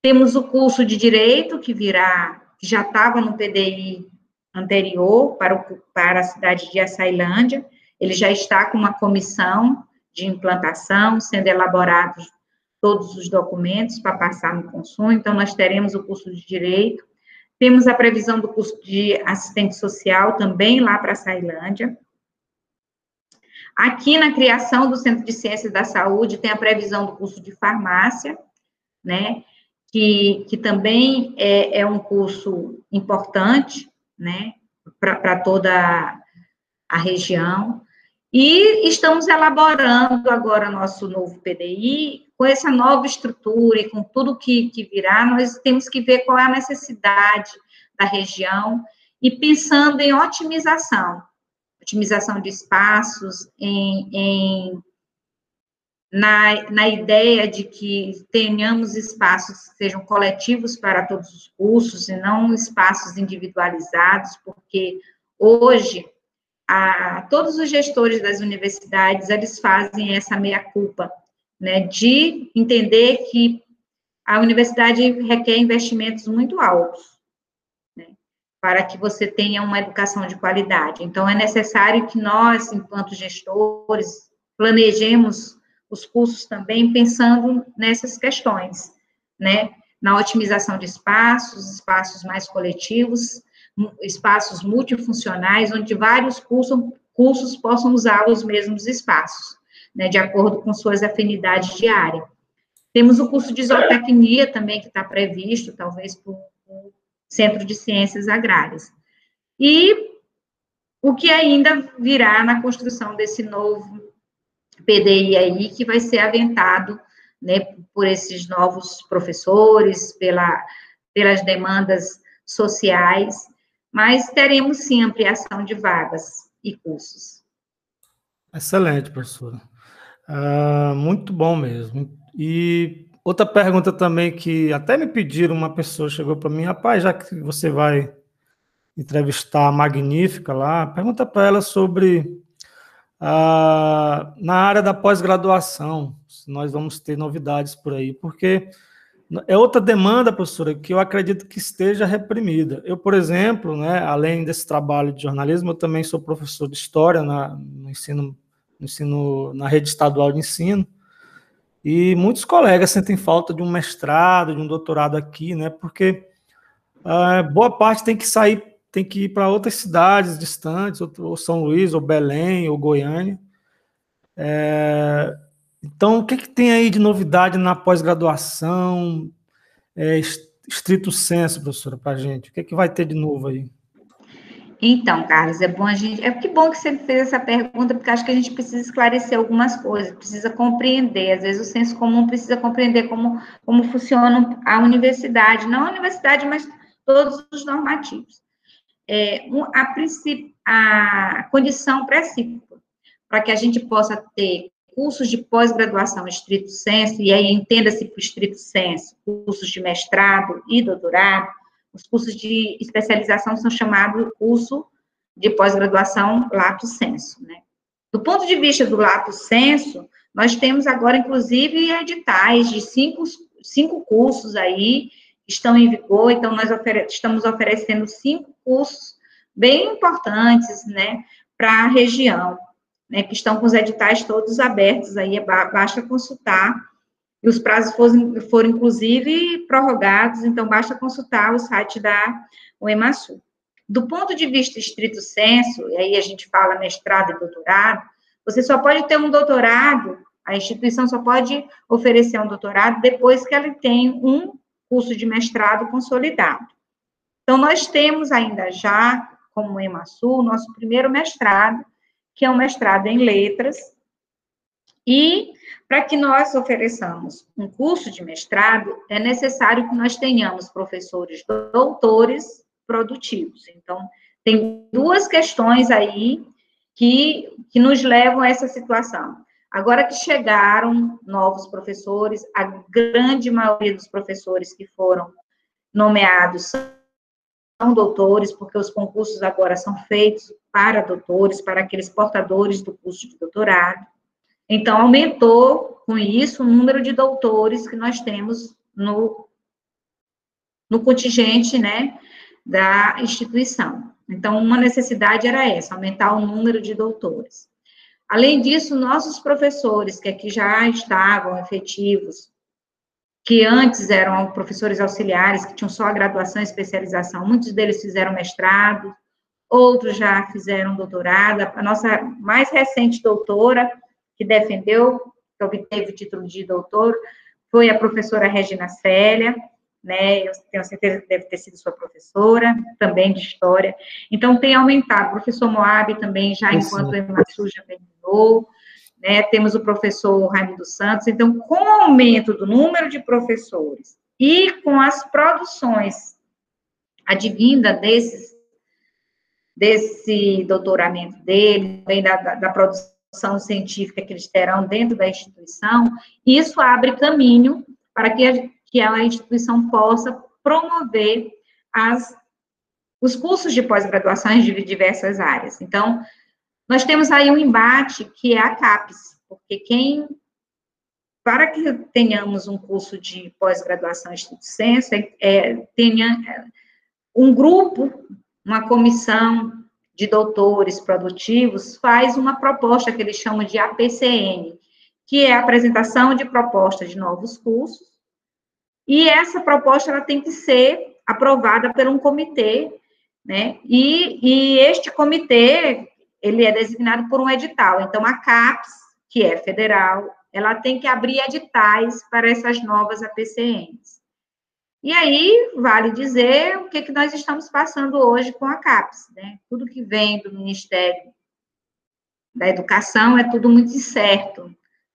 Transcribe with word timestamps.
Temos 0.02 0.34
o 0.36 0.42
curso 0.42 0.84
de 0.84 0.96
direito 0.96 1.58
que 1.58 1.72
virá, 1.72 2.42
que 2.58 2.66
já 2.66 2.82
estava 2.82 3.20
no 3.20 3.36
PDI 3.36 4.08
anterior 4.54 5.36
para, 5.36 5.54
o, 5.54 5.76
para 5.92 6.20
a 6.20 6.24
cidade 6.24 6.70
de 6.70 6.80
Açailândia, 6.80 7.64
ele 8.00 8.14
já 8.14 8.30
está 8.30 8.66
com 8.66 8.78
uma 8.78 8.92
comissão 8.92 9.84
de 10.12 10.26
implantação, 10.26 11.20
sendo 11.20 11.46
elaborados 11.46 12.30
todos 12.80 13.16
os 13.16 13.28
documentos 13.28 13.98
para 13.98 14.16
passar 14.16 14.54
no 14.54 14.70
consumo, 14.70 15.12
então 15.12 15.34
nós 15.34 15.54
teremos 15.54 15.94
o 15.94 16.02
curso 16.02 16.32
de 16.32 16.46
direito, 16.46 17.04
temos 17.58 17.86
a 17.86 17.94
previsão 17.94 18.38
do 18.38 18.48
curso 18.48 18.80
de 18.82 19.20
assistente 19.24 19.76
social 19.76 20.36
também 20.36 20.80
lá 20.80 20.98
para 20.98 21.12
a 21.12 21.16
Sailândia. 21.16 21.96
Aqui 23.76 24.18
na 24.18 24.32
criação 24.32 24.90
do 24.90 24.96
Centro 24.96 25.24
de 25.24 25.32
Ciências 25.32 25.72
da 25.72 25.84
Saúde 25.84 26.38
tem 26.38 26.50
a 26.50 26.56
previsão 26.56 27.06
do 27.06 27.16
curso 27.16 27.40
de 27.42 27.52
farmácia, 27.52 28.38
né? 29.04 29.44
Que, 29.92 30.46
que 30.48 30.56
também 30.56 31.34
é, 31.36 31.80
é 31.80 31.86
um 31.86 31.98
curso 31.98 32.82
importante, 32.90 33.90
né? 34.18 34.54
Para 34.98 35.40
toda 35.40 36.18
a 36.88 36.98
região. 36.98 37.82
E 38.32 38.88
estamos 38.88 39.28
elaborando 39.28 40.30
agora 40.30 40.70
nosso 40.70 41.08
novo 41.08 41.40
PDI, 41.40 42.25
com 42.36 42.44
essa 42.44 42.70
nova 42.70 43.06
estrutura 43.06 43.80
e 43.80 43.88
com 43.88 44.02
tudo 44.02 44.38
que, 44.38 44.70
que 44.70 44.84
virá, 44.84 45.24
nós 45.24 45.58
temos 45.58 45.88
que 45.88 46.00
ver 46.00 46.20
qual 46.20 46.38
é 46.38 46.44
a 46.44 46.50
necessidade 46.50 47.52
da 47.98 48.06
região 48.06 48.84
e 49.22 49.30
pensando 49.30 50.00
em 50.00 50.12
otimização, 50.12 51.22
otimização 51.80 52.40
de 52.40 52.50
espaços, 52.50 53.48
em, 53.58 54.08
em 54.12 54.84
na, 56.12 56.70
na 56.70 56.88
ideia 56.88 57.48
de 57.48 57.64
que 57.64 58.12
tenhamos 58.30 58.94
espaços 58.94 59.68
que 59.68 59.76
sejam 59.76 60.04
coletivos 60.04 60.76
para 60.76 61.06
todos 61.06 61.28
os 61.28 61.52
cursos 61.56 62.08
e 62.08 62.16
não 62.16 62.54
espaços 62.54 63.18
individualizados, 63.18 64.36
porque 64.44 65.00
hoje 65.38 66.06
a, 66.68 67.22
todos 67.30 67.58
os 67.58 67.70
gestores 67.70 68.22
das 68.22 68.40
universidades, 68.40 69.28
eles 69.28 69.58
fazem 69.58 70.16
essa 70.16 70.38
meia-culpa, 70.38 71.10
né, 71.60 71.80
de 71.80 72.50
entender 72.54 73.28
que 73.30 73.62
a 74.26 74.40
universidade 74.40 75.12
requer 75.22 75.56
investimentos 75.56 76.26
muito 76.26 76.60
altos, 76.60 77.18
né, 77.96 78.06
para 78.60 78.84
que 78.84 78.98
você 78.98 79.26
tenha 79.26 79.62
uma 79.62 79.78
educação 79.78 80.26
de 80.26 80.36
qualidade. 80.36 81.02
Então, 81.02 81.28
é 81.28 81.34
necessário 81.34 82.06
que 82.06 82.18
nós, 82.18 82.72
enquanto 82.72 83.14
gestores, 83.14 84.30
planejemos 84.56 85.56
os 85.88 86.04
cursos 86.04 86.44
também 86.46 86.92
pensando 86.92 87.64
nessas 87.76 88.18
questões, 88.18 88.92
né, 89.38 89.70
na 90.00 90.16
otimização 90.16 90.78
de 90.78 90.84
espaços, 90.84 91.74
espaços 91.74 92.22
mais 92.24 92.48
coletivos, 92.48 93.42
espaços 94.02 94.62
multifuncionais, 94.62 95.72
onde 95.72 95.94
vários 95.94 96.40
cursos, 96.40 96.78
cursos 97.14 97.56
possam 97.56 97.92
usar 97.94 98.28
os 98.28 98.42
mesmos 98.42 98.86
espaços, 98.86 99.56
né, 99.96 100.08
de 100.08 100.18
acordo 100.18 100.60
com 100.60 100.74
suas 100.74 101.02
afinidades 101.02 101.74
de 101.76 101.88
área. 101.88 102.22
Temos 102.92 103.18
o 103.18 103.30
curso 103.30 103.52
de 103.52 103.64
zootecnia 103.64 104.50
também, 104.50 104.80
que 104.80 104.88
está 104.88 105.02
previsto, 105.02 105.72
talvez, 105.72 106.14
para 106.14 106.32
o 106.32 106.92
Centro 107.28 107.64
de 107.64 107.74
Ciências 107.74 108.28
Agrárias. 108.28 108.92
E 109.58 110.14
o 111.00 111.14
que 111.14 111.30
ainda 111.30 111.92
virá 111.98 112.44
na 112.44 112.60
construção 112.60 113.16
desse 113.16 113.42
novo 113.42 114.00
PDI 114.84 115.36
aí, 115.36 115.68
que 115.70 115.84
vai 115.84 115.98
ser 115.98 116.18
aventado 116.18 117.00
né, 117.40 117.74
por 117.94 118.06
esses 118.06 118.48
novos 118.48 119.02
professores, 119.08 120.12
pela, 120.12 120.64
pelas 121.14 121.44
demandas 121.44 122.20
sociais, 122.44 123.46
mas 123.90 124.28
teremos 124.30 124.78
sim 124.78 125.02
ampliação 125.02 125.64
de 125.64 125.74
vagas 125.74 126.50
e 126.62 126.76
cursos. 126.76 127.42
Excelente, 128.52 129.10
professora. 129.10 129.60
Uh, 130.28 130.94
muito 130.94 131.32
bom 131.32 131.56
mesmo. 131.56 132.10
E 132.36 133.08
outra 133.24 133.46
pergunta 133.46 133.92
também 133.92 134.34
que 134.34 134.72
até 134.72 134.96
me 134.96 135.06
pediram, 135.06 135.54
uma 135.54 135.74
pessoa 135.74 136.08
chegou 136.08 136.36
para 136.36 136.50
mim, 136.50 136.64
rapaz, 136.64 137.02
já 137.02 137.12
que 137.12 137.34
você 137.40 137.70
vai 137.70 138.12
entrevistar 138.96 139.68
a 139.68 139.72
Magnífica 139.72 140.52
lá, 140.52 140.86
pergunta 140.86 141.26
para 141.26 141.46
ela 141.46 141.60
sobre 141.60 142.42
ah, 143.20 144.34
na 144.36 144.54
área 144.54 144.82
da 144.82 144.92
pós-graduação, 144.92 146.16
nós 146.46 146.72
vamos 146.72 147.00
ter 147.00 147.16
novidades 147.16 147.74
por 147.74 147.94
aí, 147.94 148.12
porque 148.12 148.68
é 149.48 149.56
outra 149.56 149.80
demanda, 149.80 150.32
professora, 150.32 150.74
que 150.74 150.92
eu 150.92 151.00
acredito 151.00 151.46
que 151.46 151.58
esteja 151.58 152.06
reprimida. 152.06 152.82
Eu, 152.84 152.96
por 152.96 153.14
exemplo, 153.14 153.76
né, 153.76 153.98
além 153.98 154.44
desse 154.44 154.66
trabalho 154.66 155.12
de 155.12 155.22
jornalismo, 155.22 155.70
eu 155.70 155.74
também 155.74 156.04
sou 156.04 156.20
professor 156.20 156.68
de 156.68 156.76
história 156.76 157.22
na, 157.22 157.48
no, 157.56 157.90
ensino, 157.90 158.22
no 158.22 158.36
ensino, 158.80 159.52
na 159.54 159.68
rede 159.68 159.88
estadual 159.88 160.32
de 160.32 160.38
ensino, 160.38 160.86
e 161.84 162.14
muitos 162.16 162.44
colegas 162.44 162.90
sentem 162.90 163.16
falta 163.16 163.54
de 163.54 163.62
um 163.62 163.70
mestrado, 163.70 164.54
de 164.54 164.60
um 164.60 164.66
doutorado 164.66 165.16
aqui, 165.16 165.54
né, 165.54 165.70
porque 165.70 166.26
ah, 167.04 167.42
boa 167.42 167.70
parte 167.70 168.04
tem 168.04 168.16
que 168.16 168.26
sair, 168.26 168.62
tem 168.90 169.04
que 169.04 169.24
ir 169.24 169.28
para 169.28 169.48
outras 169.48 169.74
cidades 169.74 170.38
distantes, 170.38 171.00
ou 171.00 171.36
São 171.36 171.62
Luís, 171.62 171.94
ou 171.94 172.00
Belém, 172.00 172.68
ou 172.68 172.76
Goiânia. 172.76 173.38
É, 174.36 175.32
então, 175.82 176.18
o 176.18 176.26
que, 176.26 176.36
que 176.36 176.48
tem 176.48 176.72
aí 176.72 176.90
de 176.90 176.98
novidade 176.98 177.56
na 177.56 177.76
pós-graduação, 177.76 179.30
é, 179.94 180.20
estrito 180.68 181.12
senso, 181.12 181.62
professora, 181.62 181.96
para 181.96 182.12
a 182.12 182.18
gente? 182.18 182.50
O 182.50 182.52
que, 182.52 182.64
que 182.64 182.74
vai 182.74 182.88
ter 182.88 183.04
de 183.04 183.14
novo 183.14 183.46
aí? 183.46 183.70
Então, 184.80 185.26
Carlos, 185.26 185.60
é 185.60 185.68
bom 185.68 185.86
a 185.86 185.94
gente. 185.94 186.22
É 186.22 186.30
que 186.30 186.48
bom 186.48 186.70
que 186.70 186.76
você 186.76 186.96
fez 186.98 187.28
essa 187.28 187.40
pergunta, 187.40 187.94
porque 187.94 188.10
acho 188.10 188.24
que 188.24 188.30
a 188.30 188.34
gente 188.34 188.50
precisa 188.50 188.80
esclarecer 188.82 189.38
algumas 189.38 189.76
coisas, 189.80 190.14
precisa 190.14 190.50
compreender. 190.50 191.32
Às 191.32 191.42
vezes 191.42 191.66
o 191.66 191.70
senso 191.70 191.98
comum 191.98 192.26
precisa 192.26 192.56
compreender 192.56 193.08
como, 193.08 193.40
como 193.64 193.84
funciona 193.84 194.60
a 194.66 194.78
universidade, 194.78 195.66
não 195.66 195.86
a 195.86 195.90
universidade, 195.90 196.46
mas 196.46 196.68
todos 197.06 197.46
os 197.52 197.64
normativos. 197.64 198.42
É, 199.08 199.48
a, 200.66 201.40
a 201.40 201.42
condição 201.44 202.04
pré-cíclica 202.06 202.76
para 203.28 203.40
que 203.40 203.52
a 203.52 203.56
gente 203.56 203.80
possa 203.80 204.22
ter 204.34 204.70
cursos 204.94 205.28
de 205.28 205.38
pós-graduação 205.38 206.26
estrito 206.26 206.70
senso, 206.70 207.20
e 207.20 207.32
aí 207.32 207.46
entenda-se 207.46 208.06
por 208.06 208.18
estrito 208.18 208.56
senso, 208.56 209.14
cursos 209.24 209.68
de 209.68 209.80
mestrado 209.80 210.62
e 210.68 210.82
doutorado, 210.82 211.48
os 211.96 212.06
cursos 212.06 212.36
de 212.36 212.76
especialização 212.80 213.56
são 213.56 213.70
chamados 213.70 214.30
curso 214.38 214.86
de 215.36 215.50
pós-graduação 215.50 216.48
lato 216.52 216.86
senso, 216.86 217.42
né? 217.42 217.62
Do 218.12 218.20
ponto 218.20 218.46
de 218.46 218.56
vista 218.56 218.86
do 218.86 218.96
lato 218.96 219.32
senso, 219.32 220.08
nós 220.34 220.54
temos 220.54 220.86
agora, 220.86 221.16
inclusive, 221.16 221.90
editais 221.90 222.70
de 222.70 222.80
cinco, 222.80 223.24
cinco 223.62 224.04
cursos 224.04 224.54
aí, 224.54 225.10
estão 225.48 225.76
em 225.76 225.90
vigor, 225.90 226.30
então 226.30 226.54
nós 226.54 226.70
ofere 226.70 227.06
estamos 227.06 227.44
oferecendo 227.44 228.06
cinco 228.06 228.54
cursos 228.64 229.16
bem 229.54 229.94
importantes, 229.94 230.86
né, 230.86 231.24
para 231.56 231.84
a 231.84 231.88
região 231.88 232.58
né, 233.08 233.22
que 233.22 233.32
estão 233.32 233.58
com 233.58 233.66
os 233.66 233.72
editais 233.72 234.24
todos 234.24 234.60
abertos, 234.60 235.16
aí 235.16 235.36
é 235.36 235.40
basta 235.40 236.02
consultar, 236.02 236.74
e 237.46 237.48
os 237.48 237.60
prazos 237.60 237.94
foram, 237.94 238.40
foram 238.50 238.70
inclusive 238.70 239.66
prorrogados, 239.68 240.42
então 240.42 240.66
basta 240.66 240.98
consultar 240.98 241.54
o 241.54 241.60
site 241.60 242.00
da 242.00 242.44
UEMASU. 242.80 243.40
Do 243.88 244.08
ponto 244.08 244.34
de 244.34 244.46
vista 244.46 244.80
estrito 244.80 245.20
senso, 245.20 245.88
e 245.90 245.96
aí 245.96 246.16
a 246.16 246.20
gente 246.20 246.48
fala 246.48 246.76
mestrado 246.76 247.30
e 247.30 247.38
doutorado, 247.38 248.02
você 248.44 248.64
só 248.64 248.78
pode 248.78 249.06
ter 249.06 249.16
um 249.16 249.30
doutorado, 249.30 250.18
a 250.44 250.56
instituição 250.56 251.06
só 251.06 251.20
pode 251.20 251.64
oferecer 251.88 252.40
um 252.40 252.48
doutorado 252.48 253.00
depois 253.00 253.46
que 253.46 253.54
ela 253.54 253.72
tem 253.74 254.10
um 254.10 254.58
curso 254.90 255.14
de 255.14 255.24
mestrado 255.24 255.88
consolidado. 255.88 256.66
Então, 257.44 257.56
nós 257.56 257.86
temos 257.86 258.32
ainda 258.32 258.72
já, 258.72 259.38
como 259.54 259.80
EMASU, 259.80 260.42
nosso 260.42 260.72
primeiro 260.74 261.08
mestrado, 261.08 261.84
que 262.34 262.44
é 262.44 262.50
um 262.50 262.56
mestrado 262.56 263.06
em 263.06 263.18
letras, 263.18 263.95
e 265.06 265.52
para 265.88 266.02
que 266.02 266.16
nós 266.16 266.54
ofereçamos 266.54 267.46
um 267.56 267.70
curso 267.70 268.10
de 268.10 268.24
mestrado, 268.24 268.96
é 269.08 269.20
necessário 269.20 269.88
que 269.88 269.94
nós 269.94 270.16
tenhamos 270.16 270.68
professores 270.68 271.44
doutores 271.72 272.64
produtivos. 272.86 273.68
Então, 273.68 274.08
tem 274.44 274.88
duas 274.92 275.28
questões 275.28 275.90
aí 275.90 276.44
que, 276.94 277.48
que 277.70 277.78
nos 277.78 278.02
levam 278.02 278.40
a 278.40 278.48
essa 278.48 278.66
situação. 278.66 279.36
Agora 279.70 280.04
que 280.04 280.14
chegaram 280.14 281.18
novos 281.24 281.66
professores, 281.66 282.44
a 282.54 282.64
grande 282.88 283.50
maioria 283.50 283.94
dos 283.94 284.08
professores 284.08 284.72
que 284.72 284.86
foram 284.86 285.32
nomeados 285.92 286.72
são 287.80 287.92
doutores, 287.92 288.52
porque 288.52 288.78
os 288.78 288.90
concursos 288.90 289.42
agora 289.42 289.76
são 289.76 289.96
feitos 290.04 290.52
para 290.72 291.02
doutores, 291.02 291.60
para 291.60 291.80
aqueles 291.80 292.08
portadores 292.08 292.82
do 292.82 292.92
curso 292.94 293.28
de 293.28 293.38
doutorado. 293.38 294.06
Então, 294.68 295.02
aumentou 295.02 296.02
com 296.06 296.16
isso 296.18 296.62
o 296.62 296.66
número 296.66 297.02
de 297.02 297.12
doutores 297.12 297.88
que 297.88 297.96
nós 297.96 298.20
temos 298.20 298.76
no, 298.94 299.48
no 300.90 301.00
contingente, 301.00 301.78
né, 301.78 302.18
da 302.64 303.16
instituição. 303.20 304.12
Então, 304.28 304.58
uma 304.58 304.76
necessidade 304.76 305.46
era 305.46 305.68
essa, 305.68 305.94
aumentar 305.94 306.34
o 306.34 306.44
número 306.44 306.80
de 306.80 306.94
doutores. 306.94 307.68
Além 308.28 308.60
disso, 308.60 308.96
nossos 308.96 309.38
professores, 309.38 310.18
que 310.18 310.28
aqui 310.28 310.50
já 310.50 310.88
estavam 310.88 311.58
efetivos 311.58 312.50
que 313.46 313.64
antes 313.64 314.10
eram 314.10 314.50
professores 314.50 315.00
auxiliares, 315.00 315.64
que 315.64 315.74
tinham 315.74 315.88
só 315.88 316.06
a 316.06 316.12
graduação 316.12 316.60
e 316.60 316.64
especialização, 316.64 317.46
muitos 317.46 317.72
deles 317.72 318.02
fizeram 318.02 318.34
mestrado, 318.34 319.14
outros 319.70 320.16
já 320.16 320.44
fizeram 320.50 320.96
doutorado. 320.96 321.60
A 321.60 321.82
nossa 321.82 322.20
mais 322.40 322.68
recente 322.70 323.22
doutora, 323.22 323.88
que 324.36 324.44
defendeu, 324.44 325.20
que 325.58 325.64
obteve 325.64 326.12
o 326.12 326.14
título 326.14 326.46
de 326.46 326.64
doutor, 326.64 327.14
foi 327.70 327.90
a 327.90 327.98
professora 327.98 328.46
Regina 328.46 328.88
Célia, 328.88 329.54
né, 330.02 330.46
eu 330.46 330.52
tenho 330.70 330.84
certeza 330.84 331.20
que 331.20 331.26
deve 331.26 331.44
ter 331.46 331.56
sido 331.56 331.76
sua 331.76 331.90
professora, 331.90 332.76
também 332.96 333.32
de 333.32 333.40
História. 333.40 333.92
Então, 334.30 334.60
tem 334.60 334.72
aumentado. 334.72 335.28
O 335.28 335.32
professor 335.32 335.68
Moab 335.68 336.14
também, 336.20 336.54
já 336.54 336.72
enquanto 336.72 337.08
o 337.08 337.14
Emasu 337.16 337.66
já 337.68 337.82
terminou, 337.82 338.68
né? 339.18 339.42
Temos 339.44 339.74
o 339.74 339.80
professor 339.80 340.46
Raimundo 340.46 340.84
Santos. 340.84 341.26
Então, 341.26 341.58
com 341.58 341.74
o 341.74 342.02
aumento 342.02 342.54
do 342.54 342.66
número 342.66 343.08
de 343.08 343.18
professores 343.18 344.16
e 344.38 344.80
com 344.82 345.00
as 345.00 345.28
produções 345.30 346.36
advinda 347.26 347.92
desses, 347.92 348.54
desse 349.76 350.64
doutoramento 350.64 351.42
dele, 351.42 351.98
também 351.98 352.22
da, 352.22 352.36
da, 352.36 352.54
da 352.54 352.70
produção 352.70 353.15
científica 353.58 354.22
que 354.22 354.32
eles 354.32 354.46
terão 354.46 354.86
dentro 354.86 355.16
da 355.16 355.28
instituição, 355.28 356.10
isso 356.44 356.80
abre 356.80 357.16
caminho 357.16 357.84
para 358.14 358.30
que 358.30 358.46
a, 358.46 358.68
que 358.86 359.00
a 359.00 359.22
instituição 359.22 359.88
possa 359.90 360.32
promover 360.62 361.52
as, 361.92 362.34
os 363.20 363.36
cursos 363.36 363.72
de 363.72 363.82
pós-graduação 363.82 364.58
de 364.58 364.82
diversas 364.82 365.38
áreas. 365.38 365.80
Então, 365.80 366.24
nós 366.88 367.04
temos 367.04 367.30
aí 367.30 367.50
um 367.50 367.58
embate 367.58 368.24
que 368.24 368.54
é 368.54 368.58
a 368.58 368.74
CAPES, 368.74 369.38
porque 369.48 369.78
quem, 369.78 370.28
para 371.44 371.68
que 371.68 371.92
tenhamos 372.12 372.68
um 372.68 372.78
curso 372.78 373.18
de 373.18 373.54
pós-graduação 373.58 374.32
em 374.32 374.34
Instituto 374.34 374.64
Senso, 374.64 375.14
é, 375.14 375.32
é, 375.40 375.76
tenha 375.96 376.26
é, 376.48 376.64
um 377.34 377.54
grupo, 377.54 378.12
uma 378.64 378.88
comissão 378.88 379.85
de 380.16 380.26
doutores 380.26 380.98
produtivos 380.98 381.96
faz 381.96 382.36
uma 382.36 382.58
proposta 382.58 383.12
que 383.12 383.20
eles 383.20 383.36
chamam 383.36 383.64
de 383.64 383.78
APCN, 383.78 384.78
que 385.26 385.44
é 385.44 385.52
a 385.52 385.60
apresentação 385.60 386.34
de 386.34 386.44
proposta 386.44 387.04
de 387.04 387.16
novos 387.16 387.58
cursos, 387.58 388.06
e 389.06 389.28
essa 389.28 389.60
proposta 389.60 390.10
ela 390.10 390.22
tem 390.22 390.40
que 390.40 390.50
ser 390.50 391.16
aprovada 391.26 391.92
por 391.92 392.08
um 392.08 392.18
comitê, 392.18 392.90
né? 393.44 393.78
E, 393.84 394.40
e 394.42 394.78
este 394.78 395.10
comitê 395.10 396.08
ele 396.42 396.64
é 396.64 396.72
designado 396.72 397.28
por 397.28 397.40
um 397.40 397.48
edital. 397.48 398.00
Então, 398.00 398.24
a 398.24 398.38
CAPES, 398.38 398.92
que 399.28 399.42
é 399.44 399.56
federal, 399.56 400.28
ela 400.52 400.74
tem 400.74 400.98
que 400.98 401.06
abrir 401.06 401.38
editais 401.40 402.22
para 402.30 402.50
essas 402.50 402.82
novas 402.82 403.22
APCNs. 403.22 404.15
E 405.02 405.12
aí, 405.12 405.72
vale 405.76 406.12
dizer 406.12 406.78
o 406.78 406.88
que, 406.88 407.02
que 407.02 407.12
nós 407.12 407.32
estamos 407.32 407.68
passando 407.68 408.16
hoje 408.16 408.52
com 408.52 408.64
a 408.66 408.76
CAPES, 408.76 409.28
né? 409.34 409.58
Tudo 409.68 409.86
que 409.86 410.02
vem 410.02 410.40
do 410.42 410.52
Ministério 410.52 411.32
da 412.54 412.68
Educação 412.68 413.38
é 413.38 413.48
tudo 413.48 413.68
muito 413.68 413.94
incerto. 413.94 414.74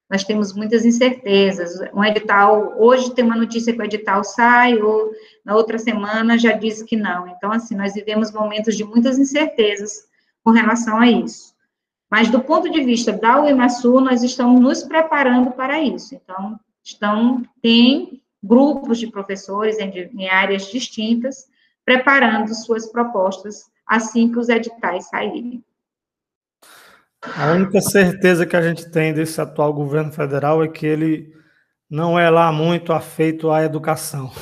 Nós 0.10 0.24
temos 0.24 0.54
muitas 0.54 0.86
incertezas. 0.86 1.80
Um 1.94 2.04
edital, 2.04 2.76
hoje 2.78 3.14
tem 3.16 3.26
uma 3.26 3.36
notícia 3.36 3.74
que 3.74 3.80
o 3.80 3.84
edital 3.84 4.24
sai, 4.24 4.78
ou 4.78 5.12
na 5.44 5.56
outra 5.56 5.80
semana 5.80 6.38
já 6.38 6.52
diz 6.52 6.84
que 6.84 6.96
não. 6.96 7.28
Então, 7.28 7.52
assim, 7.52 7.76
nós 7.76 7.94
vivemos 7.94 8.32
momentos 8.32 8.76
de 8.76 8.84
muitas 8.84 9.18
incertezas 9.18 10.06
com 10.44 10.52
relação 10.52 10.98
a 10.98 11.10
isso. 11.10 11.56
Mas, 12.10 12.30
do 12.30 12.42
ponto 12.42 12.70
de 12.70 12.84
vista 12.84 13.14
da 13.14 13.42
UEMASU, 13.42 14.02
nós 14.02 14.22
estamos 14.22 14.60
nos 14.60 14.84
preparando 14.84 15.52
para 15.52 15.82
isso. 15.82 16.14
Então, 16.14 16.60
estão, 16.84 17.42
tem 17.62 18.20
grupos 18.44 19.00
de 19.00 19.08
professores 19.08 19.78
em, 19.80 19.89
em 19.89 20.30
áreas 20.30 20.66
distintas, 20.72 21.48
preparando 21.86 22.54
suas 22.54 22.92
propostas 22.92 23.66
assim 23.86 24.32
que 24.32 24.39
os 24.39 24.50
editais 24.50 25.08
saírem. 25.10 25.64
A 27.38 27.52
única 27.52 27.82
certeza 27.82 28.46
que 28.46 28.56
a 28.56 28.62
gente 28.62 28.89
tem 28.89 29.14
desse 29.14 29.39
atual 29.39 29.72
governo 29.74 30.12
federal 30.12 30.64
é 30.64 30.68
que 30.68 30.88
ele 30.88 31.36
não 31.88 32.18
é 32.18 32.30
lá 32.30 32.52
muito 32.52 32.94
afeito 32.94 33.52
à 33.52 33.64
educação. 33.64 34.32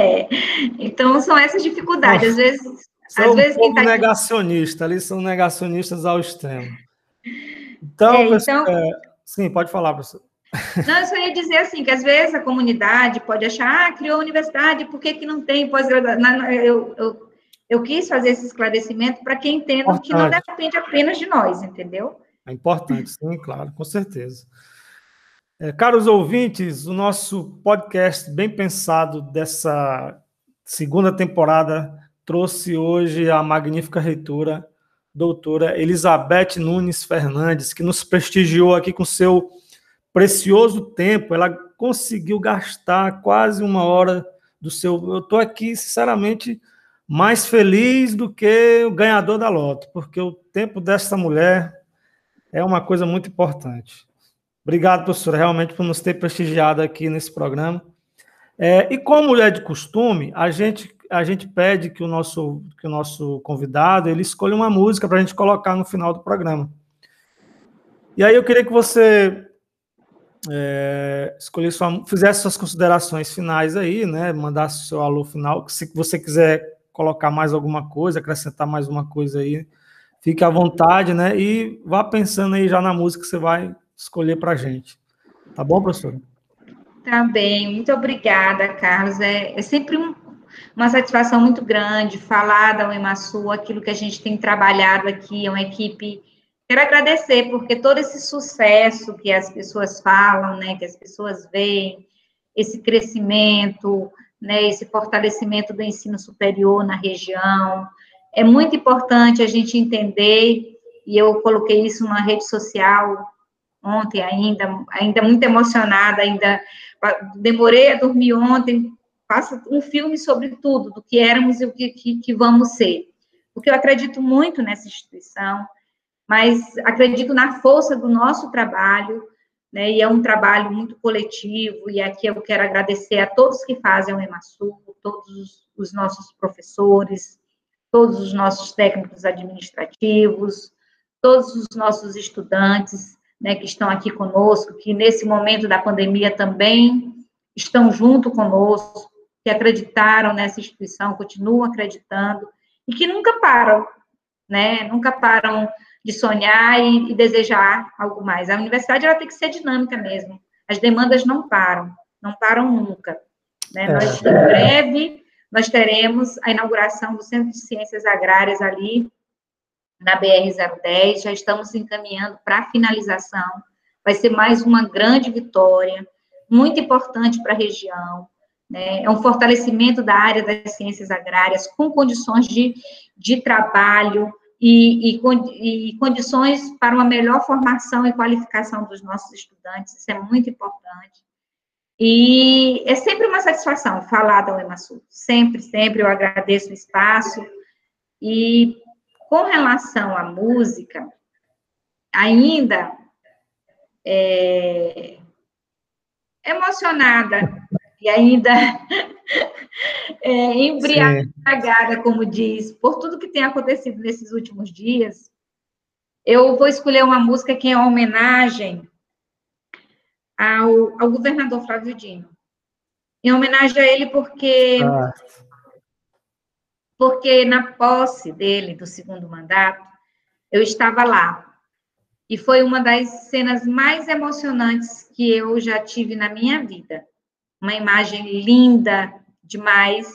É, 0.00 0.28
então 0.78 1.20
são 1.20 1.36
essas 1.36 1.60
dificuldades. 1.60 2.30
Às 2.30 2.36
vezes, 2.36 2.62
são 3.08 3.30
às 3.30 3.34
vezes 3.34 3.56
um 3.56 3.74
tá... 3.74 3.82
negacionista, 3.82 4.84
ali 4.84 5.00
são 5.00 5.20
negacionistas 5.20 6.06
ao 6.06 6.20
extremo. 6.20 6.70
Então, 7.82 8.14
é, 8.14 8.36
então... 8.36 8.66
É, 8.68 8.90
sim, 9.24 9.50
pode 9.50 9.72
falar, 9.72 9.94
professor. 9.94 10.22
Não, 10.86 10.98
eu 10.98 11.06
só 11.06 11.16
ia 11.16 11.32
dizer 11.32 11.58
assim, 11.58 11.84
que 11.84 11.90
às 11.90 12.02
vezes 12.02 12.34
a 12.34 12.40
comunidade 12.40 13.20
pode 13.20 13.44
achar, 13.44 13.88
ah, 13.88 13.92
criou 13.92 14.18
universidade, 14.18 14.86
por 14.86 14.98
que, 14.98 15.14
que 15.14 15.26
não 15.26 15.42
tem 15.42 15.68
pós-graduação? 15.68 16.50
Eu, 16.50 16.94
eu, 16.96 17.30
eu 17.68 17.82
quis 17.82 18.08
fazer 18.08 18.30
esse 18.30 18.46
esclarecimento 18.46 19.22
para 19.22 19.36
que 19.36 19.50
entendam 19.50 19.98
que 19.98 20.12
não 20.12 20.30
depende 20.30 20.76
apenas 20.76 21.18
de 21.18 21.26
nós, 21.26 21.62
entendeu? 21.62 22.20
É 22.46 22.52
importante, 22.52 23.10
sim, 23.10 23.36
claro, 23.38 23.72
com 23.72 23.84
certeza. 23.84 24.46
É, 25.60 25.72
caros 25.72 26.06
ouvintes, 26.06 26.86
o 26.86 26.94
nosso 26.94 27.60
podcast 27.62 28.30
bem 28.30 28.48
pensado 28.48 29.20
dessa 29.20 30.18
segunda 30.64 31.14
temporada 31.14 31.92
trouxe 32.24 32.76
hoje 32.76 33.30
a 33.30 33.42
magnífica 33.42 34.00
reitora, 34.00 34.66
doutora 35.14 35.78
Elizabeth 35.80 36.58
Nunes 36.58 37.02
Fernandes, 37.02 37.74
que 37.74 37.82
nos 37.82 38.04
prestigiou 38.04 38.74
aqui 38.74 38.92
com 38.92 39.04
seu 39.04 39.50
precioso 40.12 40.82
tempo. 40.82 41.34
Ela 41.34 41.50
conseguiu 41.76 42.38
gastar 42.40 43.22
quase 43.22 43.62
uma 43.62 43.84
hora 43.84 44.26
do 44.60 44.70
seu. 44.70 44.94
Eu 44.94 45.18
estou 45.18 45.38
aqui, 45.38 45.74
sinceramente, 45.76 46.60
mais 47.06 47.46
feliz 47.46 48.14
do 48.14 48.30
que 48.30 48.84
o 48.84 48.90
ganhador 48.90 49.38
da 49.38 49.48
loto, 49.48 49.88
porque 49.94 50.20
o 50.20 50.32
tempo 50.32 50.80
dessa 50.80 51.16
mulher 51.16 51.72
é 52.52 52.62
uma 52.62 52.80
coisa 52.80 53.06
muito 53.06 53.28
importante. 53.28 54.06
Obrigado, 54.62 55.04
professora, 55.04 55.38
realmente 55.38 55.72
por 55.72 55.84
nos 55.84 56.00
ter 56.00 56.14
prestigiado 56.14 56.82
aqui 56.82 57.08
nesse 57.08 57.32
programa. 57.32 57.82
É, 58.58 58.92
e 58.92 58.98
como 58.98 59.34
é 59.36 59.50
de 59.50 59.62
costume, 59.62 60.30
a 60.34 60.50
gente, 60.50 60.94
a 61.10 61.24
gente 61.24 61.48
pede 61.48 61.88
que 61.88 62.02
o 62.02 62.06
nosso, 62.06 62.62
que 62.78 62.86
o 62.86 62.90
nosso 62.90 63.40
convidado 63.40 64.10
ele 64.10 64.20
escolha 64.20 64.54
uma 64.54 64.68
música 64.68 65.08
para 65.08 65.16
a 65.16 65.20
gente 65.20 65.34
colocar 65.34 65.74
no 65.74 65.86
final 65.86 66.12
do 66.12 66.20
programa. 66.20 66.70
E 68.16 68.22
aí 68.22 68.34
eu 68.34 68.44
queria 68.44 68.64
que 68.64 68.72
você 68.72 69.47
é, 70.50 71.36
escolhesse 71.38 71.78
sua, 71.78 72.04
fizesse 72.06 72.42
suas 72.42 72.56
considerações 72.56 73.32
finais 73.32 73.76
aí, 73.76 74.06
né? 74.06 74.32
Mandasse 74.32 74.84
o 74.84 74.88
seu 74.88 75.02
alô 75.02 75.24
final. 75.24 75.68
Se 75.68 75.90
você 75.94 76.18
quiser 76.18 76.78
colocar 76.92 77.30
mais 77.30 77.52
alguma 77.52 77.88
coisa, 77.88 78.18
acrescentar 78.18 78.66
mais 78.66 78.88
uma 78.88 79.06
coisa 79.08 79.40
aí, 79.40 79.66
fique 80.20 80.42
à 80.42 80.50
vontade, 80.50 81.14
né? 81.14 81.38
E 81.38 81.80
vá 81.84 82.02
pensando 82.04 82.54
aí 82.54 82.68
já 82.68 82.80
na 82.80 82.92
música 82.92 83.22
que 83.22 83.30
você 83.30 83.38
vai 83.38 83.74
escolher 83.96 84.36
para 84.36 84.56
gente. 84.56 84.98
Tá 85.54 85.64
bom, 85.64 85.82
professora? 85.82 86.20
Tá 87.04 87.24
bem, 87.24 87.74
muito 87.74 87.92
obrigada, 87.92 88.68
Carlos. 88.74 89.20
É, 89.20 89.58
é 89.58 89.62
sempre 89.62 89.96
um, 89.96 90.14
uma 90.76 90.88
satisfação 90.88 91.40
muito 91.40 91.64
grande 91.64 92.18
falar 92.18 92.76
da 92.76 92.88
UEMASU, 92.88 93.50
aquilo 93.50 93.80
que 93.80 93.90
a 93.90 93.94
gente 93.94 94.22
tem 94.22 94.36
trabalhado 94.36 95.08
aqui, 95.08 95.46
é 95.46 95.50
uma 95.50 95.62
equipe. 95.62 96.22
Quero 96.68 96.82
agradecer, 96.82 97.48
porque 97.48 97.76
todo 97.76 97.96
esse 97.96 98.20
sucesso 98.20 99.14
que 99.14 99.32
as 99.32 99.50
pessoas 99.50 100.02
falam, 100.02 100.58
né, 100.58 100.76
que 100.76 100.84
as 100.84 100.94
pessoas 100.94 101.48
veem, 101.50 102.06
esse 102.54 102.80
crescimento, 102.82 104.12
né, 104.38 104.64
esse 104.64 104.84
fortalecimento 104.84 105.72
do 105.72 105.82
ensino 105.82 106.18
superior 106.18 106.84
na 106.84 106.96
região. 106.96 107.88
É 108.34 108.44
muito 108.44 108.76
importante 108.76 109.42
a 109.42 109.46
gente 109.46 109.78
entender, 109.78 110.76
e 111.06 111.16
eu 111.16 111.40
coloquei 111.40 111.86
isso 111.86 112.04
numa 112.04 112.20
rede 112.20 112.46
social 112.46 113.26
ontem 113.82 114.22
ainda, 114.22 114.84
ainda 114.90 115.22
muito 115.22 115.42
emocionada, 115.44 116.20
ainda 116.20 116.60
demorei 117.36 117.92
a 117.92 117.98
dormir 117.98 118.34
ontem, 118.34 118.92
faço 119.26 119.58
um 119.70 119.80
filme 119.80 120.18
sobre 120.18 120.50
tudo, 120.56 120.90
do 120.90 121.00
que 121.00 121.18
éramos 121.18 121.60
e 121.60 121.64
o 121.64 121.72
que, 121.72 121.88
que, 121.90 122.18
que 122.18 122.34
vamos 122.34 122.72
ser. 122.72 123.08
Porque 123.54 123.70
eu 123.70 123.74
acredito 123.74 124.20
muito 124.20 124.62
nessa 124.62 124.86
instituição, 124.86 125.66
mas 126.28 126.76
acredito 126.78 127.32
na 127.32 127.60
força 127.60 127.96
do 127.96 128.08
nosso 128.08 128.50
trabalho, 128.50 129.26
né, 129.72 129.90
e 129.90 130.02
é 130.02 130.08
um 130.08 130.22
trabalho 130.22 130.70
muito 130.70 130.96
coletivo, 130.96 131.90
e 131.90 132.00
aqui 132.00 132.26
eu 132.26 132.40
quero 132.40 132.62
agradecer 132.62 133.18
a 133.18 133.26
todos 133.26 133.64
que 133.64 133.80
fazem 133.80 134.14
o 134.14 134.20
EMASU, 134.20 134.76
todos 135.02 135.66
os 135.76 135.92
nossos 135.92 136.32
professores, 136.32 137.38
todos 137.90 138.20
os 138.20 138.32
nossos 138.32 138.72
técnicos 138.72 139.24
administrativos, 139.24 140.72
todos 141.20 141.54
os 141.54 141.76
nossos 141.76 142.16
estudantes, 142.16 143.16
né, 143.40 143.54
que 143.54 143.64
estão 143.64 143.88
aqui 143.88 144.10
conosco, 144.10 144.74
que 144.74 144.92
nesse 144.92 145.24
momento 145.24 145.68
da 145.68 145.78
pandemia 145.78 146.34
também 146.34 147.14
estão 147.56 147.90
junto 147.90 148.30
conosco, 148.30 149.10
que 149.44 149.50
acreditaram 149.50 150.34
nessa 150.34 150.60
instituição, 150.60 151.14
continuam 151.14 151.64
acreditando, 151.64 152.48
e 152.86 152.94
que 152.94 153.06
nunca 153.06 153.38
param, 153.40 153.86
né, 154.48 154.84
nunca 154.84 155.12
param 155.12 155.68
de 156.08 156.14
sonhar 156.14 156.80
e, 156.80 157.12
e, 157.12 157.14
desejar 157.14 157.92
algo 157.98 158.24
mais. 158.24 158.48
A 158.48 158.56
universidade 158.56 159.04
ela 159.04 159.14
tem 159.14 159.28
que 159.28 159.34
ser 159.34 159.50
dinâmica 159.50 159.94
mesmo. 159.94 160.40
As 160.66 160.78
demandas 160.78 161.26
não 161.26 161.46
param, 161.46 161.94
não 162.22 162.34
param 162.40 162.72
nunca. 162.72 163.20
Né? 163.74 163.84
É. 163.84 163.92
Nós, 163.92 164.18
em 164.22 164.22
breve, 164.22 165.22
nós 165.52 165.68
teremos 165.68 166.38
a 166.42 166.50
inauguração 166.50 167.14
do 167.14 167.22
Centro 167.22 167.50
de 167.50 167.58
Ciências 167.58 168.06
Agrárias 168.06 168.62
ali 168.62 169.06
na 170.00 170.18
BR-010, 170.18 171.24
já 171.24 171.32
estamos 171.32 171.74
encaminhando 171.74 172.38
para 172.42 172.60
a 172.60 172.70
finalização. 172.70 173.62
Vai 174.02 174.14
ser 174.14 174.30
mais 174.30 174.62
uma 174.62 174.88
grande 174.88 175.30
vitória, 175.30 176.08
muito 176.50 176.80
importante 176.80 177.42
para 177.42 177.52
a 177.52 177.58
região. 177.58 178.26
Né? 178.70 179.02
É 179.02 179.10
um 179.10 179.20
fortalecimento 179.20 180.02
da 180.02 180.14
área 180.14 180.42
das 180.42 180.74
ciências 180.74 181.10
agrárias, 181.10 181.66
com 181.66 181.90
condições 181.90 182.48
de, 182.48 182.72
de 183.14 183.42
trabalho, 183.42 184.32
e, 184.60 185.16
e, 185.16 185.90
e, 185.90 185.98
condições 185.98 186.76
para 186.78 186.94
uma 186.94 187.04
melhor 187.04 187.44
formação 187.46 188.06
e 188.06 188.12
qualificação 188.12 188.84
dos 188.84 189.02
nossos 189.02 189.32
estudantes, 189.32 189.94
isso 189.98 190.10
é 190.10 190.18
muito 190.18 190.50
importante. 190.50 191.22
E 191.98 192.82
é 192.86 192.94
sempre 192.94 193.26
uma 193.26 193.40
satisfação 193.40 194.02
falar 194.02 194.42
da 194.42 194.56
UEMASU, 194.56 195.02
sempre, 195.08 195.60
sempre 195.60 196.02
eu 196.02 196.06
agradeço 196.06 196.70
o 196.70 196.74
espaço. 196.74 197.44
E 198.20 198.80
com 199.28 199.44
relação 199.44 200.16
à 200.16 200.24
música, 200.24 201.08
ainda 202.12 202.96
é, 204.04 205.18
emocionada 206.44 207.66
e 208.00 208.08
ainda 208.08 208.50
é, 210.22 210.30
embriagada, 210.30 212.02
como 212.02 212.24
diz, 212.24 212.72
por 212.72 212.98
tudo 212.98 213.18
que 213.18 213.28
tem 213.28 213.44
acontecido 213.44 214.00
nesses 214.00 214.32
últimos 214.32 214.72
dias, 214.72 215.30
eu 216.24 216.56
vou 216.56 216.66
escolher 216.66 217.04
uma 217.04 217.18
música 217.18 217.56
que 217.56 217.70
é 217.70 217.76
uma 217.76 217.86
homenagem 217.86 218.88
ao, 220.36 221.00
ao 221.00 221.10
governador 221.10 221.64
Flávio 221.64 221.94
Dino. 221.94 222.28
Em 223.22 223.32
homenagem 223.32 223.82
a 223.82 223.86
ele, 223.86 224.06
porque, 224.06 224.78
ah. 224.84 225.12
porque 226.96 227.44
na 227.44 227.72
posse 227.72 228.32
dele, 228.32 228.74
do 228.74 228.86
segundo 228.86 229.28
mandato, 229.28 229.84
eu 230.52 230.62
estava 230.62 231.02
lá. 231.04 231.44
E 232.30 232.36
foi 232.36 232.62
uma 232.62 232.80
das 232.80 233.28
cenas 233.28 233.66
mais 233.66 234.06
emocionantes 234.06 235.08
que 235.14 235.30
eu 235.30 235.58
já 235.58 235.82
tive 235.82 236.14
na 236.14 236.28
minha 236.28 236.64
vida 236.64 237.06
uma 237.60 237.74
imagem 237.74 238.40
linda 238.42 239.12
demais. 239.48 240.06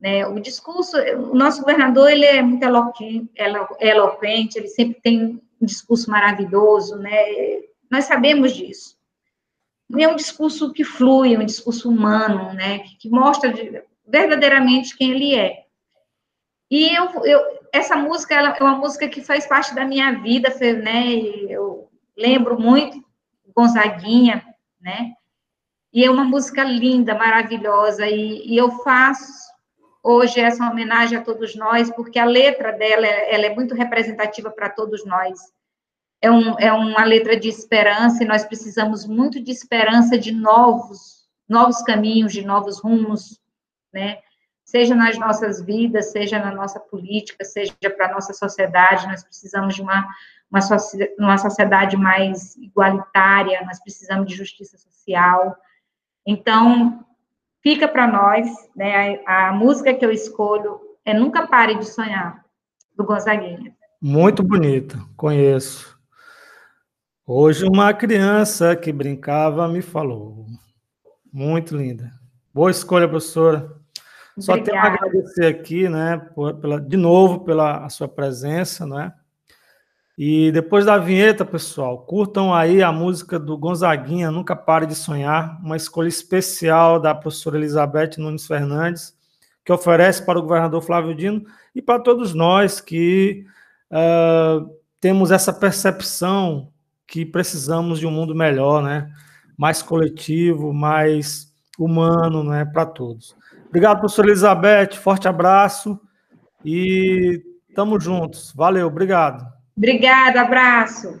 Né? 0.00 0.26
O 0.26 0.38
discurso, 0.38 0.96
o 0.98 1.34
nosso 1.34 1.60
governador, 1.60 2.10
ele 2.10 2.24
é 2.24 2.42
muito 2.42 2.62
eloquente, 2.64 4.58
ele 4.58 4.68
sempre 4.68 5.00
tem 5.00 5.40
um 5.60 5.66
discurso 5.66 6.10
maravilhoso, 6.10 6.96
né? 6.96 7.16
Nós 7.90 8.04
sabemos 8.04 8.52
disso. 8.54 8.96
É 9.98 10.06
um 10.06 10.16
discurso 10.16 10.72
que 10.72 10.84
flui, 10.84 11.34
é 11.34 11.38
um 11.38 11.46
discurso 11.46 11.88
humano, 11.88 12.52
né? 12.52 12.80
Que, 13.00 13.08
mostra 13.08 13.52
verdadeiramente 14.06 14.96
quem 14.96 15.12
ele 15.12 15.34
é. 15.34 15.64
E 16.70 16.94
eu, 16.94 17.24
eu, 17.24 17.40
essa 17.72 17.96
música 17.96 18.34
ela 18.34 18.54
é 18.54 18.62
uma 18.62 18.76
música 18.76 19.08
que 19.08 19.22
faz 19.22 19.46
parte 19.46 19.74
da 19.74 19.84
minha 19.84 20.12
vida, 20.20 20.54
né? 20.82 21.16
Eu 21.48 21.88
lembro 22.16 22.60
muito 22.60 23.02
Gonzaguinha, 23.54 24.44
né? 24.80 25.14
E 25.92 26.04
é 26.04 26.10
uma 26.10 26.24
música 26.24 26.62
linda, 26.62 27.14
maravilhosa, 27.14 28.06
e, 28.06 28.46
e, 28.46 28.56
eu 28.56 28.70
faço 28.82 29.48
hoje 30.02 30.38
essa 30.38 30.68
homenagem 30.68 31.18
a 31.18 31.22
todos 31.22 31.54
nós, 31.56 31.90
porque 31.90 32.18
a 32.18 32.24
letra 32.24 32.72
dela 32.72 33.06
ela 33.06 33.46
é 33.46 33.54
muito 33.54 33.74
representativa 33.74 34.50
para 34.50 34.68
todos 34.68 35.04
nós. 35.06 35.38
É, 36.20 36.30
um, 36.30 36.58
é 36.58 36.72
uma 36.72 37.04
letra 37.04 37.38
de 37.38 37.48
esperança, 37.48 38.22
e 38.22 38.26
nós 38.26 38.44
precisamos 38.44 39.06
muito 39.06 39.42
de 39.42 39.50
esperança 39.50 40.18
de 40.18 40.32
novos, 40.32 41.26
novos 41.48 41.82
caminhos, 41.82 42.32
de 42.32 42.44
novos 42.44 42.80
rumos, 42.80 43.40
né? 43.92 44.18
seja 44.68 44.94
nas 44.94 45.18
nossas 45.18 45.62
vidas, 45.62 46.12
seja 46.12 46.38
na 46.38 46.52
nossa 46.52 46.78
política, 46.78 47.42
seja 47.42 47.72
para 47.96 48.06
a 48.06 48.12
nossa 48.12 48.34
sociedade. 48.34 49.06
Nós 49.06 49.24
precisamos 49.24 49.74
de 49.74 49.80
uma, 49.80 50.06
uma, 50.50 50.60
uma 51.18 51.38
sociedade 51.38 51.96
mais 51.96 52.54
igualitária, 52.56 53.64
nós 53.64 53.80
precisamos 53.80 54.26
de 54.26 54.36
justiça 54.36 54.76
social. 54.76 55.56
Então, 56.30 57.06
fica 57.62 57.88
para 57.88 58.06
nós, 58.06 58.46
né, 58.76 59.18
a, 59.26 59.48
a 59.48 59.52
música 59.52 59.94
que 59.94 60.04
eu 60.04 60.10
escolho 60.10 60.78
é 61.02 61.14
Nunca 61.14 61.46
Pare 61.46 61.74
de 61.76 61.86
Sonhar, 61.86 62.44
do 62.94 63.02
Gonzaguinha. 63.02 63.74
Muito 63.98 64.42
bonita, 64.42 64.98
conheço. 65.16 65.98
Hoje 67.26 67.64
uma 67.64 67.94
criança 67.94 68.76
que 68.76 68.92
brincava 68.92 69.66
me 69.68 69.80
falou. 69.80 70.44
Muito 71.32 71.74
linda. 71.74 72.12
Boa 72.52 72.70
escolha, 72.70 73.08
professora. 73.08 73.74
Só 74.38 74.52
Obrigada. 74.52 74.82
tenho 74.82 74.82
a 74.82 75.06
agradecer 75.06 75.46
aqui, 75.46 75.88
né, 75.88 76.18
por, 76.34 76.56
pela, 76.56 76.78
de 76.78 76.98
novo, 76.98 77.40
pela 77.40 77.88
sua 77.88 78.06
presença, 78.06 78.86
né? 78.86 79.14
E 80.18 80.50
depois 80.50 80.84
da 80.84 80.98
vinheta, 80.98 81.44
pessoal, 81.44 81.98
curtam 81.98 82.52
aí 82.52 82.82
a 82.82 82.90
música 82.90 83.38
do 83.38 83.56
Gonzaguinha, 83.56 84.32
Nunca 84.32 84.56
Pare 84.56 84.84
de 84.84 84.96
Sonhar, 84.96 85.60
uma 85.64 85.76
escolha 85.76 86.08
especial 86.08 86.98
da 86.98 87.14
professora 87.14 87.56
Elizabeth 87.56 88.18
Nunes 88.18 88.44
Fernandes, 88.44 89.16
que 89.64 89.72
oferece 89.72 90.26
para 90.26 90.36
o 90.36 90.42
governador 90.42 90.82
Flávio 90.82 91.14
Dino 91.14 91.44
e 91.72 91.80
para 91.80 92.00
todos 92.00 92.34
nós 92.34 92.80
que 92.80 93.46
uh, 93.92 94.68
temos 95.00 95.30
essa 95.30 95.52
percepção 95.52 96.72
que 97.06 97.24
precisamos 97.24 98.00
de 98.00 98.06
um 98.06 98.10
mundo 98.10 98.34
melhor, 98.34 98.82
né? 98.82 99.08
mais 99.56 99.82
coletivo, 99.82 100.72
mais 100.72 101.54
humano 101.78 102.42
né? 102.42 102.64
para 102.64 102.84
todos. 102.84 103.36
Obrigado, 103.68 104.00
professora 104.00 104.26
Elizabeth. 104.26 104.96
Forte 104.96 105.28
abraço 105.28 105.96
e 106.64 107.40
estamos 107.68 108.02
juntos. 108.02 108.52
Valeu, 108.56 108.88
obrigado. 108.88 109.57
Obrigada, 109.78 110.40
abraço. 110.40 111.20